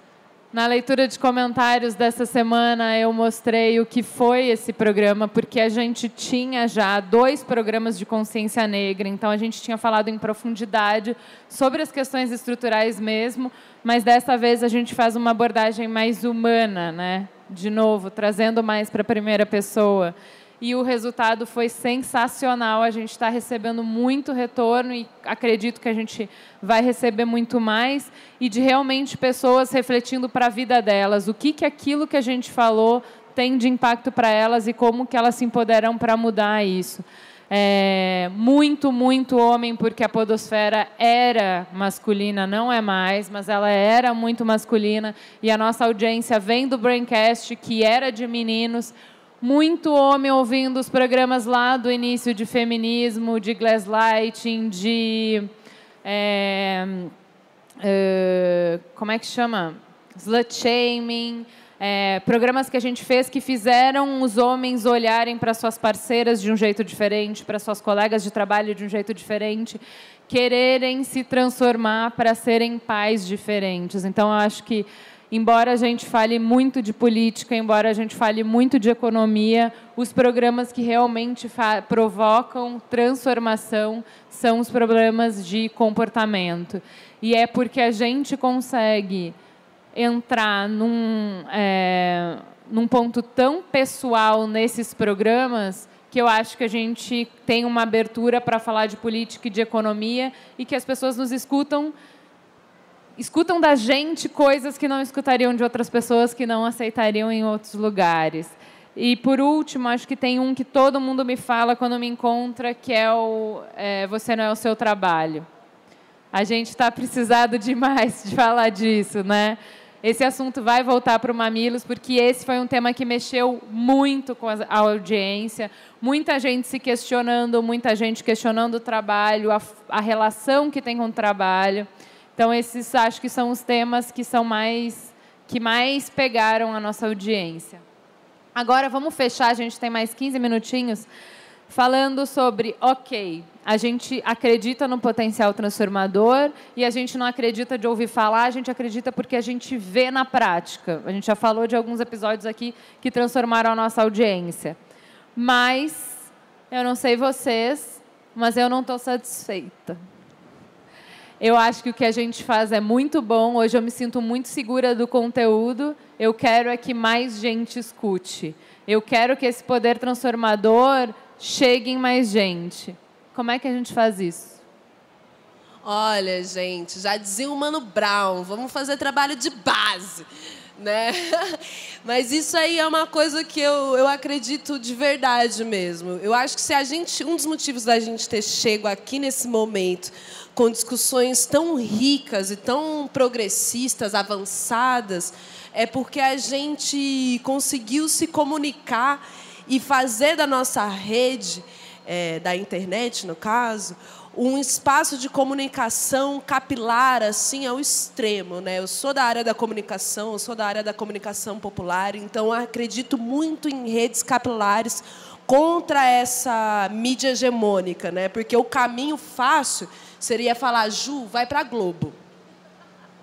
Na 0.51 0.65
leitura 0.65 1.07
de 1.07 1.19
comentários 1.19 1.93
dessa 1.93 2.25
semana, 2.25 2.97
eu 2.97 3.13
mostrei 3.13 3.79
o 3.79 3.85
que 3.85 4.01
foi 4.01 4.47
esse 4.47 4.73
programa, 4.73 5.27
porque 5.27 5.59
a 5.59 5.69
gente 5.69 6.09
tinha 6.09 6.67
já 6.67 6.99
dois 6.99 7.43
programas 7.43 7.99
de 7.99 8.03
consciência 8.03 8.65
negra, 8.65 9.07
então 9.07 9.29
a 9.29 9.37
gente 9.37 9.61
tinha 9.61 9.77
falado 9.77 10.07
em 10.07 10.17
profundidade 10.17 11.15
sobre 11.47 11.83
as 11.83 11.91
questões 11.91 12.31
estruturais 12.31 12.99
mesmo, 12.99 13.51
mas 13.83 14.03
dessa 14.03 14.35
vez 14.35 14.63
a 14.63 14.67
gente 14.67 14.95
faz 14.95 15.15
uma 15.15 15.29
abordagem 15.29 15.87
mais 15.87 16.23
humana, 16.23 16.91
né? 16.91 17.29
De 17.47 17.69
novo, 17.69 18.09
trazendo 18.09 18.63
mais 18.63 18.89
para 18.89 19.03
a 19.03 19.05
primeira 19.05 19.45
pessoa 19.45 20.15
e 20.61 20.75
o 20.75 20.83
resultado 20.83 21.47
foi 21.47 21.67
sensacional. 21.67 22.83
A 22.83 22.91
gente 22.91 23.09
está 23.09 23.29
recebendo 23.29 23.83
muito 23.83 24.31
retorno 24.31 24.93
e 24.93 25.07
acredito 25.25 25.81
que 25.81 25.89
a 25.89 25.93
gente 25.93 26.29
vai 26.61 26.83
receber 26.83 27.25
muito 27.25 27.59
mais 27.59 28.11
e 28.39 28.47
de 28.47 28.61
realmente 28.61 29.17
pessoas 29.17 29.71
refletindo 29.71 30.29
para 30.29 30.45
a 30.45 30.49
vida 30.49 30.79
delas, 30.79 31.27
o 31.27 31.33
que 31.33 31.51
que 31.51 31.65
aquilo 31.65 32.05
que 32.05 32.15
a 32.15 32.21
gente 32.21 32.51
falou 32.51 33.01
tem 33.33 33.57
de 33.57 33.67
impacto 33.67 34.11
para 34.11 34.29
elas 34.29 34.67
e 34.67 34.73
como 34.73 35.07
que 35.07 35.17
elas 35.17 35.35
se 35.35 35.43
empoderam 35.43 35.97
para 35.97 36.15
mudar 36.15 36.63
isso. 36.63 37.03
É, 37.53 38.29
muito, 38.33 38.93
muito 38.93 39.37
homem, 39.37 39.75
porque 39.75 40.05
a 40.05 40.07
podosfera 40.07 40.87
era 40.97 41.67
masculina, 41.73 42.47
não 42.47 42.71
é 42.71 42.79
mais, 42.79 43.29
mas 43.29 43.49
ela 43.49 43.69
era 43.69 44.13
muito 44.13 44.45
masculina, 44.45 45.13
e 45.43 45.51
a 45.51 45.57
nossa 45.57 45.83
audiência 45.83 46.39
vem 46.39 46.65
do 46.65 46.77
Braincast, 46.77 47.53
que 47.57 47.83
era 47.83 48.09
de 48.09 48.25
meninos, 48.25 48.93
muito 49.41 49.91
homem 49.91 50.31
ouvindo 50.31 50.79
os 50.79 50.87
programas 50.87 51.45
lá 51.45 51.75
do 51.75 51.91
início 51.91 52.31
de 52.31 52.45
feminismo, 52.45 53.39
de 53.39 53.55
gaslighting, 53.55 54.69
de. 54.69 55.43
É, 56.05 56.85
é, 57.81 58.79
como 58.93 59.11
é 59.11 59.17
que 59.17 59.25
chama? 59.25 59.73
Slut 60.15 60.53
shaming. 60.53 61.45
É, 61.83 62.19
programas 62.19 62.69
que 62.69 62.77
a 62.77 62.79
gente 62.79 63.03
fez 63.03 63.27
que 63.27 63.41
fizeram 63.41 64.21
os 64.21 64.37
homens 64.37 64.85
olharem 64.85 65.39
para 65.39 65.51
suas 65.55 65.79
parceiras 65.79 66.39
de 66.39 66.51
um 66.51 66.55
jeito 66.55 66.83
diferente, 66.83 67.43
para 67.43 67.57
suas 67.57 67.81
colegas 67.81 68.23
de 68.23 68.29
trabalho 68.29 68.75
de 68.75 68.85
um 68.85 68.89
jeito 68.89 69.11
diferente, 69.15 69.81
quererem 70.27 71.03
se 71.03 71.23
transformar 71.23 72.11
para 72.11 72.35
serem 72.35 72.77
pais 72.77 73.25
diferentes. 73.25 74.05
Então, 74.05 74.27
eu 74.27 74.35
acho 74.35 74.63
que 74.63 74.85
embora 75.31 75.71
a 75.71 75.75
gente 75.75 76.05
fale 76.05 76.37
muito 76.37 76.81
de 76.81 76.91
política, 76.91 77.55
embora 77.55 77.89
a 77.89 77.93
gente 77.93 78.15
fale 78.15 78.43
muito 78.43 78.77
de 78.77 78.89
economia, 78.89 79.71
os 79.95 80.11
programas 80.11 80.71
que 80.71 80.81
realmente 80.81 81.49
provocam 81.87 82.81
transformação 82.89 84.03
são 84.29 84.59
os 84.59 84.69
problemas 84.69 85.47
de 85.47 85.69
comportamento. 85.69 86.81
E 87.21 87.33
é 87.33 87.47
porque 87.47 87.79
a 87.79 87.91
gente 87.91 88.35
consegue 88.35 89.33
entrar 89.95 90.67
num, 90.67 91.43
é, 91.51 92.37
num 92.69 92.87
ponto 92.87 93.21
tão 93.21 93.61
pessoal 93.61 94.47
nesses 94.47 94.93
programas 94.93 95.87
que 96.09 96.19
eu 96.19 96.27
acho 96.27 96.57
que 96.57 96.63
a 96.65 96.67
gente 96.67 97.25
tem 97.45 97.63
uma 97.63 97.83
abertura 97.83 98.41
para 98.41 98.59
falar 98.59 98.85
de 98.87 98.97
política 98.97 99.47
e 99.47 99.51
de 99.51 99.61
economia 99.61 100.33
e 100.57 100.65
que 100.65 100.75
as 100.75 100.83
pessoas 100.83 101.15
nos 101.15 101.31
escutam 101.31 101.93
escutam 103.17 103.59
da 103.59 103.75
gente 103.75 104.27
coisas 104.29 104.77
que 104.77 104.87
não 104.87 105.01
escutariam 105.01 105.55
de 105.55 105.63
outras 105.63 105.89
pessoas 105.89 106.33
que 106.33 106.45
não 106.45 106.65
aceitariam 106.65 107.31
em 107.31 107.43
outros 107.43 107.73
lugares. 107.73 108.49
E 108.95 109.15
por 109.15 109.39
último, 109.39 109.87
acho 109.87 110.07
que 110.07 110.15
tem 110.15 110.39
um 110.39 110.53
que 110.53 110.65
todo 110.65 110.99
mundo 110.99 111.23
me 111.23 111.37
fala 111.37 111.75
quando 111.75 111.97
me 111.97 112.07
encontra, 112.07 112.73
que 112.73 112.93
é 112.93 113.11
o 113.11 113.61
é, 113.75 114.05
você 114.07 114.35
não 114.35 114.43
é 114.43 114.51
o 114.51 114.55
seu 114.55 114.75
trabalho. 114.75 115.45
A 116.31 116.43
gente 116.43 116.67
está 116.67 116.91
precisado 116.91 117.57
demais 117.59 118.23
de 118.25 118.35
falar 118.35 118.69
disso, 118.69 119.23
né? 119.23 119.57
Esse 120.03 120.23
assunto 120.23 120.63
vai 120.63 120.83
voltar 120.83 121.19
para 121.19 121.31
o 121.31 121.35
Mamilos, 121.35 121.83
porque 121.83 122.15
esse 122.15 122.43
foi 122.43 122.59
um 122.59 122.65
tema 122.65 122.91
que 122.91 123.05
mexeu 123.05 123.61
muito 123.69 124.33
com 124.33 124.49
a 124.49 124.57
audiência. 124.67 125.69
Muita 126.01 126.39
gente 126.39 126.67
se 126.67 126.79
questionando, 126.79 127.61
muita 127.61 127.95
gente 127.95 128.23
questionando 128.23 128.75
o 128.75 128.79
trabalho, 128.79 129.51
a, 129.51 129.61
a 129.87 130.01
relação 130.01 130.71
que 130.71 130.81
tem 130.81 130.97
com 130.97 131.05
o 131.05 131.11
trabalho. 131.11 131.87
Então, 132.41 132.51
esses 132.51 132.95
acho 132.95 133.21
que 133.21 133.29
são 133.29 133.51
os 133.51 133.61
temas 133.61 134.11
que 134.11 134.23
são 134.23 134.43
mais 134.43 135.13
que 135.47 135.59
mais 135.59 136.09
pegaram 136.09 136.73
a 136.73 136.79
nossa 136.79 137.05
audiência. 137.05 137.79
Agora 138.55 138.89
vamos 138.89 139.13
fechar, 139.13 139.51
a 139.51 139.53
gente 139.53 139.79
tem 139.79 139.91
mais 139.91 140.11
15 140.15 140.39
minutinhos 140.39 141.07
falando 141.69 142.25
sobre, 142.25 142.75
OK, 142.81 143.43
a 143.63 143.77
gente 143.77 144.23
acredita 144.25 144.87
no 144.87 144.97
potencial 144.97 145.53
transformador 145.53 146.49
e 146.75 146.83
a 146.83 146.89
gente 146.89 147.15
não 147.15 147.27
acredita 147.27 147.77
de 147.77 147.85
ouvir 147.85 148.07
falar, 148.07 148.45
a 148.45 148.49
gente 148.49 148.71
acredita 148.71 149.11
porque 149.11 149.35
a 149.35 149.41
gente 149.41 149.77
vê 149.77 150.09
na 150.09 150.25
prática. 150.25 150.99
A 151.05 151.11
gente 151.11 151.27
já 151.27 151.35
falou 151.35 151.67
de 151.67 151.75
alguns 151.75 151.99
episódios 151.99 152.47
aqui 152.47 152.73
que 152.99 153.11
transformaram 153.11 153.73
a 153.73 153.75
nossa 153.75 154.01
audiência. 154.01 154.75
Mas 155.35 156.31
eu 156.71 156.83
não 156.83 156.95
sei 156.95 157.15
vocês, 157.15 158.01
mas 158.35 158.57
eu 158.57 158.67
não 158.67 158.81
estou 158.81 158.97
satisfeita. 158.97 159.95
Eu 161.41 161.57
acho 161.57 161.81
que 161.81 161.89
o 161.89 161.93
que 161.93 162.05
a 162.05 162.11
gente 162.11 162.43
faz 162.43 162.71
é 162.71 162.79
muito 162.79 163.19
bom. 163.19 163.55
Hoje 163.55 163.75
eu 163.75 163.81
me 163.81 163.89
sinto 163.89 164.21
muito 164.21 164.47
segura 164.47 164.93
do 164.93 165.07
conteúdo. 165.07 165.97
Eu 166.19 166.35
quero 166.35 166.69
é 166.69 166.77
que 166.77 166.93
mais 166.93 167.39
gente 167.39 167.79
escute. 167.79 168.53
Eu 168.87 169.01
quero 169.01 169.35
que 169.35 169.47
esse 169.47 169.63
poder 169.63 169.97
transformador 169.97 171.11
chegue 171.39 171.89
em 171.89 171.97
mais 171.97 172.29
gente. 172.29 172.95
Como 173.33 173.49
é 173.49 173.57
que 173.57 173.67
a 173.67 173.71
gente 173.71 173.91
faz 173.91 174.19
isso? 174.19 174.61
Olha, 175.83 176.43
gente, 176.43 176.99
já 176.99 177.17
dizia 177.17 177.49
o 177.49 177.55
Mano 177.55 177.81
Brown, 177.81 178.43
vamos 178.43 178.71
fazer 178.71 178.97
trabalho 178.97 179.35
de 179.35 179.49
base 179.49 180.23
né? 180.81 181.11
Mas 182.03 182.31
isso 182.31 182.57
aí 182.57 182.79
é 182.79 182.87
uma 182.87 183.05
coisa 183.05 183.43
que 183.43 183.59
eu, 183.59 183.95
eu 183.97 184.07
acredito 184.07 184.79
de 184.79 184.95
verdade 184.95 185.63
mesmo. 185.63 186.19
Eu 186.21 186.33
acho 186.33 186.55
que 186.55 186.61
se 186.61 186.73
a 186.73 186.83
gente, 186.83 187.23
um 187.23 187.35
dos 187.35 187.45
motivos 187.45 187.83
da 187.83 187.99
gente 187.99 188.27
ter 188.27 188.41
chego 188.41 188.87
aqui 188.87 189.19
nesse 189.19 189.47
momento 189.47 190.11
com 190.53 190.69
discussões 190.69 191.45
tão 191.45 191.75
ricas 191.75 192.51
e 192.51 192.55
tão 192.55 193.09
progressistas, 193.11 194.13
avançadas, 194.13 195.33
é 195.73 195.85
porque 195.85 196.19
a 196.19 196.35
gente 196.37 197.39
conseguiu 197.43 198.09
se 198.09 198.27
comunicar 198.27 199.25
e 199.67 199.79
fazer 199.79 200.35
da 200.35 200.45
nossa 200.45 200.85
rede, 200.87 201.63
é, 202.05 202.39
da 202.39 202.55
internet, 202.55 203.25
no 203.25 203.35
caso, 203.35 203.95
um 204.35 204.57
espaço 204.57 205.17
de 205.17 205.29
comunicação 205.29 206.41
capilar 206.45 207.21
assim 207.21 207.65
ao 207.65 207.79
extremo, 207.79 208.61
né? 208.61 208.79
Eu 208.79 208.87
sou 208.87 209.13
da 209.13 209.23
área 209.23 209.43
da 209.43 209.53
comunicação, 209.53 210.31
eu 210.33 210.39
sou 210.39 210.55
da 210.55 210.65
área 210.65 210.83
da 210.83 210.93
comunicação 210.93 211.59
popular, 211.59 212.15
então 212.15 212.51
acredito 212.51 213.17
muito 213.17 213.67
em 213.67 213.89
redes 213.89 214.23
capilares 214.23 215.03
contra 215.45 216.09
essa 216.09 216.89
mídia 216.91 217.31
hegemônica, 217.31 218.09
né? 218.09 218.29
Porque 218.29 218.55
o 218.55 218.63
caminho 218.63 219.17
fácil 219.17 219.89
seria 220.21 220.55
falar, 220.55 220.87
Ju, 220.89 221.25
vai 221.25 221.45
para 221.45 221.63
Globo. 221.63 222.13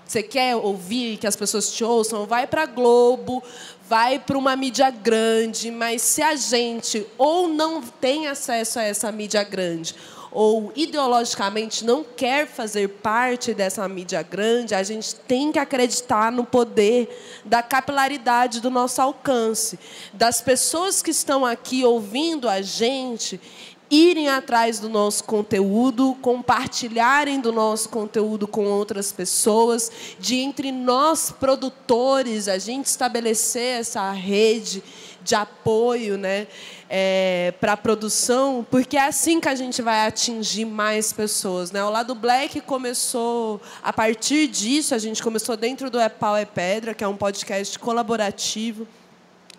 Você 0.04 0.22
quer 0.22 0.56
ouvir 0.56 1.18
que 1.18 1.26
as 1.26 1.36
pessoas 1.36 1.70
te 1.70 1.84
ouçam? 1.84 2.26
Vai 2.26 2.46
para 2.46 2.66
Globo, 2.66 3.42
vai 3.86 4.18
para 4.18 4.38
uma 4.38 4.56
mídia 4.56 4.90
grande, 4.90 5.70
mas 5.70 6.02
se 6.02 6.22
a 6.22 6.34
gente 6.34 7.06
ou 7.16 7.46
não 7.46 7.82
tem 7.82 8.26
acesso 8.26 8.78
a 8.78 8.82
essa 8.82 9.12
mídia 9.12 9.42
grande, 9.44 9.94
ou 10.30 10.72
ideologicamente 10.74 11.84
não 11.84 12.04
quer 12.04 12.46
fazer 12.46 12.88
parte 12.88 13.54
dessa 13.54 13.86
mídia 13.88 14.22
grande, 14.22 14.74
a 14.74 14.82
gente 14.82 15.14
tem 15.14 15.52
que 15.52 15.58
acreditar 15.58 16.32
no 16.32 16.44
poder 16.44 17.40
da 17.44 17.62
capilaridade 17.62 18.60
do 18.60 18.70
nosso 18.70 19.00
alcance, 19.00 19.78
das 20.12 20.40
pessoas 20.40 21.02
que 21.02 21.10
estão 21.10 21.44
aqui 21.44 21.84
ouvindo 21.84 22.48
a 22.48 22.60
gente 22.60 23.40
irem 23.90 24.28
atrás 24.28 24.78
do 24.78 24.88
nosso 24.88 25.24
conteúdo, 25.24 26.16
compartilharem 26.20 27.40
do 27.40 27.52
nosso 27.52 27.88
conteúdo 27.88 28.46
com 28.46 28.64
outras 28.66 29.12
pessoas, 29.12 29.90
de 30.18 30.36
entre 30.36 30.70
nós 30.70 31.30
produtores 31.30 32.48
a 32.48 32.58
gente 32.58 32.86
estabelecer 32.86 33.80
essa 33.80 34.10
rede 34.12 34.82
de 35.22 35.34
apoio 35.34 36.16
né, 36.16 36.46
é, 36.88 37.52
para 37.60 37.72
a 37.72 37.76
produção, 37.76 38.66
porque 38.70 38.96
é 38.96 39.06
assim 39.06 39.40
que 39.40 39.48
a 39.48 39.54
gente 39.54 39.82
vai 39.82 40.06
atingir 40.06 40.64
mais 40.64 41.12
pessoas. 41.12 41.70
Né? 41.70 41.84
O 41.84 41.90
lado 41.90 42.14
Black 42.14 42.60
começou, 42.62 43.60
a 43.82 43.92
partir 43.92 44.46
disso, 44.46 44.94
a 44.94 44.98
gente 44.98 45.22
começou 45.22 45.56
dentro 45.56 45.90
do 45.90 45.98
É 45.98 46.08
Pau 46.08 46.36
é 46.36 46.46
Pedra, 46.46 46.94
que 46.94 47.04
é 47.04 47.08
um 47.08 47.16
podcast 47.16 47.78
colaborativo 47.78 48.86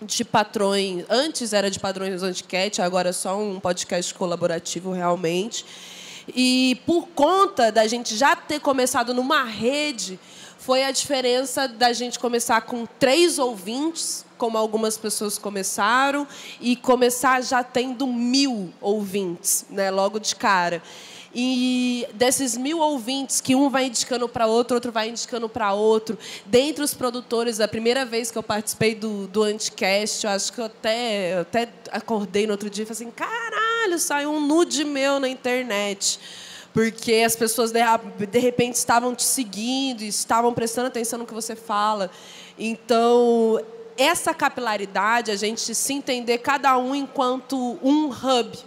de 0.02 0.24
patrões. 0.24 1.06
Antes 1.10 1.54
era 1.54 1.70
de 1.70 1.80
padrões 1.80 2.24
antiquete, 2.24 2.82
agora 2.82 3.10
é 3.10 3.14
só 3.14 3.38
um 3.38 3.60
podcast 3.60 4.14
colaborativo 4.14 4.92
realmente. 4.92 5.66
E 6.36 6.80
por 6.86 7.08
conta 7.10 7.72
da 7.72 7.88
gente 7.88 8.16
já 8.16 8.36
ter 8.36 8.60
começado 8.60 9.14
numa 9.14 9.44
rede, 9.44 10.20
foi 10.58 10.84
a 10.84 10.92
diferença 10.92 11.68
da 11.68 11.94
gente 11.94 12.20
começar 12.20 12.62
com 12.62 12.86
três 12.86 13.40
ouvintes, 13.40 14.26
como 14.38 14.58
algumas 14.58 14.98
pessoas 14.98 15.38
começaram, 15.38 16.28
e 16.62 16.76
começar 16.76 17.42
já 17.42 17.64
tendo 17.64 18.06
mil 18.06 18.72
ouvintes, 18.80 19.66
né, 19.70 19.90
logo 19.90 20.20
de 20.20 20.36
cara. 20.36 20.84
E 21.34 22.08
desses 22.14 22.58
mil 22.58 22.80
ouvintes, 22.80 23.40
que 23.40 23.56
um 23.56 23.70
vai 23.70 23.86
indicando 23.86 24.28
para 24.28 24.48
outro, 24.48 24.76
outro 24.76 24.92
vai 24.92 25.10
indicando 25.10 25.48
para 25.48 25.74
outro, 25.74 26.18
dentre 26.46 26.84
os 26.84 26.94
produtores, 26.94 27.60
a 27.60 27.68
primeira 27.68 28.04
vez 28.04 28.32
que 28.32 28.38
eu 28.38 28.44
participei 28.44 28.96
do, 28.96 29.28
do 29.28 29.44
Anticast, 29.44 30.26
eu 30.26 30.32
acho 30.32 30.52
que 30.52 30.60
eu 30.60 30.66
até, 30.66 31.36
eu 31.36 31.42
até 31.42 31.70
acordei 31.92 32.48
no 32.48 32.54
outro 32.54 32.70
dia 32.70 32.84
e 32.84 32.86
falei 32.86 33.04
assim: 33.04 33.12
caralho, 33.12 34.00
saiu 34.00 34.32
um 34.32 34.40
nude 34.40 34.84
meu 34.84 35.20
na 35.20 35.30
internet. 35.30 36.20
Porque 36.74 37.24
as 37.26 37.36
pessoas 37.36 37.72
de, 37.72 38.40
repente 38.40 38.76
estavam 38.76 39.16
te 39.16 39.24
seguindo, 39.24 40.04
estavam 40.04 40.54
prestando 40.54 40.88
atenção 40.88 41.20
no 41.20 41.26
que 41.26 41.34
você 41.34 41.56
fala. 41.56 42.12
Então, 42.58 43.60
essa 43.98 44.34
capilaridade, 44.34 45.32
a 45.32 45.36
gente 45.36 45.74
se 45.74 45.94
entender 45.94 46.38
cada 46.38 46.78
um 46.78 46.96
enquanto 46.96 47.78
um 47.84 48.10
hub, 48.10 48.58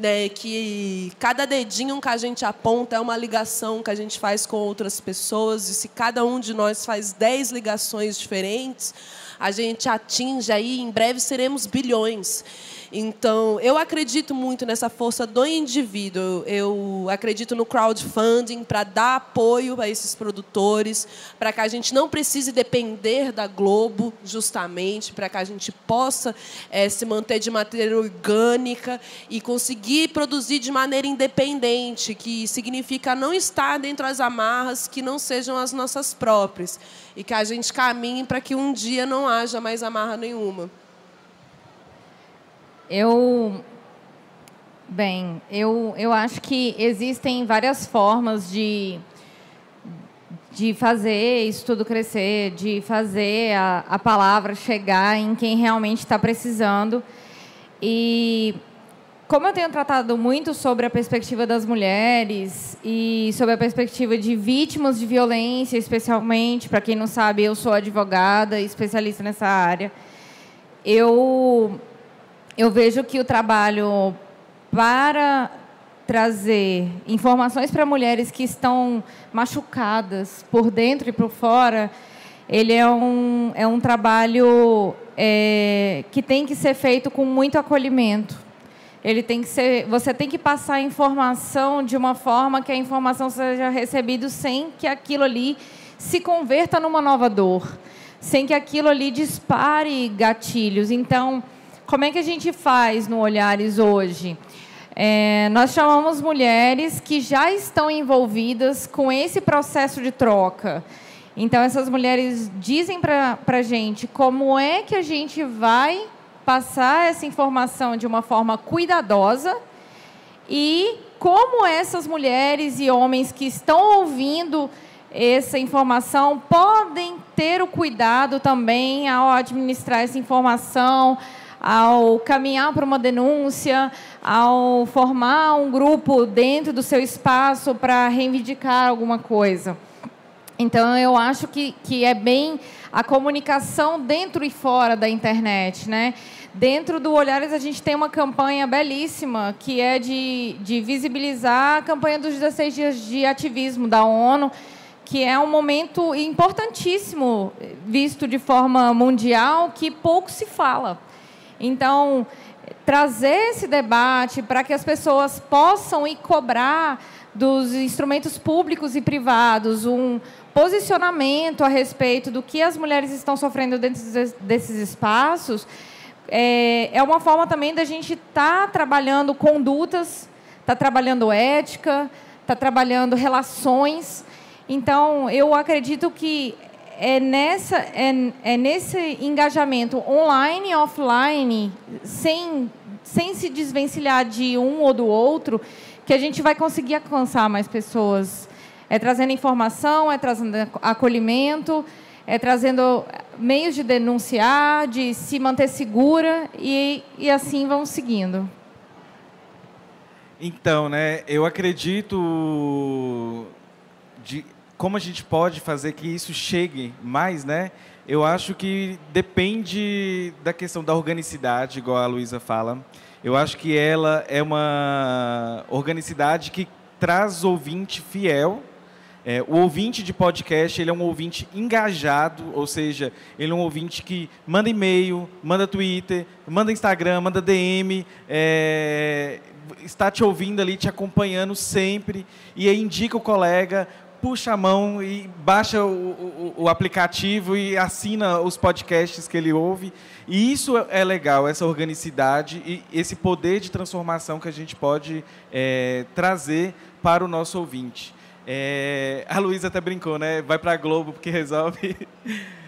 né, 0.00 0.28
que 0.28 1.12
cada 1.18 1.46
dedinho 1.46 2.00
que 2.00 2.08
a 2.08 2.16
gente 2.16 2.44
aponta 2.44 2.96
é 2.96 3.00
uma 3.00 3.16
ligação 3.16 3.82
que 3.82 3.90
a 3.90 3.94
gente 3.94 4.18
faz 4.18 4.46
com 4.46 4.56
outras 4.56 5.00
pessoas, 5.00 5.68
e 5.68 5.74
se 5.74 5.88
cada 5.88 6.24
um 6.24 6.40
de 6.40 6.54
nós 6.54 6.86
faz 6.86 7.12
dez 7.12 7.50
ligações 7.50 8.18
diferentes, 8.18 8.94
a 9.38 9.50
gente 9.50 9.88
atinge 9.88 10.50
aí, 10.50 10.80
em 10.80 10.90
breve 10.90 11.20
seremos 11.20 11.66
bilhões. 11.66 12.44
Então, 12.92 13.60
eu 13.60 13.78
acredito 13.78 14.34
muito 14.34 14.66
nessa 14.66 14.88
força 14.88 15.24
do 15.24 15.46
indivíduo. 15.46 16.42
Eu 16.44 17.06
acredito 17.08 17.54
no 17.54 17.64
crowdfunding 17.64 18.64
para 18.64 18.82
dar 18.82 19.16
apoio 19.16 19.80
a 19.80 19.88
esses 19.88 20.14
produtores, 20.16 21.06
para 21.38 21.52
que 21.52 21.60
a 21.60 21.68
gente 21.68 21.94
não 21.94 22.08
precise 22.08 22.50
depender 22.50 23.30
da 23.30 23.46
Globo, 23.46 24.12
justamente, 24.24 25.12
para 25.12 25.28
que 25.28 25.36
a 25.36 25.44
gente 25.44 25.70
possa 25.70 26.34
é, 26.68 26.88
se 26.88 27.06
manter 27.06 27.38
de 27.38 27.50
maneira 27.50 27.96
orgânica 27.96 29.00
e 29.28 29.40
conseguir 29.40 30.08
produzir 30.08 30.58
de 30.58 30.72
maneira 30.72 31.06
independente, 31.06 32.12
que 32.12 32.48
significa 32.48 33.14
não 33.14 33.32
estar 33.32 33.78
dentro 33.78 34.04
das 34.04 34.18
amarras 34.18 34.88
que 34.88 35.00
não 35.00 35.16
sejam 35.16 35.56
as 35.56 35.72
nossas 35.72 36.12
próprias 36.12 36.80
e 37.14 37.22
que 37.22 37.34
a 37.34 37.44
gente 37.44 37.72
caminhe 37.72 38.24
para 38.24 38.40
que 38.40 38.54
um 38.54 38.72
dia 38.72 39.06
não 39.06 39.28
haja 39.28 39.60
mais 39.60 39.82
amarra 39.84 40.16
nenhuma. 40.16 40.68
Eu. 42.92 43.64
Bem, 44.88 45.40
eu, 45.48 45.94
eu 45.96 46.12
acho 46.12 46.40
que 46.40 46.74
existem 46.76 47.46
várias 47.46 47.86
formas 47.86 48.50
de, 48.50 48.98
de 50.50 50.74
fazer 50.74 51.44
isso 51.44 51.64
tudo 51.64 51.84
crescer, 51.84 52.50
de 52.50 52.80
fazer 52.80 53.54
a, 53.54 53.84
a 53.88 53.96
palavra 53.96 54.56
chegar 54.56 55.16
em 55.16 55.36
quem 55.36 55.56
realmente 55.56 55.98
está 55.98 56.18
precisando. 56.18 57.00
E 57.80 58.56
como 59.28 59.46
eu 59.46 59.52
tenho 59.52 59.70
tratado 59.70 60.18
muito 60.18 60.52
sobre 60.52 60.84
a 60.84 60.90
perspectiva 60.90 61.46
das 61.46 61.64
mulheres 61.64 62.76
e 62.84 63.30
sobre 63.34 63.54
a 63.54 63.56
perspectiva 63.56 64.18
de 64.18 64.34
vítimas 64.34 64.98
de 64.98 65.06
violência, 65.06 65.78
especialmente, 65.78 66.68
para 66.68 66.80
quem 66.80 66.96
não 66.96 67.06
sabe, 67.06 67.44
eu 67.44 67.54
sou 67.54 67.72
advogada, 67.72 68.60
especialista 68.60 69.22
nessa 69.22 69.46
área. 69.46 69.92
Eu 70.84 71.80
eu 72.60 72.70
vejo 72.70 73.02
que 73.02 73.18
o 73.18 73.24
trabalho 73.24 74.14
para 74.70 75.50
trazer 76.06 76.90
informações 77.08 77.70
para 77.70 77.86
mulheres 77.86 78.30
que 78.30 78.42
estão 78.42 79.02
machucadas 79.32 80.44
por 80.50 80.70
dentro 80.70 81.08
e 81.08 81.12
por 81.12 81.30
fora, 81.30 81.90
ele 82.46 82.74
é 82.74 82.86
um, 82.86 83.50
é 83.54 83.66
um 83.66 83.80
trabalho 83.80 84.94
é, 85.16 86.04
que 86.10 86.20
tem 86.20 86.44
que 86.44 86.54
ser 86.54 86.74
feito 86.74 87.10
com 87.10 87.24
muito 87.24 87.56
acolhimento. 87.56 88.36
Ele 89.02 89.22
tem 89.22 89.40
que 89.40 89.48
ser, 89.48 89.86
você 89.86 90.12
tem 90.12 90.28
que 90.28 90.36
passar 90.36 90.74
a 90.74 90.80
informação 90.82 91.82
de 91.82 91.96
uma 91.96 92.14
forma 92.14 92.60
que 92.60 92.70
a 92.70 92.76
informação 92.76 93.30
seja 93.30 93.70
recebida 93.70 94.28
sem 94.28 94.68
que 94.78 94.86
aquilo 94.86 95.24
ali 95.24 95.56
se 95.96 96.20
converta 96.20 96.78
numa 96.78 97.00
nova 97.00 97.30
dor, 97.30 97.78
sem 98.20 98.46
que 98.46 98.52
aquilo 98.52 98.90
ali 98.90 99.10
dispare 99.10 100.10
gatilhos. 100.10 100.90
Então, 100.90 101.42
como 101.90 102.04
é 102.04 102.12
que 102.12 102.20
a 102.20 102.22
gente 102.22 102.52
faz 102.52 103.08
no 103.08 103.18
Olhares 103.18 103.80
hoje? 103.80 104.38
É, 104.94 105.48
nós 105.50 105.72
chamamos 105.72 106.20
mulheres 106.20 107.00
que 107.00 107.20
já 107.20 107.50
estão 107.50 107.90
envolvidas 107.90 108.86
com 108.86 109.10
esse 109.10 109.40
processo 109.40 110.00
de 110.00 110.12
troca. 110.12 110.84
Então, 111.36 111.60
essas 111.60 111.88
mulheres 111.88 112.48
dizem 112.60 113.00
para 113.00 113.38
a 113.44 113.62
gente 113.62 114.06
como 114.06 114.56
é 114.56 114.82
que 114.82 114.94
a 114.94 115.02
gente 115.02 115.42
vai 115.42 116.06
passar 116.46 117.10
essa 117.10 117.26
informação 117.26 117.96
de 117.96 118.06
uma 118.06 118.22
forma 118.22 118.56
cuidadosa 118.56 119.56
e 120.48 120.94
como 121.18 121.66
essas 121.66 122.06
mulheres 122.06 122.78
e 122.78 122.88
homens 122.88 123.32
que 123.32 123.46
estão 123.46 123.98
ouvindo 123.98 124.70
essa 125.10 125.58
informação 125.58 126.40
podem 126.48 127.16
ter 127.34 127.60
o 127.60 127.66
cuidado 127.66 128.38
também 128.38 129.08
ao 129.08 129.30
administrar 129.30 130.02
essa 130.02 130.16
informação, 130.16 131.18
ao 131.60 132.18
caminhar 132.18 132.72
para 132.72 132.84
uma 132.84 132.98
denúncia, 132.98 133.92
ao 134.22 134.86
formar 134.86 135.56
um 135.56 135.70
grupo 135.70 136.24
dentro 136.24 136.72
do 136.72 136.82
seu 136.82 137.00
espaço 137.00 137.74
para 137.74 138.08
reivindicar 138.08 138.88
alguma 138.88 139.18
coisa. 139.18 139.76
Então, 140.58 140.96
eu 140.96 141.16
acho 141.16 141.48
que, 141.48 141.74
que 141.84 142.04
é 142.04 142.14
bem 142.14 142.58
a 142.92 143.04
comunicação 143.04 144.00
dentro 144.00 144.44
e 144.44 144.50
fora 144.50 144.96
da 144.96 145.08
internet, 145.08 145.88
né? 145.88 146.14
Dentro 146.52 146.98
do 146.98 147.12
Olhares, 147.12 147.52
a 147.52 147.58
gente 147.58 147.80
tem 147.82 147.94
uma 147.94 148.08
campanha 148.08 148.66
belíssima, 148.66 149.54
que 149.58 149.80
é 149.80 149.98
de, 149.98 150.56
de 150.60 150.80
visibilizar 150.80 151.78
a 151.78 151.82
campanha 151.82 152.18
dos 152.18 152.34
16 152.34 152.74
dias 152.74 153.06
de 153.06 153.24
ativismo 153.24 153.86
da 153.86 154.04
ONU, 154.04 154.50
que 155.04 155.22
é 155.24 155.38
um 155.38 155.46
momento 155.46 156.14
importantíssimo, 156.14 157.52
visto 157.86 158.26
de 158.26 158.38
forma 158.38 158.92
mundial, 158.92 159.72
que 159.74 159.90
pouco 159.90 160.30
se 160.30 160.44
fala. 160.44 160.98
Então, 161.60 162.26
trazer 162.84 163.50
esse 163.50 163.66
debate 163.66 164.42
para 164.42 164.64
que 164.64 164.72
as 164.72 164.82
pessoas 164.82 165.38
possam 165.38 166.06
ir 166.06 166.16
cobrar 166.16 167.00
dos 167.34 167.72
instrumentos 167.74 168.36
públicos 168.38 168.96
e 168.96 169.00
privados 169.00 169.86
um 169.86 170.20
posicionamento 170.52 171.62
a 171.62 171.68
respeito 171.68 172.30
do 172.30 172.42
que 172.42 172.60
as 172.60 172.76
mulheres 172.76 173.12
estão 173.12 173.36
sofrendo 173.36 173.78
dentro 173.78 174.02
desses 174.40 174.76
espaços 174.76 175.66
é, 176.30 176.96
é 176.96 177.02
uma 177.02 177.18
forma 177.18 177.46
também 177.46 177.74
da 177.74 177.84
gente 177.84 178.12
estar 178.12 178.66
tá 178.66 178.68
trabalhando 178.68 179.34
condutas, 179.34 180.28
estar 180.60 180.74
tá 180.74 180.76
trabalhando 180.76 181.32
ética, 181.32 182.08
estar 182.40 182.54
tá 182.54 182.56
trabalhando 182.56 183.16
relações. 183.16 184.24
Então, 184.68 185.28
eu 185.28 185.52
acredito 185.52 186.08
que 186.10 186.54
é, 187.00 187.18
nessa, 187.18 187.78
é, 187.78 188.32
é 188.44 188.56
nesse 188.58 188.98
engajamento 189.22 189.96
online 190.06 190.70
e 190.70 190.74
offline, 190.74 191.72
sem, 192.04 192.70
sem 193.02 193.34
se 193.34 193.48
desvencilhar 193.48 194.26
de 194.26 194.58
um 194.58 194.82
ou 194.82 194.92
do 194.92 195.06
outro, 195.06 195.58
que 196.04 196.12
a 196.12 196.18
gente 196.18 196.42
vai 196.42 196.54
conseguir 196.54 196.96
alcançar 196.96 197.48
mais 197.48 197.66
pessoas. 197.66 198.46
É 198.90 198.98
trazendo 198.98 199.32
informação, 199.32 200.12
é 200.12 200.18
trazendo 200.18 200.54
acolhimento, 200.82 201.82
é 202.26 202.38
trazendo 202.38 203.02
meios 203.38 203.74
de 203.74 203.82
denunciar, 203.82 204.86
de 204.86 205.14
se 205.14 205.38
manter 205.38 205.68
segura 205.68 206.50
e, 206.58 207.02
e 207.16 207.30
assim 207.30 207.66
vamos 207.66 207.88
seguindo. 207.88 208.46
Então, 210.38 210.90
né, 210.90 211.22
eu 211.26 211.46
acredito 211.46 213.46
de 214.22 214.44
como 214.80 214.96
a 214.96 215.00
gente 215.00 215.22
pode 215.22 215.60
fazer 215.60 215.92
que 215.92 216.08
isso 216.08 216.32
chegue 216.32 216.94
mais, 217.02 217.44
né? 217.44 217.70
Eu 218.08 218.24
acho 218.24 218.54
que 218.54 218.98
depende 219.12 220.32
da 220.42 220.54
questão 220.54 220.82
da 220.82 220.94
organicidade, 220.94 221.80
igual 221.80 221.98
a 221.98 222.06
Luísa 222.06 222.40
fala. 222.40 222.82
Eu 223.22 223.36
acho 223.36 223.58
que 223.58 223.76
ela 223.76 224.24
é 224.26 224.42
uma 224.42 225.66
organicidade 225.68 226.50
que 226.50 226.66
traz 226.98 227.44
ouvinte 227.44 228.00
fiel 228.00 228.62
é, 229.22 229.42
o 229.42 229.58
ouvinte 229.58 230.02
de 230.02 230.14
podcast 230.14 230.80
ele 230.80 230.88
é 230.88 230.92
um 230.92 231.02
ouvinte 231.02 231.46
engajado, 231.54 232.42
ou 232.54 232.66
seja, 232.66 233.12
ele 233.38 233.52
é 233.52 233.54
um 233.54 233.58
ouvinte 233.58 234.02
que 234.02 234.30
manda 234.46 234.70
e-mail, 234.70 235.28
manda 235.42 235.66
Twitter, 235.66 236.26
manda 236.48 236.72
Instagram, 236.72 237.20
manda 237.20 237.42
DM, 237.42 238.06
é, 238.26 239.40
está 239.84 240.10
te 240.10 240.24
ouvindo 240.24 240.60
ali, 240.60 240.74
te 240.74 240.88
acompanhando 240.88 241.54
sempre, 241.54 242.26
e 242.56 242.72
indica 242.72 243.14
o 243.14 243.20
colega, 243.20 243.86
puxa 244.20 244.52
a 244.52 244.56
mão 244.56 245.02
e 245.02 245.28
baixa 245.44 245.84
o, 245.84 245.88
o, 245.88 246.54
o, 246.56 246.68
aplicativo 246.68 247.56
e 247.56 247.76
assina 247.76 248.40
os 248.40 248.56
podcasts 248.56 249.26
que 249.26 249.36
ele 249.36 249.52
ouve. 249.52 249.92
E 250.28 250.52
isso 250.52 250.76
é 250.88 251.02
legal, 251.02 251.48
essa 251.48 251.64
organicidade 251.64 252.62
e 252.66 252.82
esse 252.92 253.16
poder 253.16 253.60
de 253.60 253.70
transformação 253.70 254.38
que 254.38 254.48
a 254.48 254.52
gente 254.52 254.76
pode 254.76 255.24
é, 255.52 256.04
trazer 256.14 256.74
para 257.02 257.24
o 257.24 257.28
nosso 257.28 257.58
ouvinte. 257.58 258.14
É, 258.46 259.24
a 259.28 259.38
Luísa 259.38 259.68
até 259.68 259.80
brincou, 259.80 260.18
né? 260.18 260.42
Vai 260.42 260.58
para 260.58 260.72
a 260.72 260.76
Globo 260.76 261.12
porque 261.12 261.30
resolve. 261.30 261.96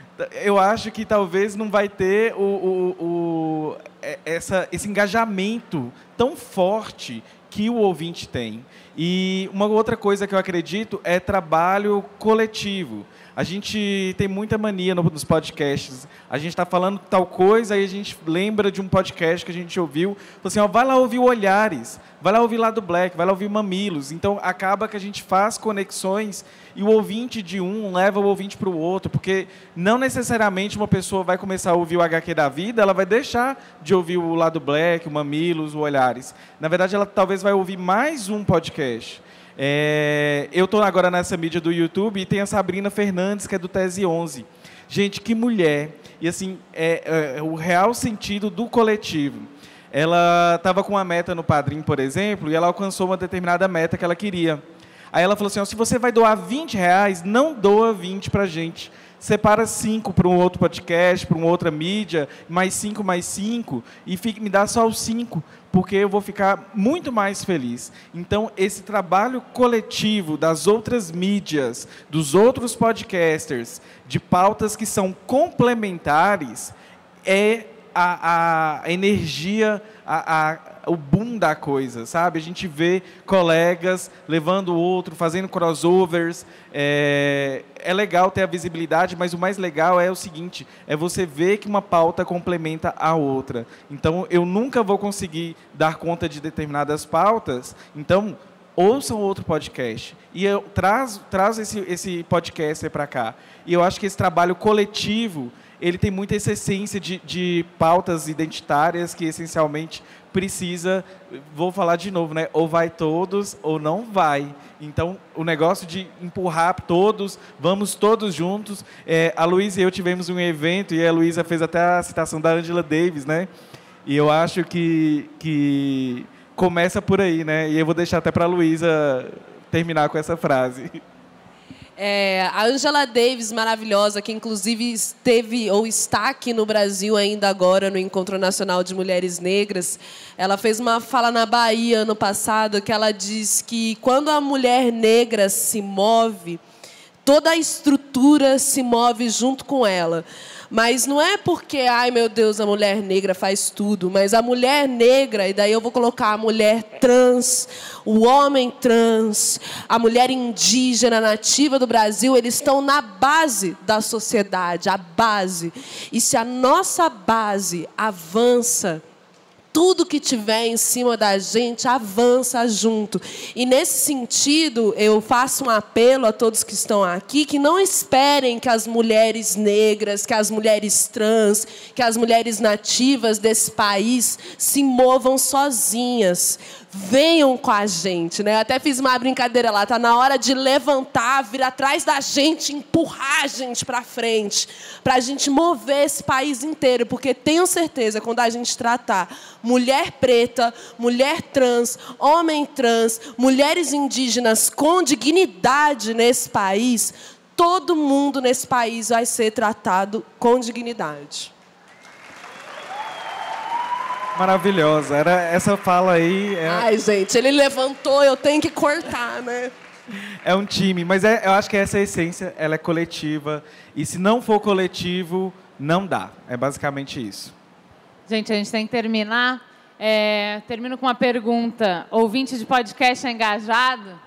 Eu 0.44 0.58
acho 0.58 0.90
que 0.90 1.04
talvez 1.04 1.56
não 1.56 1.70
vai 1.70 1.88
ter 1.88 2.34
o, 2.34 2.94
o, 3.00 3.76
é, 4.00 4.18
essa, 4.24 4.68
esse 4.70 4.88
engajamento 4.88 5.92
tão 6.16 6.36
forte 6.36 7.24
que 7.52 7.68
o 7.68 7.74
ouvinte 7.76 8.26
tem. 8.26 8.64
E 8.96 9.48
uma 9.52 9.66
outra 9.66 9.94
coisa 9.94 10.26
que 10.26 10.34
eu 10.34 10.38
acredito 10.38 10.98
é 11.04 11.20
trabalho 11.20 12.02
coletivo. 12.18 13.06
A 13.34 13.42
gente 13.44 14.14
tem 14.18 14.28
muita 14.28 14.58
mania 14.58 14.94
nos 14.94 15.24
podcasts. 15.24 16.06
A 16.28 16.36
gente 16.36 16.50
está 16.50 16.66
falando 16.66 16.98
tal 16.98 17.24
coisa, 17.24 17.74
aí 17.74 17.82
a 17.82 17.88
gente 17.88 18.16
lembra 18.26 18.70
de 18.70 18.80
um 18.82 18.86
podcast 18.86 19.46
que 19.46 19.50
a 19.50 19.54
gente 19.54 19.80
ouviu. 19.80 20.14
Assim, 20.44 20.60
ó, 20.60 20.68
vai 20.68 20.84
lá 20.84 20.96
ouvir 20.96 21.18
Olhares, 21.18 21.98
vai 22.20 22.30
lá 22.30 22.42
ouvir 22.42 22.58
lá 22.58 22.70
do 22.70 22.82
Black, 22.82 23.16
vai 23.16 23.24
lá 23.24 23.32
ouvir 23.32 23.48
Mamilos. 23.48 24.12
Então, 24.12 24.38
acaba 24.42 24.86
que 24.86 24.98
a 24.98 25.00
gente 25.00 25.22
faz 25.22 25.56
conexões 25.56 26.44
e 26.76 26.82
o 26.82 26.88
ouvinte 26.88 27.40
de 27.40 27.58
um 27.58 27.94
leva 27.94 28.20
o 28.20 28.24
ouvinte 28.24 28.56
para 28.58 28.68
o 28.68 28.76
outro, 28.76 29.10
porque 29.10 29.46
não 29.74 29.96
necessariamente 29.96 30.76
uma 30.76 30.88
pessoa 30.88 31.24
vai 31.24 31.38
começar 31.38 31.70
a 31.70 31.74
ouvir 31.74 31.96
o 31.96 32.02
HQ 32.02 32.34
da 32.34 32.50
vida, 32.50 32.82
ela 32.82 32.92
vai 32.92 33.06
deixar 33.06 33.62
de 33.82 33.94
ouvir 33.94 34.18
o 34.18 34.34
lado 34.34 34.60
Black, 34.60 35.08
o 35.08 35.10
Mamilos, 35.10 35.74
o 35.74 35.78
Olhares. 35.78 36.34
Na 36.60 36.68
verdade, 36.68 36.94
ela 36.94 37.06
talvez 37.06 37.42
vai 37.42 37.54
ouvir 37.54 37.78
mais 37.78 38.28
um 38.28 38.44
podcast. 38.44 39.22
É, 39.56 40.48
eu 40.52 40.64
estou 40.64 40.82
agora 40.82 41.10
nessa 41.10 41.36
mídia 41.36 41.60
do 41.60 41.70
YouTube 41.70 42.20
e 42.20 42.26
tem 42.26 42.40
a 42.40 42.46
Sabrina 42.46 42.90
Fernandes, 42.90 43.46
que 43.46 43.54
é 43.54 43.58
do 43.58 43.68
Tese 43.68 44.04
11. 44.04 44.46
Gente, 44.88 45.20
que 45.20 45.34
mulher. 45.34 45.96
E 46.20 46.28
assim, 46.28 46.58
é, 46.72 47.36
é 47.36 47.42
o 47.42 47.54
real 47.54 47.92
sentido 47.94 48.48
do 48.48 48.66
coletivo. 48.66 49.40
Ela 49.90 50.54
estava 50.56 50.82
com 50.82 50.92
uma 50.92 51.04
meta 51.04 51.34
no 51.34 51.44
Padrim, 51.44 51.82
por 51.82 51.98
exemplo, 51.98 52.50
e 52.50 52.54
ela 52.54 52.66
alcançou 52.66 53.08
uma 53.08 53.16
determinada 53.16 53.68
meta 53.68 53.98
que 53.98 54.04
ela 54.04 54.16
queria. 54.16 54.62
Aí 55.12 55.22
ela 55.22 55.36
falou 55.36 55.48
assim: 55.48 55.64
se 55.64 55.76
você 55.76 55.98
vai 55.98 56.10
doar 56.10 56.36
20 56.36 56.76
reais, 56.76 57.22
não 57.22 57.52
doa 57.52 57.92
20 57.92 58.30
para 58.30 58.46
gente 58.46 58.90
separa 59.22 59.66
cinco 59.66 60.12
para 60.12 60.26
um 60.26 60.36
outro 60.36 60.58
podcast, 60.58 61.24
para 61.28 61.38
uma 61.38 61.46
outra 61.46 61.70
mídia, 61.70 62.28
mais 62.48 62.74
cinco, 62.74 63.04
mais 63.04 63.24
cinco, 63.24 63.84
e 64.04 64.16
fique, 64.16 64.40
me 64.40 64.48
dá 64.48 64.66
só 64.66 64.84
os 64.84 65.00
cinco, 65.00 65.40
porque 65.70 65.94
eu 65.94 66.08
vou 66.08 66.20
ficar 66.20 66.72
muito 66.74 67.12
mais 67.12 67.44
feliz. 67.44 67.92
Então, 68.12 68.50
esse 68.56 68.82
trabalho 68.82 69.40
coletivo 69.40 70.36
das 70.36 70.66
outras 70.66 71.12
mídias, 71.12 71.86
dos 72.10 72.34
outros 72.34 72.74
podcasters, 72.74 73.80
de 74.08 74.18
pautas 74.18 74.74
que 74.74 74.84
são 74.84 75.14
complementares, 75.24 76.74
é 77.24 77.66
a, 77.94 78.82
a 78.82 78.90
energia, 78.90 79.80
a, 80.04 80.50
a 80.50 80.71
o 80.86 80.96
boom 80.96 81.38
da 81.38 81.54
coisa, 81.54 82.06
sabe? 82.06 82.38
A 82.38 82.42
gente 82.42 82.66
vê 82.66 83.02
colegas 83.24 84.10
levando 84.26 84.70
o 84.70 84.76
outro, 84.76 85.14
fazendo 85.14 85.48
crossovers. 85.48 86.44
É, 86.72 87.64
é 87.76 87.92
legal 87.92 88.30
ter 88.30 88.42
a 88.42 88.46
visibilidade, 88.46 89.16
mas 89.16 89.32
o 89.32 89.38
mais 89.38 89.58
legal 89.58 90.00
é 90.00 90.10
o 90.10 90.16
seguinte: 90.16 90.66
é 90.86 90.96
você 90.96 91.24
ver 91.24 91.58
que 91.58 91.68
uma 91.68 91.82
pauta 91.82 92.24
complementa 92.24 92.94
a 92.96 93.14
outra. 93.14 93.66
Então, 93.90 94.26
eu 94.30 94.44
nunca 94.44 94.82
vou 94.82 94.98
conseguir 94.98 95.56
dar 95.74 95.96
conta 95.96 96.28
de 96.28 96.40
determinadas 96.40 97.04
pautas. 97.04 97.76
Então, 97.94 98.36
ouçam 98.74 99.20
outro 99.20 99.44
podcast. 99.44 100.16
E 100.32 100.44
eu 100.44 100.62
traz, 100.74 101.20
traz 101.30 101.58
esse, 101.58 101.80
esse 101.80 102.22
podcast 102.24 102.88
para 102.90 103.06
cá. 103.06 103.34
E 103.66 103.72
eu 103.72 103.82
acho 103.82 104.00
que 104.00 104.06
esse 104.06 104.16
trabalho 104.16 104.54
coletivo 104.54 105.52
ele 105.82 105.98
tem 105.98 106.12
muita 106.12 106.36
essência 106.36 107.00
de, 107.00 107.20
de 107.24 107.66
pautas 107.76 108.28
identitárias 108.28 109.14
que 109.14 109.24
essencialmente 109.24 110.00
precisa, 110.32 111.04
vou 111.54 111.72
falar 111.72 111.96
de 111.96 112.10
novo, 112.10 112.32
né? 112.32 112.48
Ou 112.52 112.68
vai 112.68 112.88
todos 112.88 113.58
ou 113.62 113.80
não 113.80 114.04
vai. 114.04 114.54
Então, 114.80 115.18
o 115.34 115.42
negócio 115.42 115.84
de 115.84 116.06
empurrar 116.22 116.74
todos, 116.86 117.36
vamos 117.58 117.96
todos 117.96 118.32
juntos. 118.32 118.84
É, 119.04 119.34
a 119.36 119.44
Luísa 119.44 119.80
e 119.80 119.82
eu 119.82 119.90
tivemos 119.90 120.28
um 120.28 120.38
evento 120.38 120.94
e 120.94 121.04
a 121.04 121.10
Luísa 121.10 121.42
fez 121.42 121.60
até 121.60 121.80
a 121.80 122.02
citação 122.02 122.40
da 122.40 122.52
Angela 122.52 122.82
Davis, 122.82 123.26
né? 123.26 123.48
E 124.06 124.16
eu 124.16 124.30
acho 124.30 124.62
que, 124.62 125.28
que 125.40 126.24
começa 126.54 127.02
por 127.02 127.20
aí, 127.20 127.42
né? 127.42 127.68
E 127.68 127.76
eu 127.76 127.84
vou 127.84 127.94
deixar 127.94 128.18
até 128.18 128.30
para 128.30 128.44
a 128.44 128.48
Luísa 128.48 129.28
terminar 129.68 130.08
com 130.08 130.16
essa 130.16 130.36
frase. 130.36 130.90
É, 131.96 132.48
a 132.54 132.64
Angela 132.64 133.04
Davis, 133.04 133.52
maravilhosa, 133.52 134.22
que 134.22 134.32
inclusive 134.32 134.92
esteve 134.92 135.70
ou 135.70 135.86
está 135.86 136.30
aqui 136.30 136.54
no 136.54 136.64
Brasil 136.64 137.16
ainda 137.16 137.48
agora 137.48 137.90
no 137.90 137.98
Encontro 137.98 138.38
Nacional 138.38 138.82
de 138.82 138.94
Mulheres 138.94 139.38
Negras, 139.38 139.98
ela 140.36 140.56
fez 140.56 140.80
uma 140.80 141.00
fala 141.00 141.30
na 141.30 141.44
Bahia 141.44 141.98
ano 141.98 142.16
passado 142.16 142.80
que 142.80 142.90
ela 142.90 143.12
diz 143.12 143.60
que 143.60 143.96
quando 143.96 144.30
a 144.30 144.40
mulher 144.40 144.90
negra 144.90 145.50
se 145.50 145.82
move, 145.82 146.58
toda 147.26 147.50
a 147.50 147.56
estrutura 147.56 148.58
se 148.58 148.82
move 148.82 149.28
junto 149.28 149.64
com 149.64 149.86
ela. 149.86 150.24
Mas 150.74 151.06
não 151.06 151.20
é 151.20 151.36
porque, 151.36 151.80
ai 151.80 152.10
meu 152.10 152.30
Deus, 152.30 152.58
a 152.58 152.64
mulher 152.64 153.02
negra 153.02 153.34
faz 153.34 153.68
tudo, 153.68 154.10
mas 154.10 154.32
a 154.32 154.40
mulher 154.40 154.88
negra, 154.88 155.46
e 155.46 155.52
daí 155.52 155.70
eu 155.70 155.82
vou 155.82 155.92
colocar 155.92 156.32
a 156.32 156.38
mulher 156.38 156.82
trans, 156.98 157.68
o 158.06 158.20
homem 158.20 158.70
trans, 158.70 159.60
a 159.86 159.98
mulher 159.98 160.30
indígena 160.30 161.20
nativa 161.20 161.78
do 161.78 161.86
Brasil, 161.86 162.34
eles 162.38 162.54
estão 162.54 162.80
na 162.80 163.02
base 163.02 163.76
da 163.82 164.00
sociedade, 164.00 164.88
a 164.88 164.96
base. 164.96 165.70
E 166.10 166.18
se 166.18 166.38
a 166.38 166.44
nossa 166.44 167.10
base 167.10 167.86
avança, 167.94 169.02
tudo 169.72 170.04
que 170.04 170.20
tiver 170.20 170.66
em 170.66 170.76
cima 170.76 171.16
da 171.16 171.38
gente 171.38 171.88
avança 171.88 172.68
junto. 172.68 173.20
E 173.56 173.64
nesse 173.64 174.04
sentido, 174.04 174.94
eu 174.96 175.20
faço 175.20 175.64
um 175.64 175.70
apelo 175.70 176.26
a 176.26 176.32
todos 176.32 176.62
que 176.62 176.74
estão 176.74 177.02
aqui 177.02 177.46
que 177.46 177.58
não 177.58 177.78
esperem 177.78 178.58
que 178.58 178.68
as 178.68 178.86
mulheres 178.86 179.56
negras, 179.56 180.26
que 180.26 180.34
as 180.34 180.50
mulheres 180.50 181.08
trans, 181.08 181.66
que 181.94 182.02
as 182.02 182.16
mulheres 182.16 182.60
nativas 182.60 183.38
desse 183.38 183.70
país 183.70 184.38
se 184.58 184.82
movam 184.84 185.38
sozinhas 185.38 186.58
venham 186.94 187.56
com 187.56 187.70
a 187.70 187.86
gente, 187.86 188.42
né? 188.42 188.60
Até 188.60 188.78
fiz 188.78 188.98
uma 188.98 189.18
brincadeira 189.18 189.70
lá, 189.70 189.86
tá 189.86 189.98
na 189.98 190.16
hora 190.18 190.36
de 190.36 190.52
levantar, 190.52 191.42
vir 191.42 191.62
atrás 191.62 192.04
da 192.04 192.20
gente, 192.20 192.74
empurrar 192.74 193.44
a 193.44 193.46
gente 193.46 193.82
para 193.82 194.02
frente, 194.02 194.68
para 195.02 195.14
a 195.14 195.20
gente 195.20 195.48
mover 195.48 196.04
esse 196.04 196.22
país 196.22 196.62
inteiro, 196.62 197.06
porque 197.06 197.32
tenho 197.32 197.66
certeza 197.66 198.20
quando 198.20 198.40
a 198.40 198.50
gente 198.50 198.76
tratar 198.76 199.34
mulher 199.62 200.12
preta, 200.12 200.72
mulher 200.98 201.40
trans, 201.40 201.98
homem 202.18 202.66
trans, 202.66 203.20
mulheres 203.38 203.94
indígenas 203.94 204.68
com 204.68 205.02
dignidade 205.02 206.12
nesse 206.12 206.50
país, 206.50 207.14
todo 207.56 207.96
mundo 207.96 208.38
nesse 208.38 208.66
país 208.66 209.08
vai 209.08 209.24
ser 209.24 209.50
tratado 209.52 210.22
com 210.38 210.60
dignidade. 210.60 211.52
Maravilhosa. 214.38 215.16
Era 215.16 215.42
essa 215.42 215.76
fala 215.76 216.12
aí. 216.12 216.54
É... 216.54 216.68
Ai, 216.68 216.98
gente, 216.98 217.36
ele 217.36 217.50
levantou, 217.50 218.22
eu 218.22 218.36
tenho 218.36 218.60
que 218.60 218.70
cortar, 218.70 219.42
né? 219.42 219.70
É 220.44 220.54
um 220.54 220.64
time, 220.64 221.04
mas 221.04 221.22
é, 221.24 221.42
eu 221.46 221.52
acho 221.52 221.70
que 221.70 221.76
essa 221.76 221.96
é 221.96 222.00
a 222.00 222.04
essência, 222.04 222.54
ela 222.58 222.74
é 222.74 222.78
coletiva. 222.78 223.62
E 223.94 224.04
se 224.04 224.18
não 224.18 224.42
for 224.42 224.58
coletivo, 224.60 225.52
não 225.78 226.06
dá. 226.06 226.30
É 226.48 226.56
basicamente 226.56 227.26
isso. 227.26 227.54
Gente, 228.28 228.52
a 228.52 228.56
gente 228.56 228.70
tem 228.70 228.86
que 228.86 228.90
terminar. 228.90 229.60
É, 229.98 230.62
termino 230.66 230.98
com 230.98 231.06
uma 231.06 231.14
pergunta. 231.14 232.06
Ouvinte 232.10 232.58
de 232.58 232.64
podcast 232.64 233.26
é 233.26 233.30
engajado? 233.30 234.18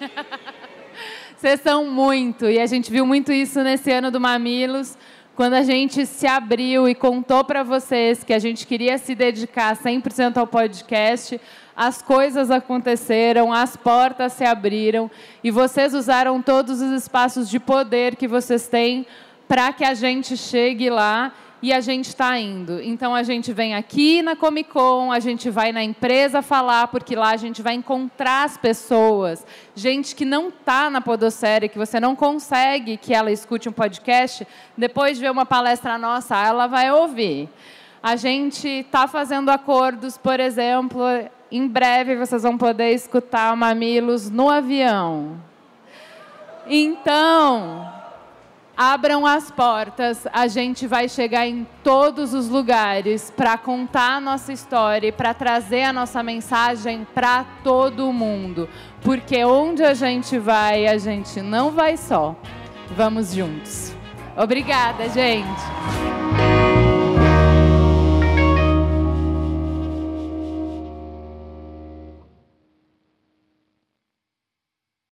Vocês 1.36 1.60
são 1.60 1.90
muito. 1.90 2.48
E 2.48 2.60
a 2.60 2.66
gente 2.66 2.90
viu 2.90 3.04
muito 3.06 3.32
isso 3.32 3.62
nesse 3.62 3.90
ano 3.90 4.10
do 4.10 4.20
Mamilos 4.20 4.96
quando 5.40 5.54
a 5.54 5.62
gente 5.62 6.04
se 6.04 6.26
abriu 6.26 6.86
e 6.86 6.94
contou 6.94 7.42
para 7.42 7.62
vocês 7.62 8.22
que 8.22 8.34
a 8.34 8.38
gente 8.38 8.66
queria 8.66 8.98
se 8.98 9.14
dedicar 9.14 9.74
100% 9.74 10.36
ao 10.36 10.46
podcast, 10.46 11.40
as 11.74 12.02
coisas 12.02 12.50
aconteceram, 12.50 13.50
as 13.50 13.74
portas 13.74 14.34
se 14.34 14.44
abriram 14.44 15.10
e 15.42 15.50
vocês 15.50 15.94
usaram 15.94 16.42
todos 16.42 16.82
os 16.82 16.92
espaços 16.92 17.48
de 17.48 17.58
poder 17.58 18.16
que 18.16 18.28
vocês 18.28 18.68
têm 18.68 19.06
para 19.48 19.72
que 19.72 19.82
a 19.82 19.94
gente 19.94 20.36
chegue 20.36 20.90
lá 20.90 21.32
e 21.62 21.72
a 21.72 21.80
gente 21.80 22.08
está 22.08 22.38
indo. 22.38 22.80
Então 22.80 23.14
a 23.14 23.22
gente 23.22 23.52
vem 23.52 23.74
aqui 23.74 24.22
na 24.22 24.34
Comic 24.34 24.70
Con, 24.70 25.12
a 25.12 25.20
gente 25.20 25.50
vai 25.50 25.72
na 25.72 25.82
empresa 25.82 26.42
falar, 26.42 26.88
porque 26.88 27.14
lá 27.14 27.30
a 27.30 27.36
gente 27.36 27.60
vai 27.62 27.74
encontrar 27.74 28.44
as 28.44 28.56
pessoas, 28.56 29.44
gente 29.74 30.14
que 30.14 30.24
não 30.24 30.48
está 30.48 30.88
na 30.88 31.00
Podossérie, 31.00 31.68
que 31.68 31.78
você 31.78 32.00
não 32.00 32.16
consegue 32.16 32.96
que 32.96 33.12
ela 33.12 33.30
escute 33.30 33.68
um 33.68 33.72
podcast, 33.72 34.46
depois 34.76 35.16
de 35.16 35.22
ver 35.22 35.30
uma 35.30 35.46
palestra 35.46 35.98
nossa, 35.98 36.36
ela 36.36 36.66
vai 36.66 36.90
ouvir. 36.90 37.48
A 38.02 38.16
gente 38.16 38.66
está 38.66 39.06
fazendo 39.06 39.50
acordos, 39.50 40.16
por 40.16 40.40
exemplo, 40.40 41.02
em 41.52 41.66
breve 41.68 42.16
vocês 42.16 42.42
vão 42.42 42.56
poder 42.56 42.92
escutar 42.92 43.54
Mamilos 43.54 44.30
no 44.30 44.48
avião. 44.48 45.36
Então, 46.66 47.99
Abram 48.82 49.26
as 49.26 49.50
portas, 49.50 50.26
a 50.32 50.46
gente 50.46 50.86
vai 50.86 51.06
chegar 51.06 51.46
em 51.46 51.66
todos 51.84 52.32
os 52.32 52.48
lugares 52.48 53.30
para 53.30 53.58
contar 53.58 54.14
a 54.14 54.20
nossa 54.22 54.54
história 54.54 55.08
e 55.08 55.12
para 55.12 55.34
trazer 55.34 55.82
a 55.82 55.92
nossa 55.92 56.22
mensagem 56.22 57.06
para 57.14 57.44
todo 57.62 58.10
mundo. 58.10 58.70
Porque 59.02 59.44
onde 59.44 59.84
a 59.84 59.92
gente 59.92 60.38
vai, 60.38 60.86
a 60.86 60.96
gente 60.96 61.42
não 61.42 61.70
vai 61.72 61.98
só. 61.98 62.34
Vamos 62.96 63.34
juntos. 63.34 63.92
Obrigada, 64.34 65.10
gente. 65.10 65.60